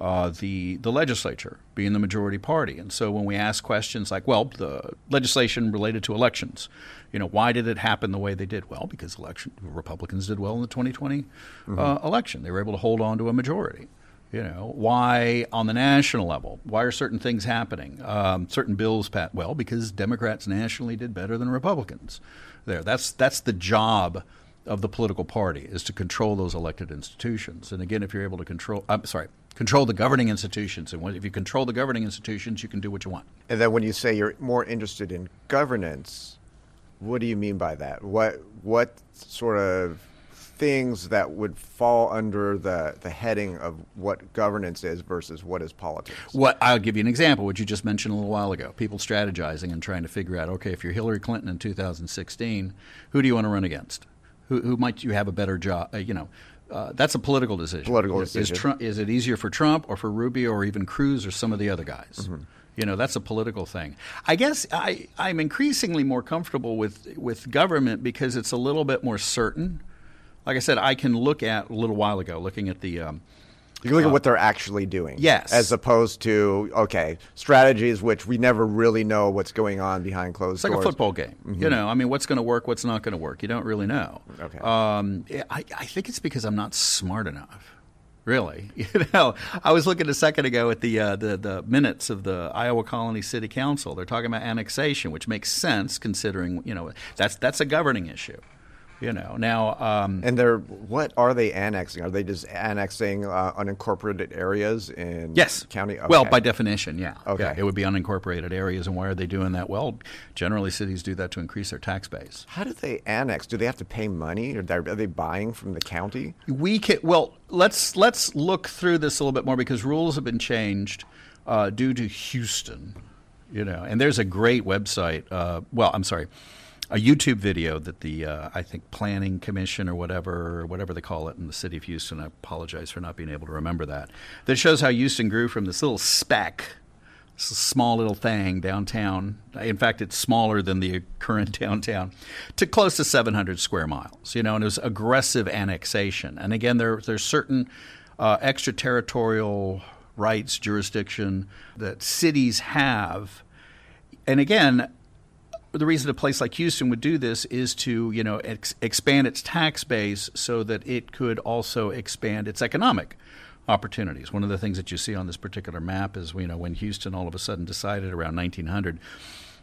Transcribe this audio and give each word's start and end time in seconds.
uh, 0.02 0.30
the 0.30 0.78
the 0.78 0.92
legislature, 0.92 1.60
being 1.76 1.94
the 1.94 2.00
majority 2.00 2.40
party. 2.40 2.80
And 2.80 2.92
so 2.92 3.12
when 3.12 3.24
we 3.24 3.36
ask 3.36 3.64
questions 3.64 4.10
like, 4.10 4.28
well, 4.28 4.46
the 4.46 4.94
legislation 5.12 5.72
related 5.72 6.02
to 6.06 6.16
elections, 6.16 6.70
you 7.12 7.20
know, 7.20 7.28
why 7.28 7.52
did 7.52 7.68
it 7.68 7.78
happen 7.78 8.12
the 8.12 8.18
way 8.18 8.34
they 8.34 8.48
did? 8.48 8.68
Well, 8.68 8.88
because 8.90 9.20
election 9.20 9.52
Republicans 9.62 10.26
did 10.26 10.40
well 10.40 10.56
in 10.56 10.62
the 10.62 10.68
2020 10.68 11.26
uh, 11.78 12.00
election. 12.04 12.42
They 12.42 12.50
were 12.50 12.60
able 12.60 12.74
to 12.74 12.80
hold 12.80 13.00
on 13.00 13.20
to 13.20 13.30
a 13.30 13.34
majority. 13.34 13.88
You 14.32 14.44
know, 14.44 14.72
why 14.76 15.46
on 15.52 15.68
the 15.68 15.74
national 15.74 16.26
level? 16.26 16.60
Why 16.64 16.84
are 16.84 16.92
certain 16.92 17.20
things 17.20 17.44
happening? 17.44 18.02
Um, 18.04 18.50
certain 18.50 18.76
bills 18.76 19.08
passed 19.08 19.36
well 19.36 19.54
because 19.54 19.92
Democrats 19.92 20.48
nationally 20.48 20.96
did 20.96 21.14
better 21.14 21.38
than 21.38 21.50
Republicans. 21.50 22.22
There, 22.66 22.82
that's 22.82 23.12
that's 23.12 23.42
the 23.42 23.54
job 23.54 24.24
of 24.66 24.82
the 24.82 24.90
political 24.90 25.26
party 25.26 25.68
is 25.72 25.84
to 25.84 25.94
control 25.94 26.36
those 26.36 26.54
elected 26.54 26.92
institutions. 26.92 27.72
And 27.72 27.82
again, 27.82 28.04
if 28.04 28.14
you're 28.14 28.24
able 28.24 28.38
to 28.38 28.46
control, 28.46 28.84
I'm 28.88 29.06
sorry, 29.06 29.28
control 29.56 29.86
the 29.86 29.94
governing 29.94 30.30
institutions, 30.30 30.94
and 30.94 31.16
if 31.16 31.24
you 31.24 31.32
control 31.32 31.66
the 31.66 31.74
governing 31.74 32.04
institutions, 32.04 32.64
you 32.64 32.70
can 32.70 32.80
do 32.80 32.92
what 32.92 33.06
you 33.06 33.12
want. 33.12 33.26
And 33.50 33.60
then 33.60 33.72
when 33.72 33.84
you 33.84 33.94
say 33.94 34.14
you're 34.14 34.36
more 34.40 34.64
interested 34.66 35.12
in 35.12 35.30
governance, 35.48 36.38
what 37.00 37.22
do 37.22 37.28
you 37.28 37.36
mean 37.36 37.58
by 37.58 37.76
that? 37.76 38.04
What 38.04 38.42
what 38.62 38.94
sort 39.14 39.58
of 39.58 40.00
things 40.62 41.10
that 41.10 41.32
would 41.32 41.58
fall 41.58 42.14
under 42.14 42.56
the, 42.56 42.96
the 43.02 43.10
heading 43.10 43.58
of 43.58 43.76
what 43.96 44.32
governance 44.34 44.84
is 44.84 45.02
versus 45.02 45.44
what 45.44 45.60
is 45.60 45.74
politics? 45.74 46.16
What 46.34 46.56
I'll 46.62 46.78
give 46.78 46.96
you 46.96 47.02
an 47.02 47.08
example, 47.08 47.46
what 47.46 47.58
you 47.58 47.66
just 47.66 47.84
mentioned 47.84 48.14
a 48.14 48.16
little 48.16 48.30
while 48.30 48.52
ago. 48.52 48.72
People 48.78 49.00
strategizing 49.00 49.74
and 49.74 49.82
trying 49.82 50.04
to 50.04 50.08
figure 50.08 50.38
out, 50.38 50.50
okay, 50.50 50.72
if 50.72 50.84
you're 50.84 50.94
Hillary 50.94 51.20
Clinton 51.20 51.50
in 51.50 51.58
2016, 51.58 52.74
who 53.10 53.22
do 53.24 53.28
you 53.28 53.34
want 53.34 53.46
to 53.46 53.50
run 53.50 53.64
against? 53.64 54.06
Who, 54.52 54.60
who 54.60 54.76
might 54.76 55.02
you 55.02 55.12
have 55.12 55.30
a 55.30 55.32
better 55.32 55.58
job? 55.58 55.92
Uh, 55.94 56.00
you 56.00 56.14
know, 56.14 56.28
uh, 56.70 56.92
that's 56.94 57.16
a 57.16 57.20
political 57.20 57.56
decision. 57.56 57.86
Political 57.86 58.20
Is- 58.20 58.34
decision. 58.34 58.54
Is, 58.54 58.60
Trump, 58.60 58.82
is 58.82 58.98
it 58.98 59.10
easier 59.10 59.38
for 59.38 59.50
Trump 59.50 59.86
or 59.88 59.96
for 59.96 60.12
Rubio 60.12 60.52
or 60.52 60.66
even 60.66 60.86
Cruz 60.86 61.26
or 61.26 61.32
some 61.32 61.54
of 61.54 61.60
the 61.60 61.70
other 61.70 61.86
guys? 61.86 62.28
Mm-hmm. 62.28 62.44
You 62.76 62.86
know, 62.86 62.98
that's 62.98 63.16
a 63.16 63.22
political 63.22 63.66
thing. 63.66 63.96
I 64.28 64.36
guess 64.36 64.68
I, 64.70 65.08
I'm 65.18 65.40
increasingly 65.40 66.04
more 66.04 66.22
comfortable 66.22 66.76
with 66.76 67.18
with 67.18 67.50
government 67.50 68.04
because 68.04 68.36
it's 68.36 68.52
a 68.52 68.58
little 68.58 68.84
bit 68.84 69.06
more 69.06 69.18
certain. 69.18 69.82
Like 70.46 70.58
I 70.58 70.60
said, 70.60 70.78
I 70.78 70.96
can 70.96 71.16
look 71.16 71.44
at 71.44 71.70
a 71.70 71.74
little 71.74 71.96
while 71.96 72.20
ago, 72.20 72.38
looking 72.38 72.68
at 72.68 72.82
the. 72.82 73.00
Um, 73.00 73.22
You 73.84 73.90
can 73.90 73.98
look 73.98 74.06
at 74.06 74.12
what 74.12 74.24
they're 74.24 74.38
actually 74.38 74.86
doing. 74.86 75.16
yes. 75.20 75.52
As 75.52 75.72
opposed 75.72 76.22
to, 76.22 76.70
okay, 76.74 77.18
strategies 77.36 78.02
which 78.02 78.28
we 78.28 78.38
never 78.38 78.66
really 78.66 79.04
know 79.04 79.30
what's 79.30 79.52
going 79.52 79.80
on 79.80 80.04
behind 80.04 80.34
closed 80.36 80.56
It's 80.58 80.64
like 80.64 80.74
doors. 80.74 80.86
a 80.86 80.88
football 80.90 81.12
game. 81.12 81.36
You 81.58 81.70
know, 81.70 81.88
I 81.88 81.94
mean, 81.96 82.10
what's 82.10 82.26
going 82.26 82.38
to 82.38 82.44
work, 82.44 82.68
what's 82.68 82.86
not 82.86 83.02
going 83.02 83.14
to 83.14 83.18
work. 83.18 83.42
You 83.42 83.48
don't 83.48 83.66
really 83.66 83.88
know. 83.88 84.22
Okay. 84.40 84.60
Um, 84.60 85.26
I, 85.50 85.66
I 85.78 85.86
think 85.86 86.10
it's 86.10 86.20
because 86.20 86.46
I'm 86.46 86.56
not 86.56 86.74
smart 86.74 87.28
enough. 87.28 87.76
Really, 88.24 88.70
you 88.76 88.86
know, 89.16 89.34
I 89.64 89.72
was 89.72 89.88
looking 89.88 90.08
a 90.08 90.14
second 90.14 90.46
ago 90.46 90.70
at 90.70 90.82
the 90.82 91.00
uh, 91.00 91.16
the 91.16 91.38
the 91.38 91.64
minutes 91.64 92.12
of 92.12 92.22
the 92.22 92.52
Iowa 92.54 92.84
Colony 92.84 93.24
City 93.24 93.48
Council. 93.48 93.96
They're 93.96 94.06
talking 94.06 94.28
about 94.28 94.44
annexation, 94.44 95.10
which 95.10 95.28
makes 95.28 95.52
sense 95.52 95.98
considering 95.98 96.62
you 96.64 96.76
know 96.76 96.92
that's 97.16 97.36
that's 97.38 97.60
a 97.60 97.66
governing 97.66 98.06
issue. 98.06 98.40
You 99.02 99.12
know, 99.14 99.36
now 99.38 99.74
um, 99.80 100.22
And 100.24 100.38
they're 100.38 100.60
what 100.60 101.12
are 101.18 101.34
they 101.34 101.52
annexing? 101.52 102.04
Are 102.04 102.10
they 102.12 102.24
just 102.24 102.46
annexing 102.48 103.26
uh, 103.26 103.52
unincorporated 103.54 104.38
areas 104.38 104.92
in 104.92 105.34
Yes. 105.36 105.66
county? 105.70 105.98
Well, 106.08 106.24
by 106.26 106.40
definition, 106.40 107.00
yeah. 107.00 107.16
Okay. 107.26 107.44
Yeah, 107.44 107.56
it 107.58 107.64
would 107.64 107.74
be 107.74 107.82
unincorporated 107.82 108.54
areas. 108.54 108.86
And 108.86 108.96
why 108.96 109.08
are 109.08 109.16
they 109.16 109.26
doing 109.26 109.54
that? 109.54 109.70
Well, 109.72 109.98
generally 110.36 110.70
cities 110.70 111.02
do 111.02 111.16
that 111.16 111.32
to 111.32 111.40
increase 111.40 111.72
their 111.72 111.80
tax 111.80 112.08
base. 112.08 112.46
How 112.50 112.64
do 112.64 112.74
they 112.74 113.02
annex? 113.08 113.48
Do 113.48 113.58
they 113.58 113.66
have 113.66 113.78
to 113.78 113.86
pay 113.86 114.08
money, 114.08 114.56
or 114.56 114.64
are 114.70 114.82
they 114.96 115.08
buying 115.08 115.52
from 115.52 115.74
the 115.74 115.82
county? 115.82 116.36
We 116.48 116.78
can 116.78 117.00
well 117.02 117.34
let's 117.50 117.96
let's 117.96 118.36
look 118.36 118.68
through 118.70 119.00
this 119.00 119.20
a 119.20 119.24
little 119.24 119.32
bit 119.34 119.46
more 119.46 119.58
because 119.58 119.84
rules 119.84 120.14
have 120.16 120.24
been 120.24 120.40
changed 120.40 121.06
uh, 121.48 121.72
due 121.72 121.94
to 121.96 122.08
Houston, 122.08 122.96
you 123.52 123.66
know. 123.66 123.84
And 123.88 124.00
there's 124.00 124.20
a 124.20 124.24
great 124.24 124.64
website. 124.64 125.24
Uh, 125.32 125.62
well, 125.74 125.90
I'm 125.94 126.04
sorry, 126.04 126.28
a 126.92 126.98
YouTube 126.98 127.38
video 127.38 127.80
that 127.80 128.02
the 128.02 128.26
uh, 128.26 128.50
I 128.54 128.62
think 128.62 128.92
Planning 128.92 129.40
Commission 129.40 129.88
or 129.88 129.96
whatever 129.96 130.66
whatever 130.66 130.94
they 130.94 131.02
call 131.02 131.30
it 131.30 131.38
in 131.38 131.48
the 131.48 131.54
city 131.54 131.78
of 131.78 131.84
Houston. 131.84 132.20
I 132.20 132.28
apologize 132.28 132.92
for 132.92 133.00
not 133.00 133.16
being 133.16 133.30
able 133.30 133.48
to 133.48 133.54
remember 133.54 133.86
that. 133.86 134.10
That 134.46 134.58
shows 134.58 134.82
how 134.82 134.90
Houston 134.90 135.30
grew 135.30 135.48
from 135.48 135.66
this 135.66 135.82
little 135.82 135.98
speck 135.98 136.76
a 137.38 137.44
small 137.44 137.98
little 137.98 138.14
thing 138.14 138.60
downtown. 138.60 139.40
In 139.60 139.76
fact, 139.76 140.00
it's 140.00 140.16
smaller 140.16 140.62
than 140.62 140.80
the 140.80 141.02
current 141.18 141.58
downtown, 141.60 142.12
to 142.58 142.68
close 142.68 142.98
to 142.98 143.04
700 143.04 143.60
square 143.60 143.88
miles. 143.88 144.36
You 144.36 144.44
know, 144.44 144.56
and 144.56 144.64
it 144.64 144.66
was 144.66 144.78
aggressive 144.78 145.48
annexation. 145.48 146.38
And 146.38 146.54
again, 146.54 146.78
there 146.78 147.02
there's 147.04 147.24
certain 147.24 147.70
uh, 148.20 148.38
extraterritorial 148.42 149.82
rights, 150.18 150.60
jurisdiction 150.60 151.48
that 151.78 152.04
cities 152.04 152.60
have 152.60 153.44
and 154.28 154.40
again, 154.40 154.92
the 155.72 155.86
reason 155.86 156.10
a 156.10 156.14
place 156.14 156.42
like 156.42 156.56
Houston 156.56 156.90
would 156.90 157.02
do 157.02 157.18
this 157.18 157.46
is 157.46 157.74
to 157.76 158.12
you 158.12 158.24
know 158.24 158.38
ex- 158.40 158.76
expand 158.82 159.28
its 159.28 159.42
tax 159.42 159.84
base 159.84 160.30
so 160.34 160.64
that 160.64 160.86
it 160.88 161.12
could 161.12 161.40
also 161.40 161.90
expand 161.90 162.48
its 162.48 162.62
economic 162.62 163.18
opportunities. 163.68 164.34
One 164.34 164.44
of 164.44 164.50
the 164.50 164.58
things 164.58 164.78
that 164.78 164.92
you 164.92 164.98
see 164.98 165.16
on 165.16 165.28
this 165.28 165.38
particular 165.38 165.80
map 165.80 166.18
is 166.18 166.34
you 166.34 166.48
know 166.48 166.58
when 166.58 166.74
Houston 166.76 167.16
all 167.16 167.28
of 167.28 167.36
a 167.36 167.40
sudden 167.40 167.66
decided 167.66 168.12
around 168.12 168.36
1900 168.36 169.00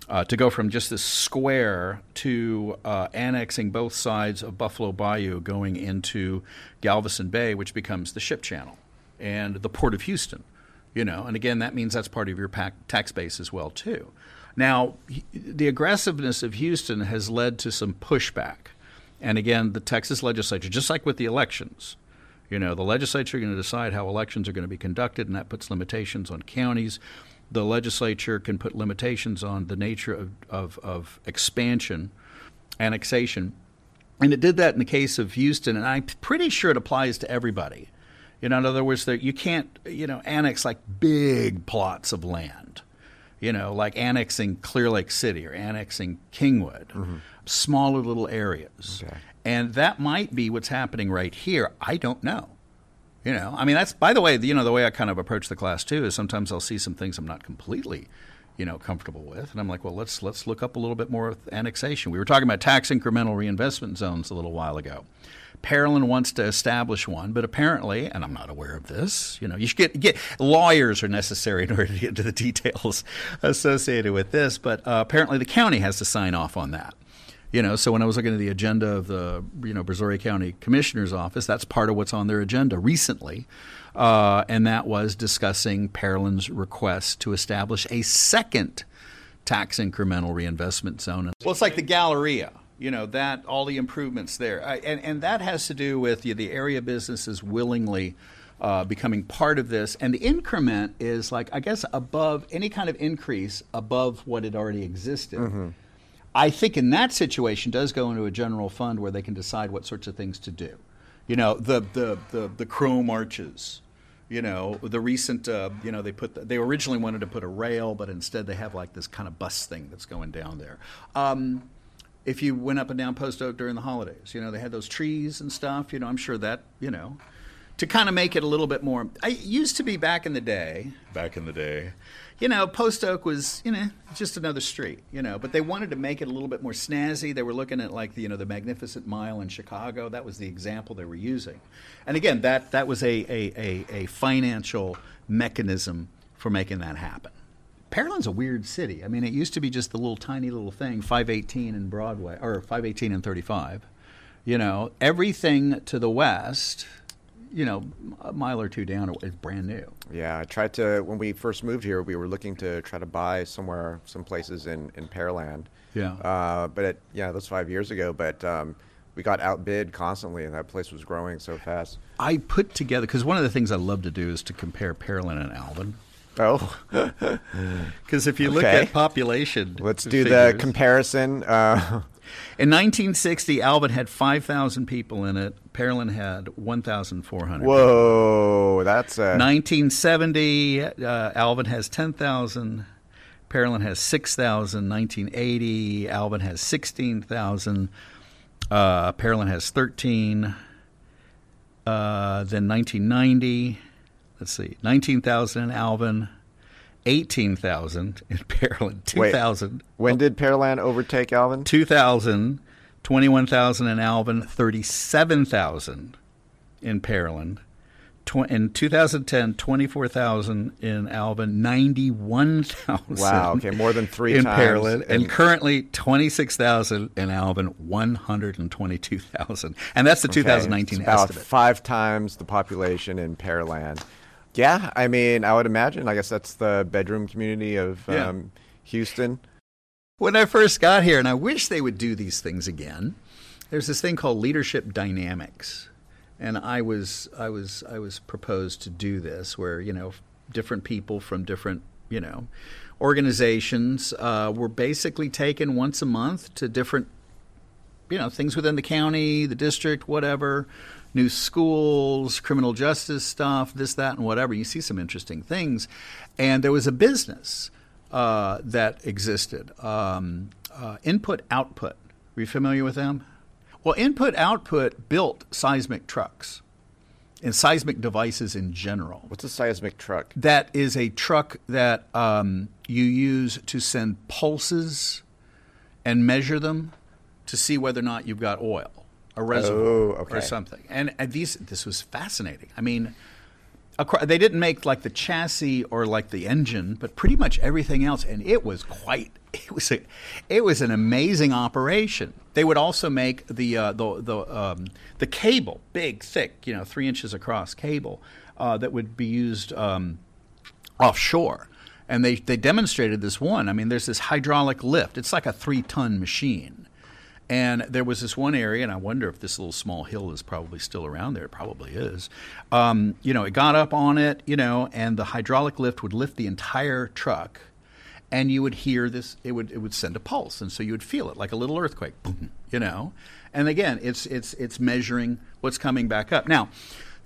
uh, 0.08 0.24
to 0.24 0.36
go 0.36 0.48
from 0.48 0.70
just 0.70 0.90
this 0.90 1.02
square 1.02 2.00
to 2.14 2.78
uh, 2.84 3.08
annexing 3.12 3.70
both 3.70 3.92
sides 3.92 4.42
of 4.42 4.56
Buffalo 4.56 4.92
Bayou, 4.92 5.40
going 5.40 5.76
into 5.76 6.42
Galveston 6.80 7.28
Bay, 7.28 7.54
which 7.54 7.74
becomes 7.74 8.12
the 8.12 8.20
ship 8.20 8.42
channel 8.42 8.78
and 9.20 9.56
the 9.56 9.68
port 9.68 9.94
of 9.94 10.02
Houston. 10.02 10.44
You 10.94 11.04
know, 11.04 11.24
and 11.24 11.36
again, 11.36 11.58
that 11.58 11.74
means 11.74 11.92
that's 11.94 12.08
part 12.08 12.28
of 12.28 12.38
your 12.38 12.50
tax 12.88 13.12
base 13.12 13.38
as 13.38 13.52
well 13.52 13.70
too. 13.70 14.10
Now, 14.58 14.94
the 15.32 15.68
aggressiveness 15.68 16.42
of 16.42 16.54
Houston 16.54 17.02
has 17.02 17.30
led 17.30 17.60
to 17.60 17.70
some 17.70 17.94
pushback. 17.94 18.72
And 19.20 19.38
again, 19.38 19.72
the 19.72 19.78
Texas 19.78 20.20
legislature, 20.20 20.68
just 20.68 20.90
like 20.90 21.06
with 21.06 21.16
the 21.16 21.26
elections, 21.26 21.96
you 22.50 22.58
know, 22.58 22.74
the 22.74 22.82
legislature 22.82 23.36
is 23.36 23.40
going 23.40 23.52
to 23.52 23.56
decide 23.56 23.92
how 23.92 24.08
elections 24.08 24.48
are 24.48 24.52
going 24.52 24.64
to 24.64 24.68
be 24.68 24.76
conducted, 24.76 25.28
and 25.28 25.36
that 25.36 25.48
puts 25.48 25.70
limitations 25.70 26.28
on 26.28 26.42
counties. 26.42 26.98
The 27.52 27.64
legislature 27.64 28.40
can 28.40 28.58
put 28.58 28.74
limitations 28.74 29.44
on 29.44 29.68
the 29.68 29.76
nature 29.76 30.12
of, 30.12 30.32
of, 30.50 30.80
of 30.82 31.20
expansion, 31.24 32.10
annexation. 32.80 33.52
And 34.20 34.32
it 34.32 34.40
did 34.40 34.56
that 34.56 34.74
in 34.74 34.80
the 34.80 34.84
case 34.84 35.20
of 35.20 35.34
Houston, 35.34 35.76
and 35.76 35.86
I'm 35.86 36.02
pretty 36.20 36.48
sure 36.48 36.72
it 36.72 36.76
applies 36.76 37.16
to 37.18 37.30
everybody. 37.30 37.90
You 38.40 38.48
know, 38.48 38.58
in 38.58 38.66
other 38.66 38.82
words, 38.82 39.04
that 39.04 39.22
you 39.22 39.32
can't, 39.32 39.78
you 39.86 40.08
know, 40.08 40.20
annex 40.24 40.64
like 40.64 40.78
big 40.98 41.64
plots 41.64 42.12
of 42.12 42.24
land 42.24 42.82
you 43.40 43.52
know, 43.52 43.72
like 43.72 43.96
annexing 43.96 44.56
Clear 44.56 44.90
Lake 44.90 45.10
City 45.10 45.46
or 45.46 45.52
annexing 45.52 46.18
Kingwood, 46.32 46.88
mm-hmm. 46.88 47.16
smaller 47.46 48.00
little 48.00 48.28
areas. 48.28 49.02
Okay. 49.04 49.16
And 49.44 49.74
that 49.74 49.98
might 49.98 50.34
be 50.34 50.50
what's 50.50 50.68
happening 50.68 51.10
right 51.10 51.34
here. 51.34 51.72
I 51.80 51.96
don't 51.96 52.22
know. 52.22 52.50
You 53.24 53.34
know, 53.34 53.54
I 53.56 53.64
mean, 53.64 53.74
that's, 53.74 53.92
by 53.92 54.12
the 54.12 54.20
way, 54.20 54.36
you 54.36 54.54
know, 54.54 54.64
the 54.64 54.72
way 54.72 54.86
I 54.86 54.90
kind 54.90 55.10
of 55.10 55.18
approach 55.18 55.48
the 55.48 55.56
class 55.56 55.84
too 55.84 56.04
is 56.04 56.14
sometimes 56.14 56.50
I'll 56.52 56.60
see 56.60 56.78
some 56.78 56.94
things 56.94 57.18
I'm 57.18 57.26
not 57.26 57.42
completely, 57.42 58.08
you 58.56 58.64
know, 58.64 58.78
comfortable 58.78 59.22
with. 59.22 59.50
And 59.50 59.60
I'm 59.60 59.68
like, 59.68 59.84
well, 59.84 59.94
let's, 59.94 60.22
let's 60.22 60.46
look 60.46 60.62
up 60.62 60.76
a 60.76 60.78
little 60.78 60.94
bit 60.94 61.10
more 61.10 61.36
annexation. 61.52 62.10
We 62.12 62.18
were 62.18 62.24
talking 62.24 62.44
about 62.44 62.60
tax 62.60 62.90
incremental 62.90 63.36
reinvestment 63.36 63.98
zones 63.98 64.30
a 64.30 64.34
little 64.34 64.52
while 64.52 64.76
ago. 64.78 65.04
Pearland 65.62 66.04
wants 66.06 66.32
to 66.32 66.44
establish 66.44 67.08
one, 67.08 67.32
but 67.32 67.44
apparently, 67.44 68.06
and 68.06 68.24
I'm 68.24 68.32
not 68.32 68.50
aware 68.50 68.76
of 68.76 68.86
this, 68.86 69.38
you 69.40 69.48
know, 69.48 69.56
you 69.56 69.66
should 69.66 69.76
get, 69.76 70.00
get 70.00 70.16
lawyers 70.38 71.02
are 71.02 71.08
necessary 71.08 71.64
in 71.64 71.70
order 71.70 71.86
to 71.86 71.98
get 71.98 72.08
into 72.10 72.22
the 72.22 72.32
details 72.48 73.04
associated 73.42 74.12
with 74.12 74.30
this, 74.30 74.58
but 74.58 74.80
uh, 74.86 75.04
apparently 75.06 75.38
the 75.38 75.44
county 75.44 75.78
has 75.78 75.98
to 75.98 76.04
sign 76.04 76.34
off 76.34 76.56
on 76.56 76.70
that. 76.72 76.94
You 77.50 77.62
know, 77.62 77.76
so 77.76 77.92
when 77.92 78.02
I 78.02 78.04
was 78.04 78.16
looking 78.16 78.34
at 78.34 78.38
the 78.38 78.48
agenda 78.48 78.88
of 78.88 79.06
the 79.06 79.42
you 79.64 79.72
know 79.72 79.82
Brazoria 79.82 80.20
County 80.20 80.54
Commissioner's 80.60 81.14
Office, 81.14 81.46
that's 81.46 81.64
part 81.64 81.88
of 81.88 81.96
what's 81.96 82.12
on 82.12 82.26
their 82.26 82.42
agenda 82.42 82.78
recently, 82.78 83.46
uh, 83.96 84.44
and 84.50 84.66
that 84.66 84.86
was 84.86 85.16
discussing 85.16 85.88
Pearland's 85.88 86.50
request 86.50 87.20
to 87.20 87.32
establish 87.32 87.86
a 87.90 88.02
second 88.02 88.84
tax 89.46 89.78
incremental 89.78 90.34
reinvestment 90.34 91.00
zone. 91.00 91.32
Well, 91.42 91.52
it's 91.52 91.62
like 91.62 91.74
the 91.74 91.80
Galleria 91.80 92.52
you 92.78 92.90
know 92.90 93.06
that 93.06 93.44
all 93.46 93.64
the 93.64 93.76
improvements 93.76 94.36
there, 94.36 94.64
I, 94.66 94.76
and 94.76 95.02
and 95.04 95.20
that 95.22 95.40
has 95.40 95.66
to 95.66 95.74
do 95.74 95.98
with 95.98 96.24
you 96.24 96.34
know, 96.34 96.38
the 96.38 96.50
area 96.52 96.82
businesses 96.82 97.42
willingly. 97.42 98.14
Uh, 98.60 98.82
becoming 98.82 99.22
part 99.22 99.56
of 99.56 99.68
this, 99.68 99.94
and 100.00 100.12
the 100.12 100.18
increment 100.18 100.92
is 100.98 101.30
like 101.30 101.48
I 101.52 101.60
guess 101.60 101.84
above 101.92 102.44
any 102.50 102.68
kind 102.68 102.88
of 102.88 102.96
increase 103.00 103.62
above 103.72 104.26
what 104.26 104.42
had 104.42 104.56
already 104.56 104.82
existed. 104.82 105.38
Mm-hmm. 105.38 105.68
I 106.34 106.50
think 106.50 106.76
in 106.76 106.90
that 106.90 107.12
situation 107.12 107.70
does 107.70 107.92
go 107.92 108.10
into 108.10 108.24
a 108.24 108.30
general 108.30 108.68
fund 108.68 109.00
where 109.00 109.10
they 109.10 109.22
can 109.22 109.34
decide 109.34 109.70
what 109.70 109.86
sorts 109.86 110.06
of 110.06 110.16
things 110.16 110.38
to 110.40 110.50
do. 110.50 110.76
You 111.26 111.36
know, 111.36 111.54
the 111.54 111.80
the 111.92 112.18
the, 112.30 112.50
the 112.56 112.66
chrome 112.66 113.10
arches. 113.10 113.80
You 114.28 114.42
know, 114.42 114.78
the 114.82 115.00
recent. 115.00 115.48
Uh, 115.48 115.70
you 115.82 115.90
know, 115.90 116.02
they 116.02 116.12
put 116.12 116.34
the, 116.34 116.40
they 116.40 116.56
originally 116.56 116.98
wanted 116.98 117.20
to 117.20 117.26
put 117.26 117.44
a 117.44 117.48
rail, 117.48 117.94
but 117.94 118.10
instead 118.10 118.46
they 118.46 118.56
have 118.56 118.74
like 118.74 118.92
this 118.92 119.06
kind 119.06 119.26
of 119.26 119.38
bus 119.38 119.66
thing 119.66 119.88
that's 119.90 120.04
going 120.04 120.32
down 120.32 120.58
there. 120.58 120.78
Um, 121.14 121.62
if 122.28 122.42
you 122.42 122.54
went 122.54 122.78
up 122.78 122.90
and 122.90 122.98
down 122.98 123.14
Post 123.14 123.40
Oak 123.40 123.56
during 123.56 123.74
the 123.74 123.80
holidays. 123.80 124.34
You 124.34 124.42
know, 124.42 124.50
they 124.50 124.58
had 124.58 124.70
those 124.70 124.86
trees 124.86 125.40
and 125.40 125.50
stuff. 125.50 125.94
You 125.94 125.98
know, 125.98 126.06
I'm 126.06 126.18
sure 126.18 126.36
that, 126.36 126.60
you 126.78 126.90
know, 126.90 127.16
to 127.78 127.86
kind 127.86 128.06
of 128.06 128.14
make 128.14 128.36
it 128.36 128.42
a 128.42 128.46
little 128.46 128.66
bit 128.66 128.82
more. 128.82 129.08
I 129.22 129.28
used 129.28 129.78
to 129.78 129.82
be 129.82 129.96
back 129.96 130.26
in 130.26 130.34
the 130.34 130.40
day, 130.42 130.92
back 131.14 131.38
in 131.38 131.46
the 131.46 131.54
day, 131.54 131.92
you 132.38 132.48
know, 132.48 132.66
Post 132.66 133.02
Oak 133.02 133.24
was, 133.24 133.62
you 133.64 133.72
know, 133.72 133.88
just 134.14 134.36
another 134.36 134.60
street, 134.60 134.98
you 135.10 135.22
know, 135.22 135.38
but 135.38 135.52
they 135.52 135.62
wanted 135.62 135.88
to 135.90 135.96
make 135.96 136.20
it 136.20 136.28
a 136.28 136.30
little 136.30 136.48
bit 136.48 136.62
more 136.62 136.72
snazzy. 136.72 137.34
They 137.34 137.42
were 137.42 137.54
looking 137.54 137.80
at 137.80 137.92
like 137.92 138.14
the, 138.14 138.20
you 138.20 138.28
know, 138.28 138.36
the 138.36 138.46
Magnificent 138.46 139.06
Mile 139.06 139.40
in 139.40 139.48
Chicago. 139.48 140.10
That 140.10 140.26
was 140.26 140.36
the 140.36 140.46
example 140.46 140.94
they 140.94 141.06
were 141.06 141.14
using. 141.14 141.60
And 142.06 142.14
again, 142.14 142.42
that, 142.42 142.72
that 142.72 142.86
was 142.86 143.02
a, 143.02 143.06
a, 143.08 143.52
a, 143.56 143.86
a 144.02 144.06
financial 144.06 144.98
mechanism 145.28 146.08
for 146.36 146.50
making 146.50 146.80
that 146.80 146.96
happen. 146.96 147.32
Pearland's 147.90 148.26
a 148.26 148.30
weird 148.30 148.66
city. 148.66 149.04
I 149.04 149.08
mean, 149.08 149.24
it 149.24 149.32
used 149.32 149.54
to 149.54 149.60
be 149.60 149.70
just 149.70 149.90
the 149.90 149.98
little 149.98 150.16
tiny 150.16 150.50
little 150.50 150.70
thing, 150.70 151.00
518 151.00 151.74
and 151.74 151.90
Broadway, 151.90 152.38
or 152.40 152.60
518 152.60 153.12
and 153.12 153.22
35. 153.22 153.86
You 154.44 154.58
know, 154.58 154.92
everything 155.00 155.80
to 155.82 155.98
the 155.98 156.10
west, 156.10 156.86
you 157.52 157.64
know, 157.64 157.84
a 158.20 158.32
mile 158.32 158.60
or 158.60 158.68
two 158.68 158.84
down 158.84 159.14
is 159.22 159.34
brand 159.34 159.66
new. 159.66 159.90
Yeah, 160.12 160.38
I 160.38 160.44
tried 160.44 160.72
to, 160.74 161.00
when 161.00 161.18
we 161.18 161.32
first 161.32 161.64
moved 161.64 161.84
here, 161.84 162.02
we 162.02 162.16
were 162.16 162.28
looking 162.28 162.56
to 162.56 162.82
try 162.82 162.98
to 162.98 163.06
buy 163.06 163.44
somewhere, 163.44 164.00
some 164.04 164.24
places 164.24 164.66
in, 164.66 164.90
in 164.96 165.08
Pearland. 165.08 165.64
Yeah. 165.94 166.12
Uh, 166.14 166.68
but, 166.68 166.84
it, 166.84 167.02
yeah, 167.14 167.26
that 167.26 167.34
was 167.34 167.48
five 167.48 167.68
years 167.70 167.90
ago. 167.90 168.12
But, 168.12 168.42
um, 168.44 168.74
we 169.18 169.24
got 169.24 169.40
outbid 169.40 169.92
constantly, 169.92 170.44
and 170.44 170.54
that 170.54 170.68
place 170.68 170.92
was 170.92 171.04
growing 171.04 171.40
so 171.40 171.58
fast. 171.58 171.98
I 172.20 172.36
put 172.36 172.72
together 172.72 173.04
because 173.04 173.24
one 173.24 173.36
of 173.36 173.42
the 173.42 173.48
things 173.50 173.72
I 173.72 173.76
love 173.76 174.02
to 174.02 174.12
do 174.12 174.30
is 174.30 174.44
to 174.44 174.52
compare 174.52 174.94
Pearland 174.94 175.42
and 175.42 175.52
Alvin. 175.52 175.94
Oh, 176.38 176.78
because 178.04 178.26
if 178.26 178.38
you 178.38 178.50
look 178.50 178.64
okay. 178.64 178.82
at 178.82 178.92
population, 178.92 179.76
let's 179.80 180.04
do 180.04 180.24
figures, 180.24 180.52
the 180.52 180.58
comparison. 180.58 181.42
Uh, 181.42 181.76
in 182.58 182.70
1960, 182.70 183.60
Alvin 183.60 183.90
had 183.90 184.08
5,000 184.08 184.86
people 184.86 185.24
in 185.24 185.36
it. 185.36 185.56
Pearland 185.72 186.12
had 186.12 186.48
1,400. 186.56 187.66
Whoa, 187.66 188.84
that's 188.84 189.18
a... 189.18 189.36
1970, 189.36 190.82
uh, 190.82 191.32
Alvin 191.34 191.66
has 191.66 191.88
10,000. 191.88 192.86
Pearland 193.50 193.82
has 193.82 193.98
6,000. 193.98 194.88
1980, 194.88 196.08
Alvin 196.08 196.40
has 196.40 196.60
16,000. 196.60 197.88
Uh, 198.70 199.12
Pearland 199.12 199.48
has 199.48 199.70
13. 199.70 200.54
Uh, 201.86 202.44
then 202.44 202.68
1990 202.68 203.78
let's 204.40 204.52
see, 204.52 204.76
19,000 204.82 205.62
in 205.62 205.70
Alvin, 205.70 206.28
18,000 207.06 208.22
in 208.28 208.36
Pearland, 208.48 209.04
2,000. 209.04 209.82
When 209.96 210.14
oh. 210.14 210.18
did 210.18 210.36
Pearland 210.36 210.78
overtake 210.78 211.32
Alvin? 211.32 211.64
2,000, 211.64 212.60
21,000 213.02 213.86
in 213.86 213.98
Alvin, 213.98 214.42
37,000 214.42 216.16
in 216.82 217.00
Pearland. 217.00 217.58
In 218.50 218.70
2010, 218.74 219.54
24,000 219.54 220.72
in 220.82 221.08
Alvin, 221.08 221.62
91,000. 221.62 223.16
Wow, 223.18 223.54
okay, 223.54 223.70
more 223.70 223.94
than 223.94 224.06
three 224.06 224.36
in 224.36 224.44
times. 224.44 224.60
Pearland, 224.60 225.02
and, 225.04 225.22
and 225.22 225.30
currently 225.30 225.84
26,000 225.84 227.08
in 227.16 227.30
Alvin, 227.30 227.68
122,000. 227.78 229.74
And 229.94 230.06
that's 230.06 230.20
the 230.20 230.28
okay, 230.28 230.42
2019 230.42 231.00
about 231.00 231.30
estimate. 231.30 231.46
five 231.46 231.82
times 231.82 232.36
the 232.36 232.44
population 232.44 233.18
in 233.18 233.34
Pearland. 233.34 234.04
Yeah, 234.58 234.90
I 234.96 235.06
mean, 235.06 235.44
I 235.44 235.54
would 235.54 235.66
imagine. 235.66 236.08
I 236.08 236.14
guess 236.16 236.28
that's 236.28 236.54
the 236.54 236.84
bedroom 236.90 237.28
community 237.28 237.76
of 237.76 238.02
yeah. 238.08 238.26
um, 238.26 238.50
Houston. 238.82 239.38
When 240.16 240.34
I 240.34 240.46
first 240.46 240.80
got 240.80 241.04
here, 241.04 241.20
and 241.20 241.28
I 241.28 241.34
wish 241.34 241.68
they 241.68 241.80
would 241.80 241.96
do 241.96 242.16
these 242.16 242.40
things 242.40 242.66
again. 242.66 243.14
There's 243.70 243.86
this 243.86 244.00
thing 244.00 244.16
called 244.16 244.38
leadership 244.38 244.92
dynamics, 244.92 245.90
and 246.40 246.58
I 246.58 246.82
was 246.82 247.28
I 247.38 247.50
was 247.50 247.84
I 247.88 248.00
was 248.00 248.18
proposed 248.18 248.82
to 248.82 248.90
do 248.90 249.20
this, 249.20 249.56
where 249.56 249.80
you 249.80 249.92
know 249.92 250.12
different 250.50 250.82
people 250.82 251.20
from 251.20 251.44
different 251.44 251.82
you 252.08 252.20
know 252.20 252.48
organizations 253.00 254.12
uh, 254.18 254.52
were 254.52 254.68
basically 254.68 255.28
taken 255.28 255.76
once 255.76 256.02
a 256.02 256.06
month 256.06 256.52
to 256.56 256.68
different 256.68 257.06
you 258.10 258.18
know 258.18 258.28
things 258.28 258.56
within 258.56 258.74
the 258.74 258.82
county, 258.82 259.46
the 259.46 259.54
district, 259.54 260.08
whatever 260.08 260.66
new 261.20 261.28
schools, 261.28 262.40
criminal 262.46 262.72
justice 262.72 263.24
stuff, 263.24 263.66
this, 263.74 263.92
that, 263.94 264.12
and 264.16 264.24
whatever. 264.24 264.52
You 264.54 264.64
see 264.64 264.80
some 264.80 264.98
interesting 265.04 265.40
things. 265.42 265.88
And 266.38 266.62
there 266.62 266.72
was 266.72 266.86
a 266.86 266.92
business 267.08 267.70
uh, 268.12 268.58
that 268.76 268.94
existed 269.12 269.64
um, 269.82 270.50
uh, 270.82 270.96
input 271.02 271.38
output. 271.50 271.96
Are 272.36 272.40
you 272.40 272.46
familiar 272.46 272.84
with 272.84 272.94
them? 272.94 273.24
Well, 273.82 273.96
input 274.06 274.34
output 274.36 274.90
built 275.08 275.38
seismic 275.50 276.06
trucks. 276.06 276.62
and 277.42 277.54
seismic 277.54 278.00
devices 278.00 278.56
in 278.56 278.72
general. 278.72 279.22
What's 279.28 279.44
a 279.44 279.48
seismic 279.48 279.98
truck? 279.98 280.32
That 280.36 280.70
is 280.74 280.96
a 280.96 281.08
truck 281.10 281.56
that 281.68 282.06
um, 282.14 282.68
you 282.86 283.04
use 283.04 283.58
to 283.66 283.80
send 283.80 284.16
pulses 284.28 285.22
and 286.04 286.26
measure 286.26 286.58
them 286.58 286.92
to 287.46 287.56
see 287.56 287.78
whether 287.78 288.00
or 288.00 288.02
not 288.02 288.26
you've 288.26 288.40
got 288.40 288.60
oil, 288.60 288.90
a 289.38 289.42
reservoir, 289.42 289.86
Oh, 289.86 290.12
okay. 290.22 290.38
or 290.38 290.40
something. 290.40 290.82
And, 290.90 291.14
and 291.18 291.32
these, 291.32 291.54
this 291.54 291.86
was 291.86 292.02
fascinating. 292.02 292.68
I 292.76 292.80
mean, 292.80 293.14
they 294.22 294.38
didn't 294.38 294.60
make 294.60 294.84
like 294.86 295.02
the 295.02 295.10
chassis 295.10 295.84
or 295.84 296.06
like 296.06 296.30
the 296.30 296.46
engine, 296.46 296.94
but 296.94 297.16
pretty 297.16 297.36
much 297.36 297.58
everything 297.60 298.04
else, 298.04 298.24
and 298.24 298.44
it 298.46 298.64
was 298.64 298.82
quite. 298.82 299.32
It 299.54 299.72
was 299.72 299.90
a, 299.90 300.00
it 300.50 300.62
was 300.62 300.82
an 300.82 300.90
amazing 300.90 301.54
operation. 301.54 302.34
They 302.52 302.64
would 302.64 302.76
also 302.76 303.08
make 303.08 303.46
the 303.46 303.78
uh, 303.78 303.92
the 303.92 304.20
the 304.20 304.54
um, 304.54 304.88
the 305.16 305.26
cable, 305.26 305.80
big, 305.94 306.22
thick, 306.22 306.66
you 306.66 306.74
know, 306.76 306.84
three 306.84 307.08
inches 307.08 307.32
across 307.32 307.72
cable 307.72 308.20
uh, 308.58 308.76
that 308.76 308.92
would 308.92 309.16
be 309.16 309.24
used 309.24 309.72
um, 309.72 310.18
offshore. 311.00 311.68
And 312.10 312.22
they, 312.24 312.36
they 312.36 312.58
demonstrated 312.58 313.22
this 313.22 313.40
one. 313.40 313.70
I 313.70 313.72
mean, 313.72 313.88
there's 313.88 314.04
this 314.06 314.18
hydraulic 314.18 314.84
lift. 314.84 315.16
It's 315.16 315.32
like 315.32 315.46
a 315.46 315.52
three 315.52 315.80
ton 315.82 316.20
machine. 316.20 316.86
And 317.50 317.82
there 317.88 318.04
was 318.04 318.20
this 318.20 318.36
one 318.36 318.54
area, 318.54 318.82
and 318.82 318.92
I 318.92 318.96
wonder 318.96 319.28
if 319.28 319.40
this 319.40 319.58
little 319.58 319.72
small 319.72 320.04
hill 320.04 320.30
is 320.32 320.42
probably 320.42 320.78
still 320.78 321.06
around 321.06 321.32
there. 321.32 321.46
It 321.46 321.50
probably 321.50 321.92
is. 321.92 322.28
Um, 322.70 323.14
you 323.22 323.32
know, 323.32 323.44
it 323.44 323.52
got 323.52 323.74
up 323.74 323.94
on 323.94 324.18
it, 324.18 324.42
you 324.44 324.56
know, 324.56 324.90
and 324.92 325.16
the 325.16 325.24
hydraulic 325.24 325.78
lift 325.78 326.02
would 326.02 326.12
lift 326.12 326.36
the 326.36 326.46
entire 326.46 327.06
truck, 327.06 327.60
and 328.30 328.50
you 328.50 328.62
would 328.62 328.74
hear 328.74 329.08
this. 329.08 329.38
It 329.44 329.52
would 329.52 329.70
it 329.70 329.78
would 329.78 329.94
send 329.94 330.14
a 330.14 330.20
pulse, 330.20 330.60
and 330.60 330.70
so 330.70 330.82
you 330.82 330.92
would 330.92 331.02
feel 331.02 331.30
it 331.30 331.38
like 331.38 331.50
a 331.50 331.56
little 331.56 331.78
earthquake, 331.78 332.22
boom, 332.22 332.50
you 332.70 332.78
know. 332.78 333.12
And 333.54 333.66
again, 333.66 333.98
it's 334.02 334.26
it's 334.26 334.52
it's 334.54 334.78
measuring 334.78 335.38
what's 335.62 335.78
coming 335.78 336.06
back 336.06 336.32
up. 336.32 336.48
Now, 336.48 336.68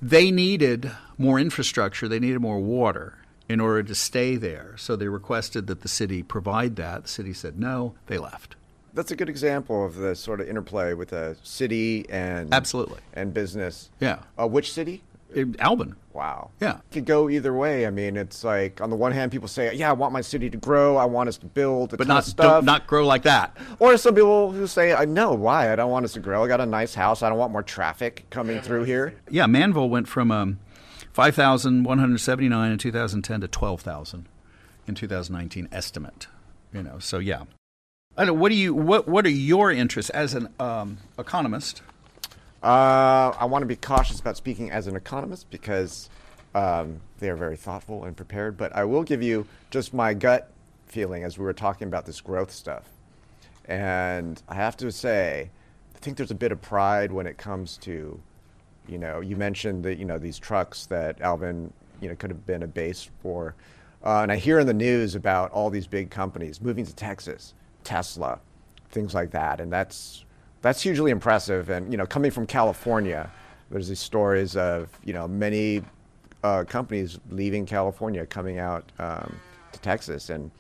they 0.01 0.31
needed 0.31 0.93
more 1.19 1.41
infrastructure. 1.41 2.07
They 2.07 2.21
needed 2.21 2.41
more 2.41 2.61
water 2.61 3.19
in 3.49 3.59
order 3.59 3.83
to 3.83 3.95
stay 3.95 4.37
there. 4.37 4.77
So 4.77 4.95
they 4.95 5.09
requested 5.09 5.67
that 5.67 5.81
the 5.81 5.89
city 5.89 6.23
provide 6.23 6.77
that. 6.77 7.03
The 7.03 7.09
city 7.09 7.33
said 7.33 7.59
no. 7.59 7.95
They 8.07 8.19
left. 8.19 8.55
That's 8.95 9.11
a 9.11 9.17
good 9.17 9.29
example 9.29 9.85
of 9.87 9.97
the 9.97 10.15
sort 10.15 10.41
of 10.41 10.49
interplay 10.49 10.93
with 10.95 11.13
a 11.13 11.37
city 11.43 12.05
and 12.11 12.53
Absolutely. 12.53 12.99
and 13.15 13.33
business. 13.33 13.91
Yeah. 14.01 14.19
Uh, 14.39 14.47
which 14.47 14.73
city? 14.73 15.03
In 15.35 15.57
Alvin. 15.61 15.97
Wow. 16.13 16.51
Yeah. 16.61 16.73
It 16.77 16.83
could 16.93 17.05
go 17.07 17.31
either 17.31 17.55
way. 17.55 17.87
I 17.87 17.91
mean, 17.91 18.19
it's 18.19 18.45
like 18.45 18.83
on 18.83 18.91
the 18.91 18.97
one 18.97 19.13
hand, 19.13 19.33
people 19.33 19.49
say, 19.49 19.73
"Yeah, 19.75 19.89
I 19.89 19.95
want 19.95 20.13
my 20.13 20.21
city 20.21 20.51
to 20.51 20.59
grow. 20.59 20.99
I 20.99 21.07
want 21.07 21.31
us 21.31 21.39
to 21.39 21.47
build 21.47 21.95
a 21.95 21.97
But 21.97 22.05
ton 22.07 22.17
not 22.17 22.25
of 22.25 22.29
stuff." 22.29 22.53
don't, 22.57 22.65
not 22.67 22.87
grow 22.87 23.07
like 23.07 23.23
that. 23.23 23.57
Or 23.79 23.97
some 23.97 24.15
people 24.15 24.53
who 24.53 24.67
say, 24.67 24.93
"I 24.93 25.07
know 25.07 25.33
why. 25.33 25.73
I 25.73 25.77
don't 25.77 25.91
want 25.91 26.05
us 26.05 26.13
to 26.13 26.21
grow. 26.21 26.45
I 26.45 26.49
got 26.49 26.61
a 26.61 26.67
nice 26.67 26.95
house. 26.95 27.23
I 27.23 27.31
don't 27.31 27.39
want 27.39 27.51
more 27.51 27.63
traffic 27.63 28.27
coming 28.29 28.61
through 28.61 28.85
here." 28.85 29.15
Yeah, 29.31 29.47
Manvel 29.47 29.89
went 29.89 30.07
from 30.07 30.31
um, 30.31 30.59
5,179 31.15 32.73
in 32.73 32.79
2010 32.79 33.41
to 33.41 33.49
12,000 33.49 34.27
in 34.87 34.95
2019 34.95 35.69
estimate. 35.73 36.27
You 36.75 36.83
know, 36.83 36.99
so 36.99 37.19
yeah. 37.19 37.45
I 38.17 38.27
don't, 38.27 38.39
what 38.39 38.51
do 38.51 38.55
you 38.55 38.75
what 38.75 39.09
what 39.09 39.25
are 39.25 39.31
your 39.31 39.73
interests 39.73 40.11
as 40.11 40.35
an 40.35 40.49
um, 40.61 40.99
economist? 41.19 41.81
Uh, 42.63 43.35
I 43.39 43.47
want 43.47 43.63
to 43.63 43.67
be 43.67 43.77
cautious 43.77 44.21
about 44.21 44.37
speaking 44.37 44.71
as 44.71 44.87
an 44.87 44.97
economist 44.97 45.51
because 45.51 46.11
um, 46.55 47.01
they 47.19 47.31
are 47.31 47.37
very 47.37 47.57
thoughtful 47.57 48.05
and 48.05 48.15
prepared. 48.15 48.57
But 48.59 48.77
I 48.77 48.85
will 48.85 49.03
give 49.03 49.23
you 49.23 49.47
just 49.71 49.95
my 49.95 50.13
gut 50.13 50.51
feeling 50.87 51.25
as 51.25 51.39
we 51.39 51.45
were 51.45 51.55
talking 51.55 51.89
about 51.89 52.05
this 52.05 52.21
growth 52.21 52.53
stuff. 52.53 52.85
And 53.65 54.43
I 54.47 54.57
have 54.57 54.77
to 54.79 54.93
say, 54.93 55.51
I 55.97 55.99
think 55.99 56.19
there's 56.19 56.31
a 56.31 56.37
bit 56.37 56.53
of 56.53 56.61
pride 56.61 57.13
when 57.13 57.27
it 57.27 57.39
comes 57.39 57.79
to, 57.79 58.21
you 58.89 58.99
know, 58.99 59.21
you 59.21 59.37
mentioned 59.37 59.85
that 59.85 59.99
you 59.99 60.05
know 60.05 60.19
these 60.19 60.39
trucks 60.39 60.85
that 60.87 61.21
Alvin, 61.23 61.73
you 62.03 62.11
know, 62.11 62.15
could 62.15 62.31
have 62.31 62.47
been 62.47 62.63
a 62.63 62.67
base 62.67 63.09
for. 63.23 63.55
Uh, 64.05 64.21
and 64.21 64.31
I 64.31 64.37
hear 64.37 64.59
in 64.59 64.67
the 64.67 64.75
news 64.75 65.15
about 65.15 65.51
all 65.53 65.71
these 65.71 65.87
big 65.87 66.11
companies 66.11 66.61
moving 66.61 66.85
to 66.85 66.95
Texas, 66.95 67.55
Tesla, 67.85 68.39
things 68.91 69.15
like 69.15 69.31
that, 69.31 69.61
and 69.61 69.73
that's 69.73 70.25
that's 70.63 70.83
hugely 70.83 71.11
impressive. 71.11 71.71
And 71.71 71.91
you 71.93 71.99
know, 71.99 72.07
coming 72.07 72.31
from 72.31 72.47
California, 72.47 73.31
there's 73.71 73.89
these 73.89 74.01
stories 74.01 74.57
of 74.57 74.89
you 75.05 75.13
know 75.13 75.27
many 75.29 75.83
uh, 76.43 76.65
companies 76.65 77.19
leaving 77.31 77.67
California, 77.67 78.27
coming 78.27 78.59
out 78.59 78.91
um, 78.99 79.37
to 79.73 79.81
Texas. 79.81 80.31
And 80.31 80.51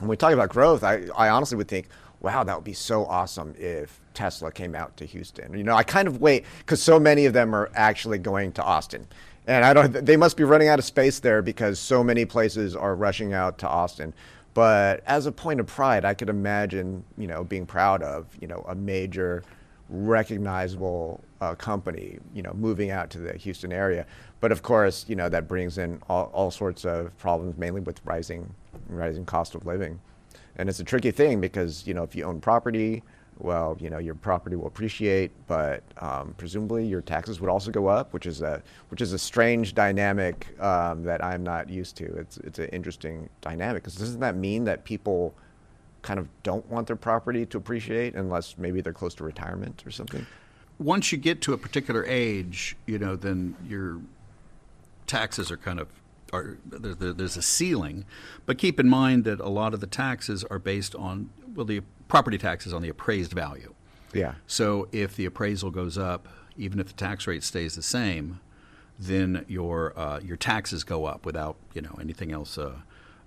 when 0.00 0.08
we 0.08 0.16
talk 0.16 0.32
about 0.32 0.50
growth, 0.50 0.84
I, 0.84 1.06
I 1.16 1.28
honestly 1.28 1.56
would 1.56 1.68
think, 1.68 1.88
wow, 2.20 2.44
that 2.44 2.54
would 2.54 2.64
be 2.64 2.72
so 2.72 3.04
awesome 3.06 3.54
if 3.58 4.00
Tesla 4.14 4.50
came 4.50 4.74
out 4.74 4.96
to 4.96 5.04
Houston. 5.04 5.56
You 5.56 5.64
know, 5.64 5.74
I 5.74 5.82
kind 5.82 6.08
of 6.08 6.20
wait 6.20 6.44
because 6.58 6.82
so 6.82 6.98
many 6.98 7.26
of 7.26 7.32
them 7.32 7.54
are 7.54 7.70
actually 7.74 8.18
going 8.18 8.52
to 8.52 8.62
Austin. 8.62 9.06
And 9.46 9.64
I 9.64 9.72
don't. 9.72 9.92
They 9.92 10.16
must 10.16 10.36
be 10.36 10.44
running 10.44 10.68
out 10.68 10.78
of 10.78 10.84
space 10.84 11.20
there 11.20 11.40
because 11.40 11.78
so 11.78 12.04
many 12.04 12.26
places 12.26 12.76
are 12.76 12.94
rushing 12.94 13.32
out 13.32 13.58
to 13.58 13.68
Austin. 13.68 14.12
But 14.58 15.04
as 15.06 15.26
a 15.26 15.30
point 15.30 15.60
of 15.60 15.66
pride, 15.66 16.04
I 16.04 16.14
could 16.14 16.28
imagine, 16.28 17.04
you 17.16 17.28
know, 17.28 17.44
being 17.44 17.64
proud 17.64 18.02
of, 18.02 18.26
you 18.40 18.48
know, 18.48 18.64
a 18.66 18.74
major, 18.74 19.44
recognizable 19.88 21.20
uh, 21.40 21.54
company, 21.54 22.18
you 22.34 22.42
know, 22.42 22.52
moving 22.54 22.90
out 22.90 23.08
to 23.10 23.18
the 23.20 23.34
Houston 23.34 23.72
area. 23.72 24.04
But 24.40 24.50
of 24.50 24.62
course, 24.62 25.04
you 25.06 25.14
know, 25.14 25.28
that 25.28 25.46
brings 25.46 25.78
in 25.78 26.02
all, 26.08 26.24
all 26.32 26.50
sorts 26.50 26.84
of 26.84 27.16
problems, 27.18 27.56
mainly 27.56 27.82
with 27.82 28.00
rising, 28.04 28.52
rising 28.88 29.24
cost 29.24 29.54
of 29.54 29.64
living. 29.64 30.00
And 30.56 30.68
it's 30.68 30.80
a 30.80 30.84
tricky 30.84 31.12
thing 31.12 31.40
because, 31.40 31.86
you 31.86 31.94
know, 31.94 32.02
if 32.02 32.16
you 32.16 32.24
own 32.24 32.40
property, 32.40 33.04
well, 33.40 33.76
you 33.80 33.88
know, 33.88 33.98
your 33.98 34.14
property 34.14 34.56
will 34.56 34.66
appreciate, 34.66 35.30
but 35.46 35.82
um, 35.98 36.34
presumably 36.36 36.86
your 36.86 37.00
taxes 37.00 37.40
would 37.40 37.50
also 37.50 37.70
go 37.70 37.86
up, 37.86 38.12
which 38.12 38.26
is 38.26 38.42
a 38.42 38.62
which 38.88 39.00
is 39.00 39.12
a 39.12 39.18
strange 39.18 39.74
dynamic 39.74 40.48
um, 40.60 41.04
that 41.04 41.24
I'm 41.24 41.44
not 41.44 41.68
used 41.68 41.96
to. 41.96 42.04
It's 42.16 42.38
it's 42.38 42.58
an 42.58 42.68
interesting 42.70 43.28
dynamic 43.40 43.82
because 43.84 43.96
doesn't 43.96 44.20
that 44.20 44.36
mean 44.36 44.64
that 44.64 44.84
people 44.84 45.34
kind 46.02 46.18
of 46.18 46.28
don't 46.42 46.68
want 46.70 46.86
their 46.86 46.96
property 46.96 47.46
to 47.46 47.58
appreciate 47.58 48.14
unless 48.14 48.56
maybe 48.58 48.80
they're 48.80 48.92
close 48.92 49.14
to 49.16 49.24
retirement 49.24 49.84
or 49.86 49.90
something? 49.90 50.26
Once 50.78 51.12
you 51.12 51.18
get 51.18 51.40
to 51.42 51.52
a 51.52 51.58
particular 51.58 52.04
age, 52.06 52.76
you 52.86 52.98
know, 52.98 53.16
then 53.16 53.54
your 53.66 54.00
taxes 55.06 55.50
are 55.50 55.56
kind 55.56 55.80
of 55.80 55.88
are 56.32 56.58
there, 56.66 56.94
there, 56.94 57.12
there's 57.12 57.36
a 57.36 57.42
ceiling, 57.42 58.04
but 58.46 58.58
keep 58.58 58.78
in 58.78 58.88
mind 58.88 59.24
that 59.24 59.40
a 59.40 59.48
lot 59.48 59.74
of 59.74 59.80
the 59.80 59.86
taxes 59.86 60.44
are 60.44 60.58
based 60.58 60.94
on 60.96 61.30
well 61.54 61.66
the 61.66 61.82
property 62.08 62.38
taxes 62.38 62.72
on 62.72 62.82
the 62.82 62.88
appraised 62.88 63.32
value. 63.32 63.74
Yeah. 64.12 64.34
So 64.46 64.88
if 64.92 65.14
the 65.16 65.26
appraisal 65.26 65.70
goes 65.70 65.98
up, 65.98 66.28
even 66.56 66.80
if 66.80 66.88
the 66.88 66.94
tax 66.94 67.26
rate 67.26 67.44
stays 67.44 67.76
the 67.76 67.82
same, 67.82 68.40
then 68.98 69.44
your 69.48 69.96
uh, 69.98 70.20
your 70.20 70.36
taxes 70.36 70.82
go 70.82 71.04
up 71.04 71.24
without 71.24 71.56
you 71.74 71.82
know 71.82 71.96
anything 72.00 72.32
else 72.32 72.58
uh, 72.58 72.76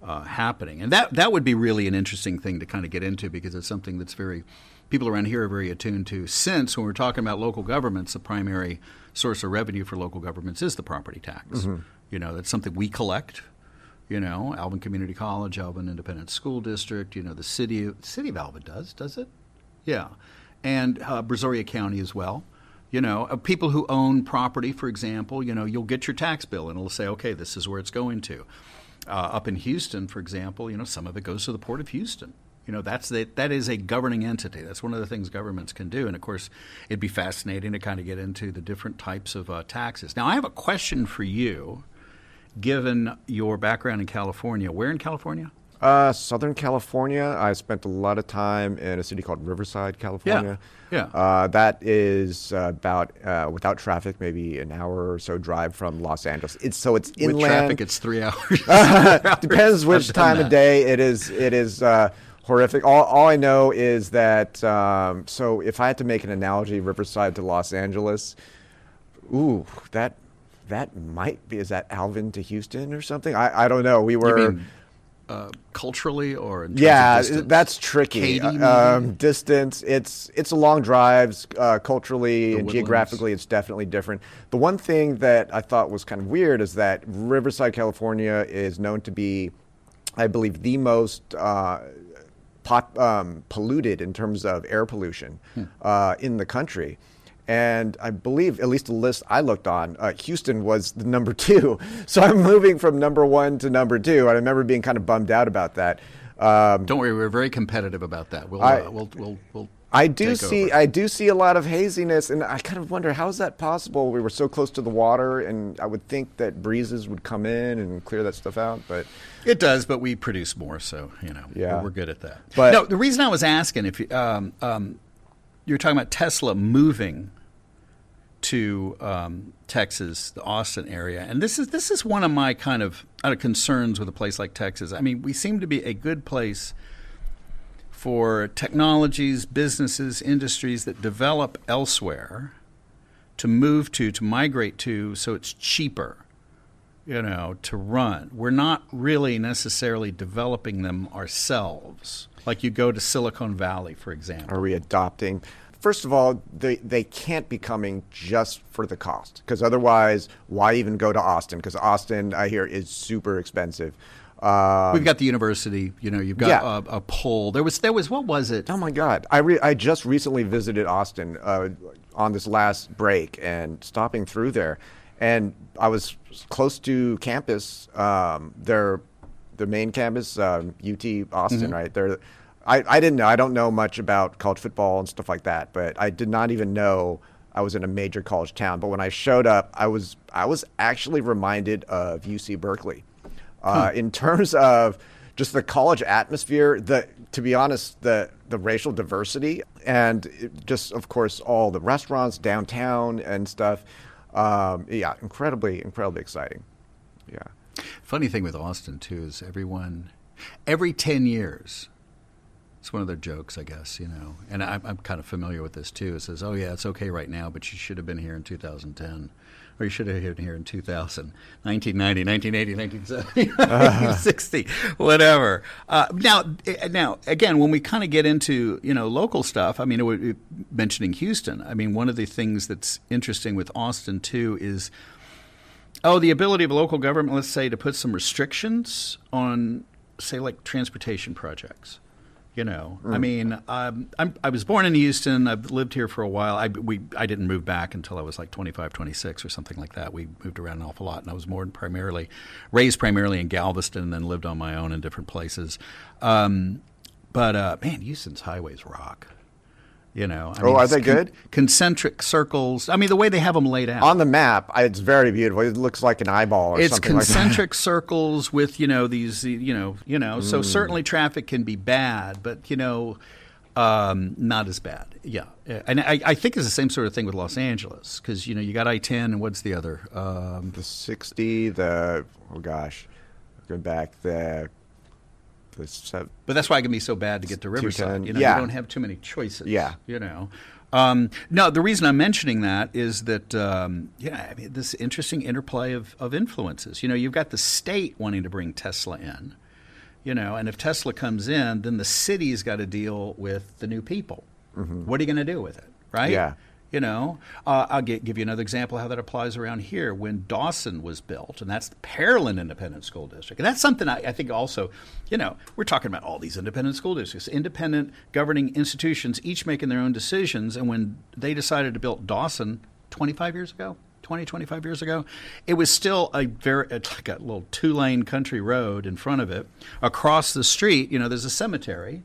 uh, 0.04 0.24
happening. 0.24 0.82
And 0.82 0.92
that 0.92 1.14
that 1.14 1.32
would 1.32 1.44
be 1.44 1.54
really 1.54 1.88
an 1.88 1.96
interesting 1.96 2.40
thing 2.40 2.60
to 2.60 2.66
kind 2.66 2.84
of 2.84 2.92
get 2.92 3.04
into 3.04 3.30
because 3.30 3.56
it's 3.56 3.68
something 3.68 3.98
that's 3.98 4.14
very 4.14 4.44
people 4.90 5.08
around 5.08 5.26
here 5.26 5.44
are 5.44 5.48
very 5.48 5.70
attuned 5.72 6.08
to. 6.08 6.28
Since 6.28 6.76
when 6.78 6.86
we're 6.86 6.94
talking 6.94 7.24
about 7.24 7.40
local 7.40 7.64
governments, 7.64 8.14
the 8.14 8.20
primary 8.20 8.82
source 9.14 9.44
of 9.44 9.52
revenue 9.52 9.86
for 9.86 9.96
local 9.96 10.20
governments 10.20 10.62
is 10.62 10.76
the 10.76 10.84
property 10.84 11.20
tax. 11.20 11.66
You 12.10 12.20
know, 12.20 12.36
that's 12.36 12.50
something 12.50 12.74
we 12.74 12.90
collect. 12.90 13.42
You 14.12 14.20
know, 14.20 14.54
Alvin 14.58 14.82
Community 14.82 15.14
College, 15.14 15.58
Alvin 15.58 15.88
Independent 15.88 16.30
School 16.30 16.60
District. 16.60 17.16
You 17.16 17.24
know, 17.24 17.34
the 17.34 17.44
city 17.44 17.90
city 18.02 18.28
of 18.28 18.36
Alvin 18.36 18.64
does, 18.66 18.92
does 18.92 19.18
it? 19.18 19.30
Yeah, 19.86 20.10
and 20.66 21.02
uh, 21.02 21.24
Brazoria 21.24 21.66
County 21.66 22.02
as 22.02 22.14
well. 22.14 22.44
You 22.90 23.00
know, 23.00 23.24
uh, 23.32 23.38
people 23.38 23.70
who 23.70 23.86
own 23.88 24.26
property, 24.26 24.74
for 24.74 24.90
example, 24.90 25.42
you 25.42 25.56
know, 25.56 25.64
you'll 25.64 25.84
get 25.84 26.08
your 26.08 26.14
tax 26.14 26.44
bill 26.44 26.70
and 26.70 26.78
it'll 26.78 26.90
say, 26.90 27.08
okay, 27.08 27.32
this 27.34 27.56
is 27.56 27.70
where 27.70 27.80
it's 27.80 27.90
going 27.90 28.20
to. 28.22 28.46
Uh, 29.08 29.12
up 29.12 29.48
in 29.48 29.56
Houston, 29.56 30.10
for 30.10 30.20
example, 30.20 30.70
you 30.70 30.76
know, 30.76 30.84
some 30.84 31.08
of 31.08 31.16
it 31.16 31.24
goes 31.24 31.46
to 31.46 31.54
the 31.54 31.58
Port 31.58 31.80
of 31.80 31.88
Houston. 31.88 32.34
You 32.68 32.74
know, 32.74 32.82
that's 32.82 33.08
the, 33.08 33.24
that 33.36 33.52
is 33.52 33.70
a 33.70 33.78
governing 33.78 34.26
entity. 34.26 34.62
That's 34.62 34.84
one 34.84 34.94
of 34.94 35.00
the 35.00 35.08
things 35.08 35.30
governments 35.30 35.72
can 35.72 35.88
do. 35.88 36.06
And 36.06 36.16
of 36.16 36.22
course, 36.22 36.50
it'd 36.90 37.00
be 37.00 37.08
fascinating 37.08 37.72
to 37.72 37.80
kind 37.80 38.00
of 38.00 38.06
get 38.06 38.20
into 38.20 38.52
the 38.52 38.62
different 38.62 39.00
types 39.00 39.36
of 39.36 39.50
uh, 39.50 39.64
taxes. 39.68 40.18
Now, 40.18 40.28
I 40.28 40.36
have 40.36 40.46
a 40.46 40.50
question 40.50 41.06
for 41.06 41.24
you, 41.24 41.86
given 42.60 43.18
your 43.28 43.58
background 43.58 44.02
in 44.02 44.08
California. 44.08 44.72
Where 44.72 44.92
in 44.92 44.98
California? 44.98 45.52
Uh, 45.82 46.14
Southern 46.14 46.54
California. 46.54 47.36
I 47.40 47.54
spent 47.54 47.86
a 47.86 47.88
lot 47.88 48.20
of 48.20 48.28
time 48.28 48.78
in 48.78 49.00
a 49.00 49.04
city 49.04 49.24
called 49.24 49.46
Riverside, 49.46 49.98
California. 49.98 50.60
yeah. 50.92 51.06
Uh, 51.06 51.48
that 51.48 51.82
is 51.82 52.54
uh, 52.54 52.68
about 52.70 53.12
uh, 53.26 53.50
without 53.52 53.80
traffic, 53.80 54.20
maybe 54.20 54.60
an 54.60 54.72
hour 54.72 55.14
or 55.14 55.18
so 55.18 55.40
drive 55.40 55.76
from 55.76 56.00
Los 56.04 56.28
Angeles. 56.28 56.56
It's 56.58 56.78
so 56.78 56.96
it's 56.96 57.12
inland. 57.18 57.38
With 57.38 57.48
traffic, 57.48 57.82
it's 57.82 57.98
three 57.98 58.22
hours. 58.22 58.62
Depends 59.42 59.84
which 59.84 60.10
time 60.10 60.38
that. 60.38 60.46
of 60.46 60.50
day 60.52 60.84
it 60.84 61.00
is. 61.00 61.32
It 61.32 61.52
is 61.52 61.82
uh, 61.82 62.10
horrific. 62.44 62.86
All, 62.86 63.06
all 63.06 63.28
I 63.28 63.36
know 63.36 63.72
is 63.72 64.12
that. 64.12 64.64
Um, 64.64 65.26
so 65.26 65.62
if 65.62 65.80
I 65.80 65.88
had 65.88 65.98
to 65.98 66.04
make 66.04 66.24
an 66.24 66.30
analogy, 66.30 66.80
Riverside 66.80 67.34
to 67.38 67.42
Los 67.42 67.74
Angeles, 67.74 68.36
ooh, 69.34 69.66
that 69.94 70.14
that 70.72 70.96
might 70.96 71.48
be. 71.48 71.60
Is 71.60 71.70
that 71.70 71.88
Alvin 71.90 72.32
to 72.34 72.42
Houston 72.42 72.94
or 72.94 73.02
something? 73.02 73.36
I, 73.36 73.66
I 73.66 73.68
don't 73.68 73.84
know. 73.84 74.02
We 74.02 74.16
were. 74.16 74.52
mean 74.52 74.66
uh, 75.32 75.50
culturally 75.72 76.36
or 76.36 76.68
yeah, 76.74 77.22
that's 77.22 77.78
tricky. 77.78 78.40
Katy, 78.40 78.62
um, 78.62 79.14
distance. 79.14 79.82
It's 79.84 80.30
it's 80.36 80.52
a 80.52 80.58
long 80.58 80.82
drives. 80.82 81.48
Uh, 81.58 81.80
culturally 81.80 82.58
and 82.58 82.70
geographically, 82.70 83.32
it's 83.32 83.46
definitely 83.46 83.86
different. 83.86 84.22
The 84.50 84.58
one 84.58 84.78
thing 84.78 85.16
that 85.18 85.54
I 85.54 85.62
thought 85.62 85.90
was 85.90 86.04
kind 86.04 86.20
of 86.20 86.28
weird 86.28 86.60
is 86.60 86.74
that 86.74 87.04
Riverside, 87.08 87.72
California, 87.72 88.46
is 88.50 88.78
known 88.78 89.00
to 89.02 89.12
be, 89.12 89.52
I 90.18 90.28
believe, 90.28 90.62
the 90.64 90.76
most 90.78 91.34
uh, 91.36 91.80
pot, 92.64 92.98
um, 92.98 93.44
polluted 93.48 94.02
in 94.02 94.12
terms 94.12 94.44
of 94.44 94.66
air 94.68 94.86
pollution 94.86 95.40
hmm. 95.54 95.64
uh, 95.82 96.16
in 96.20 96.36
the 96.36 96.46
country. 96.46 96.98
And 97.48 97.98
I 98.02 98.12
believe, 98.12 98.60
at 98.60 98.70
least 98.70 98.86
the 98.86 98.94
list 98.94 99.24
I 99.28 99.42
looked 99.42 99.68
on, 99.68 99.98
uh, 100.00 100.14
Houston 100.24 100.64
was 100.64 100.92
the 100.94 101.06
number 101.06 101.34
two. 101.48 101.80
So 102.06 102.22
I'm 102.22 102.42
moving 102.42 102.80
from 102.80 102.98
number 103.00 103.26
one 103.26 103.58
to 103.60 103.70
number 103.70 104.00
two. 104.00 104.22
And 104.22 104.30
I 104.30 104.34
remember 104.34 104.64
being 104.64 104.82
kind 104.82 104.98
of 104.98 105.06
bummed 105.06 105.32
out 105.32 105.48
about 105.48 105.76
that. 105.76 106.00
Um, 106.40 106.86
Don't 106.86 106.98
worry, 106.98 107.14
we're 107.14 107.30
very 107.30 107.50
competitive 107.50 108.02
about 108.02 108.32
that. 108.32 108.50
We'll, 108.50 108.64
I, 108.64 108.82
uh, 108.82 108.92
we'll, 108.92 109.10
we'll, 109.16 109.38
we'll 109.54 109.70
I 109.94 110.08
do 110.08 110.36
see 110.36 110.66
over. 110.66 110.76
I 110.76 110.86
do 110.86 111.08
see 111.08 111.28
a 111.28 111.36
lot 111.36 111.58
of 111.58 111.66
haziness, 111.66 112.30
and 112.30 112.44
I 112.44 112.60
kind 112.60 112.78
of 112.78 112.92
wonder 112.92 113.12
how 113.12 113.28
is 113.28 113.38
that 113.40 113.58
possible? 113.58 114.12
We 114.12 114.22
were 114.22 114.30
so 114.30 114.48
close 114.48 114.72
to 114.72 114.82
the 114.82 114.90
water, 114.90 115.42
and 115.42 115.78
I 115.80 115.86
would 115.86 116.08
think 116.08 116.38
that 116.38 116.62
breezes 116.62 117.10
would 117.10 117.24
come 117.24 117.46
in 117.46 117.80
and 117.80 118.04
clear 118.06 118.24
that 118.24 118.36
stuff 118.36 118.58
out, 118.58 118.82
but 118.88 119.06
it 119.46 119.60
does. 119.60 119.86
But 119.86 120.00
we 120.00 120.16
produce 120.16 120.56
more, 120.56 120.80
so 120.80 121.12
you 121.22 121.34
know, 121.34 121.44
yeah. 121.54 121.82
we're, 121.82 121.90
good 121.90 122.08
at 122.08 122.22
that. 122.22 122.40
But 122.56 122.72
no, 122.72 122.86
the 122.86 122.96
reason 122.96 123.22
I 123.22 123.28
was 123.28 123.44
asking 123.44 123.86
if 123.86 124.00
you, 124.00 124.08
um, 124.12 124.54
um, 124.62 124.98
you're 125.66 125.78
talking 125.78 125.98
about 125.98 126.12
Tesla 126.12 126.56
moving 126.56 127.32
to 128.42 128.98
um, 129.00 129.54
Texas, 129.68 130.32
the 130.32 130.42
Austin 130.44 130.88
area, 130.88 131.22
and 131.22 131.42
this 131.42 131.60
is 131.60 131.68
this 131.68 131.92
is 131.92 132.04
one 132.04 132.24
of 132.24 132.32
my 132.32 132.54
kind 132.54 132.82
of, 132.82 133.06
kind 133.22 133.34
of 133.34 133.40
concerns 133.40 134.00
with 134.00 134.10
a 134.10 134.12
place 134.12 134.40
like 134.40 134.54
Texas. 134.54 134.92
I 134.92 135.02
mean, 135.02 135.22
we 135.22 135.34
seem 135.34 135.60
to 135.60 135.68
be 135.68 135.84
a 135.84 135.94
good 135.94 136.26
place 136.26 136.74
for 137.92 138.48
technologies, 138.48 139.46
businesses, 139.46 140.24
industries 140.24 140.86
that 140.86 141.04
develop 141.04 141.60
elsewhere 141.68 142.54
to 143.38 143.48
move 143.48 143.92
to, 143.92 144.12
to 144.12 144.24
migrate 144.24 144.78
to, 144.80 145.14
so 145.14 145.36
it's 145.36 145.54
cheaper, 145.54 146.18
you 147.06 147.22
know, 147.22 147.58
to 147.62 147.78
run. 147.78 148.32
We're 148.34 148.50
not 148.50 148.84
really 148.92 149.38
necessarily 149.38 150.12
developing 150.12 150.82
them 150.82 151.10
ourselves. 151.14 152.28
Like 152.46 152.64
you 152.64 152.70
go 152.70 152.92
to 152.92 153.00
Silicon 153.00 153.56
Valley, 153.56 153.94
for 153.94 154.12
example. 154.12 154.58
Are 154.58 154.62
we 154.62 154.74
adopting? 154.74 155.44
First 155.80 156.06
of 156.06 156.14
all, 156.14 156.44
they, 156.56 156.76
they 156.78 157.04
can't 157.04 157.50
be 157.50 157.58
coming 157.58 158.04
just 158.12 158.62
for 158.70 158.86
the 158.86 158.96
cost, 158.96 159.42
because 159.44 159.64
otherwise, 159.64 160.30
why 160.48 160.76
even 160.76 160.96
go 160.96 161.12
to 161.12 161.20
Austin? 161.20 161.58
Because 161.58 161.76
Austin, 161.76 162.36
I 162.36 162.50
hear, 162.50 162.66
is 162.66 162.90
super 162.90 163.40
expensive. 163.40 163.96
Um, 164.42 164.94
We've 164.94 165.04
got 165.04 165.18
the 165.20 165.26
university. 165.26 165.94
You 166.02 166.12
know, 166.12 166.20
you've 166.20 166.38
got 166.38 166.48
yeah. 166.50 166.78
a, 166.78 166.98
a, 166.98 167.02
poll. 167.02 167.52
There 167.52 167.64
was 167.64 167.78
there 167.80 167.94
was 167.94 168.10
what 168.10 168.26
was 168.26 168.50
it? 168.50 168.70
Oh 168.72 168.78
my 168.78 168.90
God! 168.90 169.28
I 169.30 169.38
re- 169.38 169.60
I 169.60 169.76
just 169.76 170.04
recently 170.04 170.44
visited 170.44 170.88
Austin 170.88 171.38
uh, 171.42 171.70
on 172.16 172.32
this 172.32 172.48
last 172.48 172.96
break 172.98 173.40
and 173.42 173.84
stopping 173.84 174.26
through 174.26 174.52
there, 174.52 174.80
and 175.20 175.54
I 175.80 175.90
was 175.90 176.18
close 176.50 176.80
to 176.80 177.18
campus. 177.20 177.88
Um, 177.94 178.56
their 178.58 179.02
the 179.62 179.68
main 179.68 179.92
campus, 179.92 180.40
um, 180.40 180.74
UT 180.82 181.06
Austin, 181.32 181.62
mm-hmm. 181.62 181.74
right? 181.74 181.94
There, 181.94 182.18
I 182.66 182.84
I 182.88 183.00
didn't 183.00 183.16
know. 183.16 183.28
I 183.28 183.36
don't 183.36 183.54
know 183.54 183.72
much 183.72 184.00
about 184.00 184.40
college 184.40 184.60
football 184.60 185.00
and 185.00 185.08
stuff 185.08 185.30
like 185.30 185.44
that, 185.44 185.72
but 185.72 186.00
I 186.02 186.10
did 186.10 186.28
not 186.28 186.52
even 186.52 186.74
know. 186.74 187.22
I 187.54 187.62
was 187.62 187.76
in 187.76 187.84
a 187.84 187.88
major 187.88 188.22
college 188.22 188.56
town, 188.56 188.80
but 188.80 188.88
when 188.88 189.00
I 189.00 189.10
showed 189.10 189.46
up, 189.46 189.70
I 189.74 189.88
was 189.88 190.18
I 190.34 190.46
was 190.46 190.66
actually 190.80 191.22
reminded 191.22 191.84
of 191.86 192.24
UC 192.24 192.60
Berkeley 192.60 193.04
uh, 193.64 193.92
in 193.94 194.12
terms 194.12 194.54
of 194.54 194.98
just 195.36 195.54
the 195.54 195.64
college 195.64 196.02
atmosphere, 196.02 196.80
the 196.80 197.08
to 197.34 197.42
be 197.42 197.54
honest, 197.54 198.02
the 198.02 198.32
the 198.50 198.58
racial 198.58 198.92
diversity, 198.92 199.62
and 199.86 200.52
just 200.66 200.92
of 200.92 201.08
course 201.08 201.40
all 201.40 201.72
the 201.72 201.80
restaurants 201.80 202.38
downtown 202.38 203.20
and 203.20 203.48
stuff. 203.48 203.84
Um, 204.34 204.88
yeah, 204.90 205.14
incredibly, 205.22 205.84
incredibly 205.84 206.22
exciting. 206.22 206.64
Yeah. 207.32 207.44
Funny 208.04 208.28
thing 208.28 208.44
with 208.44 208.56
Austin 208.56 209.00
too 209.00 209.24
is 209.24 209.42
everyone, 209.42 210.12
every 210.66 210.94
ten 210.94 211.26
years, 211.26 211.90
it's 212.80 212.92
one 212.92 213.02
of 213.02 213.08
their 213.08 213.16
jokes, 213.16 213.58
I 213.58 213.64
guess, 213.64 214.00
you 214.00 214.08
know. 214.08 214.36
And 214.50 214.64
I'm, 214.64 214.82
I'm 214.84 214.98
kind 214.98 215.20
of 215.20 215.26
familiar 215.26 215.62
with 215.62 215.74
this 215.74 215.92
too. 215.92 216.16
It 216.16 216.22
says, 216.22 216.42
"Oh 216.42 216.54
yeah, 216.54 216.74
it's 216.74 216.86
okay 216.86 217.10
right 217.10 217.30
now, 217.30 217.50
but 217.50 217.72
you 217.72 217.78
should 217.78 217.98
have 217.98 218.06
been 218.06 218.18
here 218.18 218.36
in 218.36 218.44
2010." 218.44 219.30
or 219.82 219.86
you 219.86 219.90
should 219.90 220.08
have 220.08 220.22
been 220.22 220.46
here 220.46 220.56
in 220.56 220.64
2000, 220.64 221.34
1990, 221.64 222.24
1980, 222.24 222.76
1970, 222.76 223.52
uh-huh. 223.52 224.16
1960, 224.16 224.68
whatever. 224.98 225.64
Uh, 225.90 226.08
now, 226.14 226.44
eh, 226.68 226.88
now 226.88 227.18
again, 227.26 227.58
when 227.58 227.72
we 227.72 227.80
kind 227.80 228.04
of 228.04 228.10
get 228.10 228.26
into 228.26 228.80
you 228.84 228.94
know 228.94 229.08
local 229.08 229.44
stuff, 229.44 229.80
I 229.80 229.86
mean, 229.86 230.38
mentioning 230.72 231.14
Houston, 231.14 231.62
I 231.64 231.74
mean, 231.74 231.94
one 231.94 232.10
of 232.10 232.16
the 232.16 232.26
things 232.26 232.68
that's 232.68 233.00
interesting 233.10 233.56
with 233.56 233.72
Austin 233.76 234.20
too 234.20 234.58
is, 234.62 234.92
oh, 236.04 236.20
the 236.20 236.32
ability 236.32 236.64
of 236.64 236.72
a 236.72 236.74
local 236.74 236.98
government, 236.98 237.36
let's 237.36 237.48
say, 237.48 237.70
to 237.70 237.78
put 237.78 237.96
some 237.96 238.14
restrictions 238.14 239.18
on, 239.32 239.86
say, 240.20 240.40
like 240.40 240.64
transportation 240.64 241.34
projects. 241.34 242.00
You 242.54 242.66
know, 242.66 243.00
mm. 243.02 243.16
I 243.16 243.18
mean, 243.18 243.58
um, 243.70 244.10
i 244.44 244.50
was 244.50 244.66
born 244.66 244.86
in 244.86 244.94
Houston. 244.94 245.48
I've 245.48 245.72
lived 245.72 245.94
here 245.94 246.10
for 246.10 246.22
a 246.22 246.28
while. 246.28 246.58
I, 246.58 246.68
we, 246.68 247.00
I 247.16 247.26
didn't 247.26 247.48
move 247.48 247.64
back 247.64 247.96
until 247.96 248.18
I 248.18 248.22
was 248.22 248.38
like 248.38 248.52
25, 248.52 248.92
26 248.92 249.46
or 249.46 249.50
something 249.50 249.78
like 249.78 249.94
that. 249.94 250.12
We 250.12 250.28
moved 250.44 250.60
around 250.60 250.82
an 250.82 250.84
awful 250.84 251.06
lot, 251.06 251.22
and 251.22 251.32
I 251.32 251.34
was 251.34 251.48
more 251.48 251.66
primarily 251.66 252.28
raised 252.74 253.00
primarily 253.00 253.40
in 253.40 253.48
Galveston, 253.48 254.04
and 254.04 254.14
then 254.14 254.24
lived 254.24 254.46
on 254.46 254.58
my 254.58 254.76
own 254.76 254.92
in 254.92 255.00
different 255.00 255.30
places. 255.30 255.80
Um, 256.22 256.82
but 257.32 257.56
uh, 257.56 257.78
man, 257.82 258.02
Houston's 258.02 258.42
highways 258.42 258.86
rock. 258.86 259.28
You 260.14 260.28
know, 260.28 260.54
I 260.58 260.62
oh, 260.62 260.66
mean, 260.66 260.76
are 260.76 260.88
they 260.88 261.02
con- 261.02 261.16
good? 261.16 261.32
Concentric 261.52 262.22
circles. 262.22 262.90
I 262.90 262.98
mean, 262.98 263.08
the 263.08 263.16
way 263.16 263.30
they 263.30 263.40
have 263.40 263.56
them 263.56 263.66
laid 263.66 263.90
out 263.90 264.04
on 264.04 264.18
the 264.18 264.26
map, 264.26 264.70
it's 264.76 265.00
very 265.00 265.32
beautiful. 265.32 265.62
It 265.62 265.78
looks 265.78 266.04
like 266.04 266.20
an 266.20 266.28
eyeball. 266.28 266.78
it's 266.78 267.00
concentric 267.00 267.70
like 267.70 267.74
circles 267.74 268.52
with 268.52 268.78
you 268.78 268.88
know 268.88 269.08
these 269.08 269.46
you 269.46 269.74
know 269.74 269.96
you 270.06 270.20
know. 270.20 270.40
Mm. 270.40 270.44
So 270.44 270.62
certainly 270.62 271.02
traffic 271.02 271.48
can 271.48 271.64
be 271.64 271.78
bad, 271.78 272.44
but 272.44 272.70
you 272.70 272.76
know, 272.76 273.20
um, 273.78 274.36
not 274.38 274.68
as 274.68 274.80
bad. 274.80 275.16
Yeah, 275.24 275.46
and 275.66 276.02
I, 276.02 276.20
I, 276.26 276.36
think 276.36 276.58
it's 276.58 276.66
the 276.66 276.72
same 276.72 276.90
sort 276.90 277.08
of 277.08 277.14
thing 277.14 277.26
with 277.26 277.36
Los 277.36 277.58
Angeles 277.58 278.20
because 278.20 278.48
you 278.48 278.54
know 278.54 278.62
you 278.62 278.74
got 278.74 278.88
I 278.88 278.98
ten 278.98 279.32
and 279.32 279.40
what's 279.40 279.62
the 279.62 279.74
other? 279.76 280.02
Um, 280.14 280.72
the 280.72 280.84
sixty. 280.84 281.70
The 281.70 282.26
oh 282.54 282.60
gosh, 282.60 283.08
going 283.70 283.82
back 283.82 284.22
the 284.24 284.70
but 285.78 286.54
that's 286.54 286.70
why 286.70 286.80
it 286.80 286.82
can 286.82 286.92
be 286.92 287.00
so 287.00 287.16
bad 287.16 287.42
to 287.42 287.48
get 287.48 287.62
to 287.62 287.70
Riverside. 287.70 288.26
You 288.26 288.34
know, 288.34 288.40
yeah. 288.40 288.56
you 288.56 288.62
don't 288.62 288.70
have 288.70 288.88
too 288.88 289.00
many 289.00 289.16
choices. 289.18 289.68
Yeah. 289.68 289.96
You 290.08 290.20
know. 290.20 290.50
Um, 290.94 291.30
no, 291.50 291.70
the 291.70 291.82
reason 291.82 292.06
I'm 292.06 292.18
mentioning 292.18 292.62
that 292.62 292.90
is 292.94 293.24
that 293.24 293.56
um, 293.56 294.10
yeah, 294.18 294.50
I 294.52 294.60
mean, 294.60 294.74
this 294.74 294.94
interesting 294.96 295.42
interplay 295.42 295.94
of, 295.94 296.16
of 296.20 296.34
influences. 296.34 297.02
You 297.02 297.10
know, 297.10 297.16
you've 297.16 297.32
got 297.32 297.50
the 297.50 297.58
state 297.58 298.16
wanting 298.18 298.44
to 298.44 298.50
bring 298.50 298.74
Tesla 298.74 299.18
in, 299.18 299.56
you 300.24 300.36
know, 300.36 300.56
and 300.56 300.68
if 300.68 300.78
Tesla 300.78 301.14
comes 301.14 301.48
in, 301.48 301.84
then 301.84 301.98
the 301.98 302.06
city's 302.06 302.64
got 302.64 302.78
to 302.78 302.86
deal 302.86 303.36
with 303.38 303.80
the 303.80 303.88
new 303.88 304.02
people. 304.02 304.44
Mm-hmm. 304.78 305.06
What 305.06 305.20
are 305.20 305.24
you 305.24 305.28
going 305.28 305.46
to 305.46 305.52
do 305.52 305.62
with 305.62 305.78
it, 305.78 305.90
right? 306.12 306.32
Yeah. 306.32 306.54
You 306.92 307.00
know, 307.00 307.40
uh, 307.66 307.88
I'll 307.90 308.02
get, 308.02 308.26
give 308.26 308.38
you 308.38 308.42
another 308.42 308.62
example 308.62 308.98
how 308.98 309.08
that 309.08 309.18
applies 309.18 309.56
around 309.56 309.80
here. 309.80 310.14
When 310.14 310.44
Dawson 310.48 311.02
was 311.02 311.22
built, 311.22 311.62
and 311.62 311.70
that's 311.70 311.88
the 311.88 311.96
Pearland 311.98 312.60
Independent 312.60 313.06
School 313.06 313.28
District, 313.28 313.60
and 313.60 313.66
that's 313.66 313.80
something 313.80 314.10
I, 314.10 314.18
I 314.18 314.32
think 314.34 314.52
also, 314.52 314.92
you 315.30 315.38
know, 315.38 315.56
we're 315.78 315.86
talking 315.86 316.08
about 316.08 316.24
all 316.24 316.38
these 316.38 316.58
independent 316.58 316.98
school 316.98 317.16
districts, 317.16 317.48
independent 317.48 318.14
governing 318.34 318.76
institutions, 318.76 319.40
each 319.42 319.66
making 319.66 319.88
their 319.88 320.00
own 320.00 320.12
decisions. 320.12 320.76
And 320.76 320.90
when 320.90 321.18
they 321.36 321.54
decided 321.54 321.94
to 321.94 322.00
build 322.00 322.28
Dawson 322.28 322.82
25 323.10 323.56
years 323.56 323.72
ago, 323.72 323.96
20, 324.24 324.46
25 324.46 324.86
years 324.86 325.02
ago, 325.02 325.26
it 325.68 325.76
was 325.76 325.92
still 325.92 326.30
a 326.34 326.46
very 326.46 326.88
like 326.90 327.30
a 327.30 327.38
little 327.40 327.66
two 327.72 327.94
lane 327.94 328.24
country 328.24 328.62
road 328.62 329.06
in 329.06 329.18
front 329.18 329.42
of 329.42 329.50
it. 329.50 329.68
Across 330.02 330.54
the 330.54 330.64
street, 330.64 331.12
you 331.12 331.20
know, 331.20 331.28
there's 331.28 331.46
a 331.46 331.50
cemetery, 331.50 332.24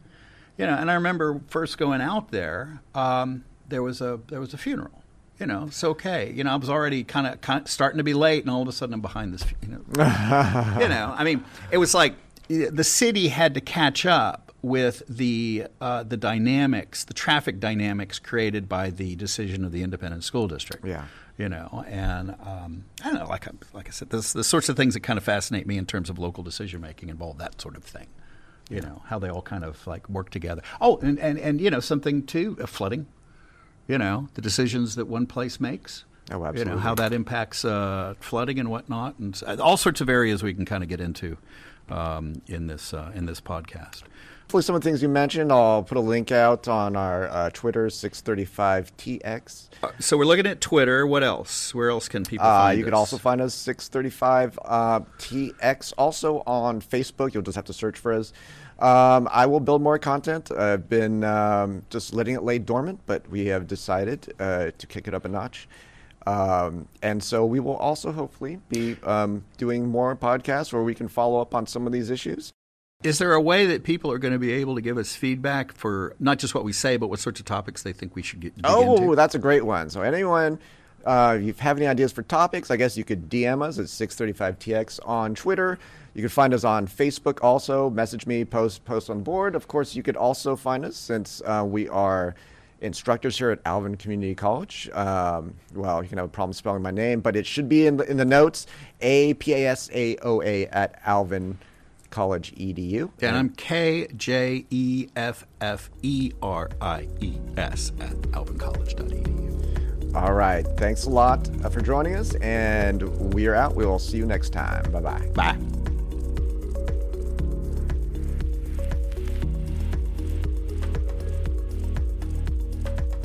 you 0.59 0.67
know, 0.67 0.75
and 0.75 0.91
I 0.91 0.95
remember 0.95 1.41
first 1.49 1.79
going 1.79 2.01
out 2.01 2.31
there. 2.31 2.81
Um, 2.95 3.45
there 3.69 3.83
was 3.83 4.01
a 4.01 4.21
there 4.29 4.41
was 4.41 4.55
a 4.55 4.59
funeral. 4.59 5.03
You 5.39 5.45
know, 5.45 5.65
it's 5.67 5.85
okay. 5.85 6.33
You 6.33 6.45
know, 6.45 6.53
I 6.53 6.57
was 6.57 6.71
already 6.71 7.05
kind 7.05 7.27
of 7.27 7.69
starting 7.69 7.99
to 7.99 8.05
be 8.05 8.15
late, 8.15 8.43
and 8.43 8.51
all 8.51 8.63
of 8.63 8.69
a 8.69 8.73
sudden 8.73 8.95
I'm 8.95 9.03
behind 9.03 9.35
this. 9.35 9.45
You 9.61 9.69
know, 9.69 9.81
you 10.81 10.89
know. 10.89 11.15
I 11.17 11.25
mean, 11.25 11.45
it 11.71 11.77
was 11.77 11.95
like 11.95 12.15
the 12.49 12.85
city 12.85 13.29
had 13.29 13.55
to 13.55 13.61
catch 13.61 14.07
up 14.07 14.53
with 14.63 15.03
the 15.09 15.67
uh, 15.81 16.03
the 16.03 16.17
dynamics, 16.17 17.05
the 17.05 17.15
traffic 17.15 17.61
dynamics 17.61 18.19
created 18.19 18.69
by 18.69 18.91
the 18.91 19.15
decision 19.17 19.65
of 19.65 19.73
the 19.73 19.83
independent 19.83 20.25
school 20.25 20.49
district. 20.49 20.85
Yeah. 20.87 21.05
You 21.37 21.51
know, 21.51 21.85
and 21.87 22.31
um, 22.43 22.87
I 23.05 23.11
don't 23.11 23.21
know, 23.21 23.27
like 23.27 23.47
like 23.75 23.89
I 23.89 23.91
said, 23.91 24.09
the 24.09 24.23
sorts 24.23 24.71
of 24.71 24.77
things 24.77 24.95
that 24.95 25.01
kind 25.01 25.19
of 25.19 25.25
fascinate 25.25 25.67
me 25.67 25.77
in 25.77 25.85
terms 25.85 26.09
of 26.09 26.19
local 26.19 26.43
decision 26.43 26.81
making 26.81 27.11
involve 27.11 27.37
that 27.39 27.61
sort 27.61 27.77
of 27.77 27.85
thing. 27.85 28.07
You 28.71 28.81
know, 28.81 29.03
how 29.07 29.19
they 29.19 29.29
all 29.29 29.43
kind 29.43 29.63
of 29.63 29.87
like 29.87 30.09
work 30.09 30.31
together. 30.31 30.63
Oh, 30.81 30.97
and, 30.99 31.21
and, 31.21 31.39
and 31.39 31.61
you 31.61 31.71
know, 31.71 31.79
something 31.79 32.25
too, 32.25 32.57
uh, 32.61 32.67
flooding 32.67 33.07
you 33.89 33.99
know, 33.99 34.29
the 34.35 34.43
decisions 34.43 34.95
that 34.97 35.07
one 35.07 35.27
place 35.27 35.61
makes 35.61 36.05
Oh, 36.31 36.45
absolutely. 36.45 36.59
You 36.73 36.77
know 36.77 36.83
how 36.83 36.95
that 36.97 37.13
impacts 37.13 37.65
uh, 37.65 38.15
flooding 38.19 38.59
and 38.59 38.69
whatnot, 38.69 39.17
and 39.19 39.41
all 39.61 39.77
sorts 39.77 40.01
of 40.01 40.09
areas 40.09 40.43
we 40.43 40.55
can 40.55 40.65
kind 40.65 40.83
of 40.83 40.89
get 40.89 41.01
into 41.01 41.39
um, 41.89 42.43
in 42.49 42.67
this 42.67 42.93
uh, 42.93 43.13
in 43.15 43.27
this 43.27 43.41
podcast. 43.41 44.03
Hopefully, 44.47 44.63
some 44.63 44.75
of 44.77 44.83
the 44.83 44.89
things 44.89 45.03
you 45.03 45.09
mentioned, 45.09 45.51
I'll 45.53 45.83
put 45.83 45.99
a 45.99 46.01
link 46.01 46.31
out 46.31 46.69
on 46.69 46.95
our 46.95 47.27
uh, 47.29 47.51
Twitter, 47.51 47.89
635TX. 47.89 49.69
Uh, 49.83 49.91
So 49.99 50.17
we're 50.17 50.25
looking 50.25 50.47
at 50.47 50.61
Twitter. 50.61 51.07
What 51.07 51.25
else? 51.25 51.75
Where 51.75 51.91
else 51.91 52.09
can 52.09 52.25
people? 52.25 52.47
Uh, 52.47 52.71
you 52.71 52.85
can 52.85 52.95
also 52.95 53.19
find 53.19 53.41
us 53.41 53.55
635 53.55 54.59
uh, 54.65 55.01
TX. 55.19 55.93
Also 55.99 56.43
on 56.47 56.81
Facebook, 56.81 57.35
you'll 57.35 57.43
just 57.43 57.57
have 57.57 57.65
to 57.65 57.73
search 57.73 57.99
for 57.99 58.13
us. 58.13 58.33
Um, 58.79 59.29
I 59.33 59.47
will 59.47 59.61
build 59.61 59.81
more 59.81 59.99
content. 59.99 60.51
I've 60.51 60.89
been 60.89 61.25
um, 61.25 61.83
just 61.89 62.13
letting 62.13 62.35
it 62.35 62.43
lay 62.43 62.59
dormant, 62.59 63.01
but 63.07 63.29
we 63.31 63.47
have 63.47 63.67
decided 63.67 64.35
uh, 64.39 64.71
to 64.77 64.87
kick 64.87 65.09
it 65.09 65.15
up 65.15 65.25
a 65.25 65.29
notch. 65.29 65.67
Um, 66.27 66.89
and 67.03 67.23
so 67.23 67.47
we 67.47 67.61
will 67.61 67.77
also 67.77 68.13
hopefully 68.13 68.59
be 68.69 68.97
um, 69.05 69.45
doing 69.59 69.87
more 69.89 70.15
podcasts 70.17 70.73
where 70.73 70.83
we 70.83 70.95
can 70.95 71.09
follow 71.09 71.41
up 71.41 71.55
on 71.55 71.67
some 71.67 71.87
of 71.87 71.93
these 71.93 72.11
issues. 72.11 72.53
Is 73.05 73.19
there 73.19 73.33
a 73.33 73.41
way 73.41 73.67
that 73.67 73.85
people 73.85 74.11
are 74.11 74.19
going 74.19 74.33
to 74.33 74.39
be 74.39 74.53
able 74.53 74.75
to 74.75 74.81
give 74.81 74.99
us 74.99 75.15
feedback 75.15 75.73
for 75.73 76.17
not 76.19 76.39
just 76.39 76.55
what 76.55 76.65
we 76.65 76.73
say, 76.73 76.97
but 76.97 77.09
what 77.09 77.21
sorts 77.21 77.39
of 77.41 77.47
topics 77.47 77.83
they 77.83 77.93
think 77.93 78.17
we 78.17 78.23
should 78.23 78.41
get 78.41 78.55
Oh, 78.65 78.97
into? 78.97 79.15
that's 79.15 79.35
a 79.35 79.39
great 79.39 79.65
one. 79.65 79.89
So 79.91 80.03
anyone, 80.03 80.59
uh, 81.05 81.37
if 81.39 81.47
you 81.47 81.55
have 81.59 81.77
any 81.77 81.87
ideas 81.87 82.11
for 82.11 82.23
topics, 82.23 82.71
I 82.71 82.77
guess 82.77 82.97
you 82.97 83.05
could 83.05 83.29
DM 83.31 83.63
us 83.63 83.79
at 83.79 83.85
635TX 83.87 84.99
on 85.07 85.35
Twitter. 85.35 85.79
You 86.17 86.23
can 86.23 86.31
find 86.31 86.55
us 86.55 86.65
on 86.65 86.89
Facebook 86.89 87.41
also. 87.43 87.91
Message 87.91 88.27
me, 88.27 88.43
post 88.47 88.87
post 88.87 89.11
on 89.11 89.23
board. 89.23 89.55
Of 89.55 89.69
course, 89.69 89.95
you 89.95 90.03
could 90.03 90.17
also 90.17 90.57
find 90.57 90.83
us 90.87 90.97
since 90.97 91.43
uh, 91.45 91.63
we 91.67 91.91
are 91.91 92.35
instructors 92.81 93.37
here 93.37 93.51
at 93.51 93.59
Alvin 93.67 93.99
Community 93.99 94.35
College. 94.35 94.89
Um, 94.95 95.53
well, 95.75 96.03
you 96.03 96.09
can 96.09 96.17
have 96.17 96.25
a 96.25 96.31
problem 96.31 96.55
spelling 96.55 96.81
my 96.81 96.91
name, 96.91 97.21
but 97.21 97.37
it 97.37 97.45
should 97.45 97.69
be 97.69 97.87
in 97.87 97.99
the, 97.99 98.11
in 98.11 98.17
the 98.17 98.25
notes. 98.25 98.67
A 99.03 99.35
P 99.35 99.53
A 99.53 99.69
S 99.69 99.91
A 99.93 100.17
O 100.23 100.41
A 100.41 100.65
at 100.69 100.99
Alvin 101.05 101.59
College 102.09 102.55
Edu. 102.55 103.11
And 103.21 103.37
I'm 103.37 103.51
K 103.51 104.09
J 104.17 104.65
E 104.71 105.09
F 105.17 105.47
F 105.61 105.91
E 106.01 106.33
R 106.41 106.71
I 106.81 107.09
E 107.21 107.35
S 107.59 107.93
at 108.01 108.15
alvincollege.edu. 108.33 110.15
All 110.17 110.33
right. 110.33 110.67
Thanks 110.79 111.05
a 111.05 111.11
lot 111.11 111.47
uh, 111.63 111.69
for 111.69 111.83
joining 111.83 112.17
us, 112.17 112.35
and 112.37 113.03
we 113.35 113.49
are 113.49 113.55
out. 113.55 113.75
We 113.75 113.85
will 113.85 113.99
see 113.99 114.17
you 114.17 114.25
next 114.25 114.55
time. 114.55 114.91
Bye 114.91 115.01
bye. 115.01 115.29
Bye. 115.35 115.59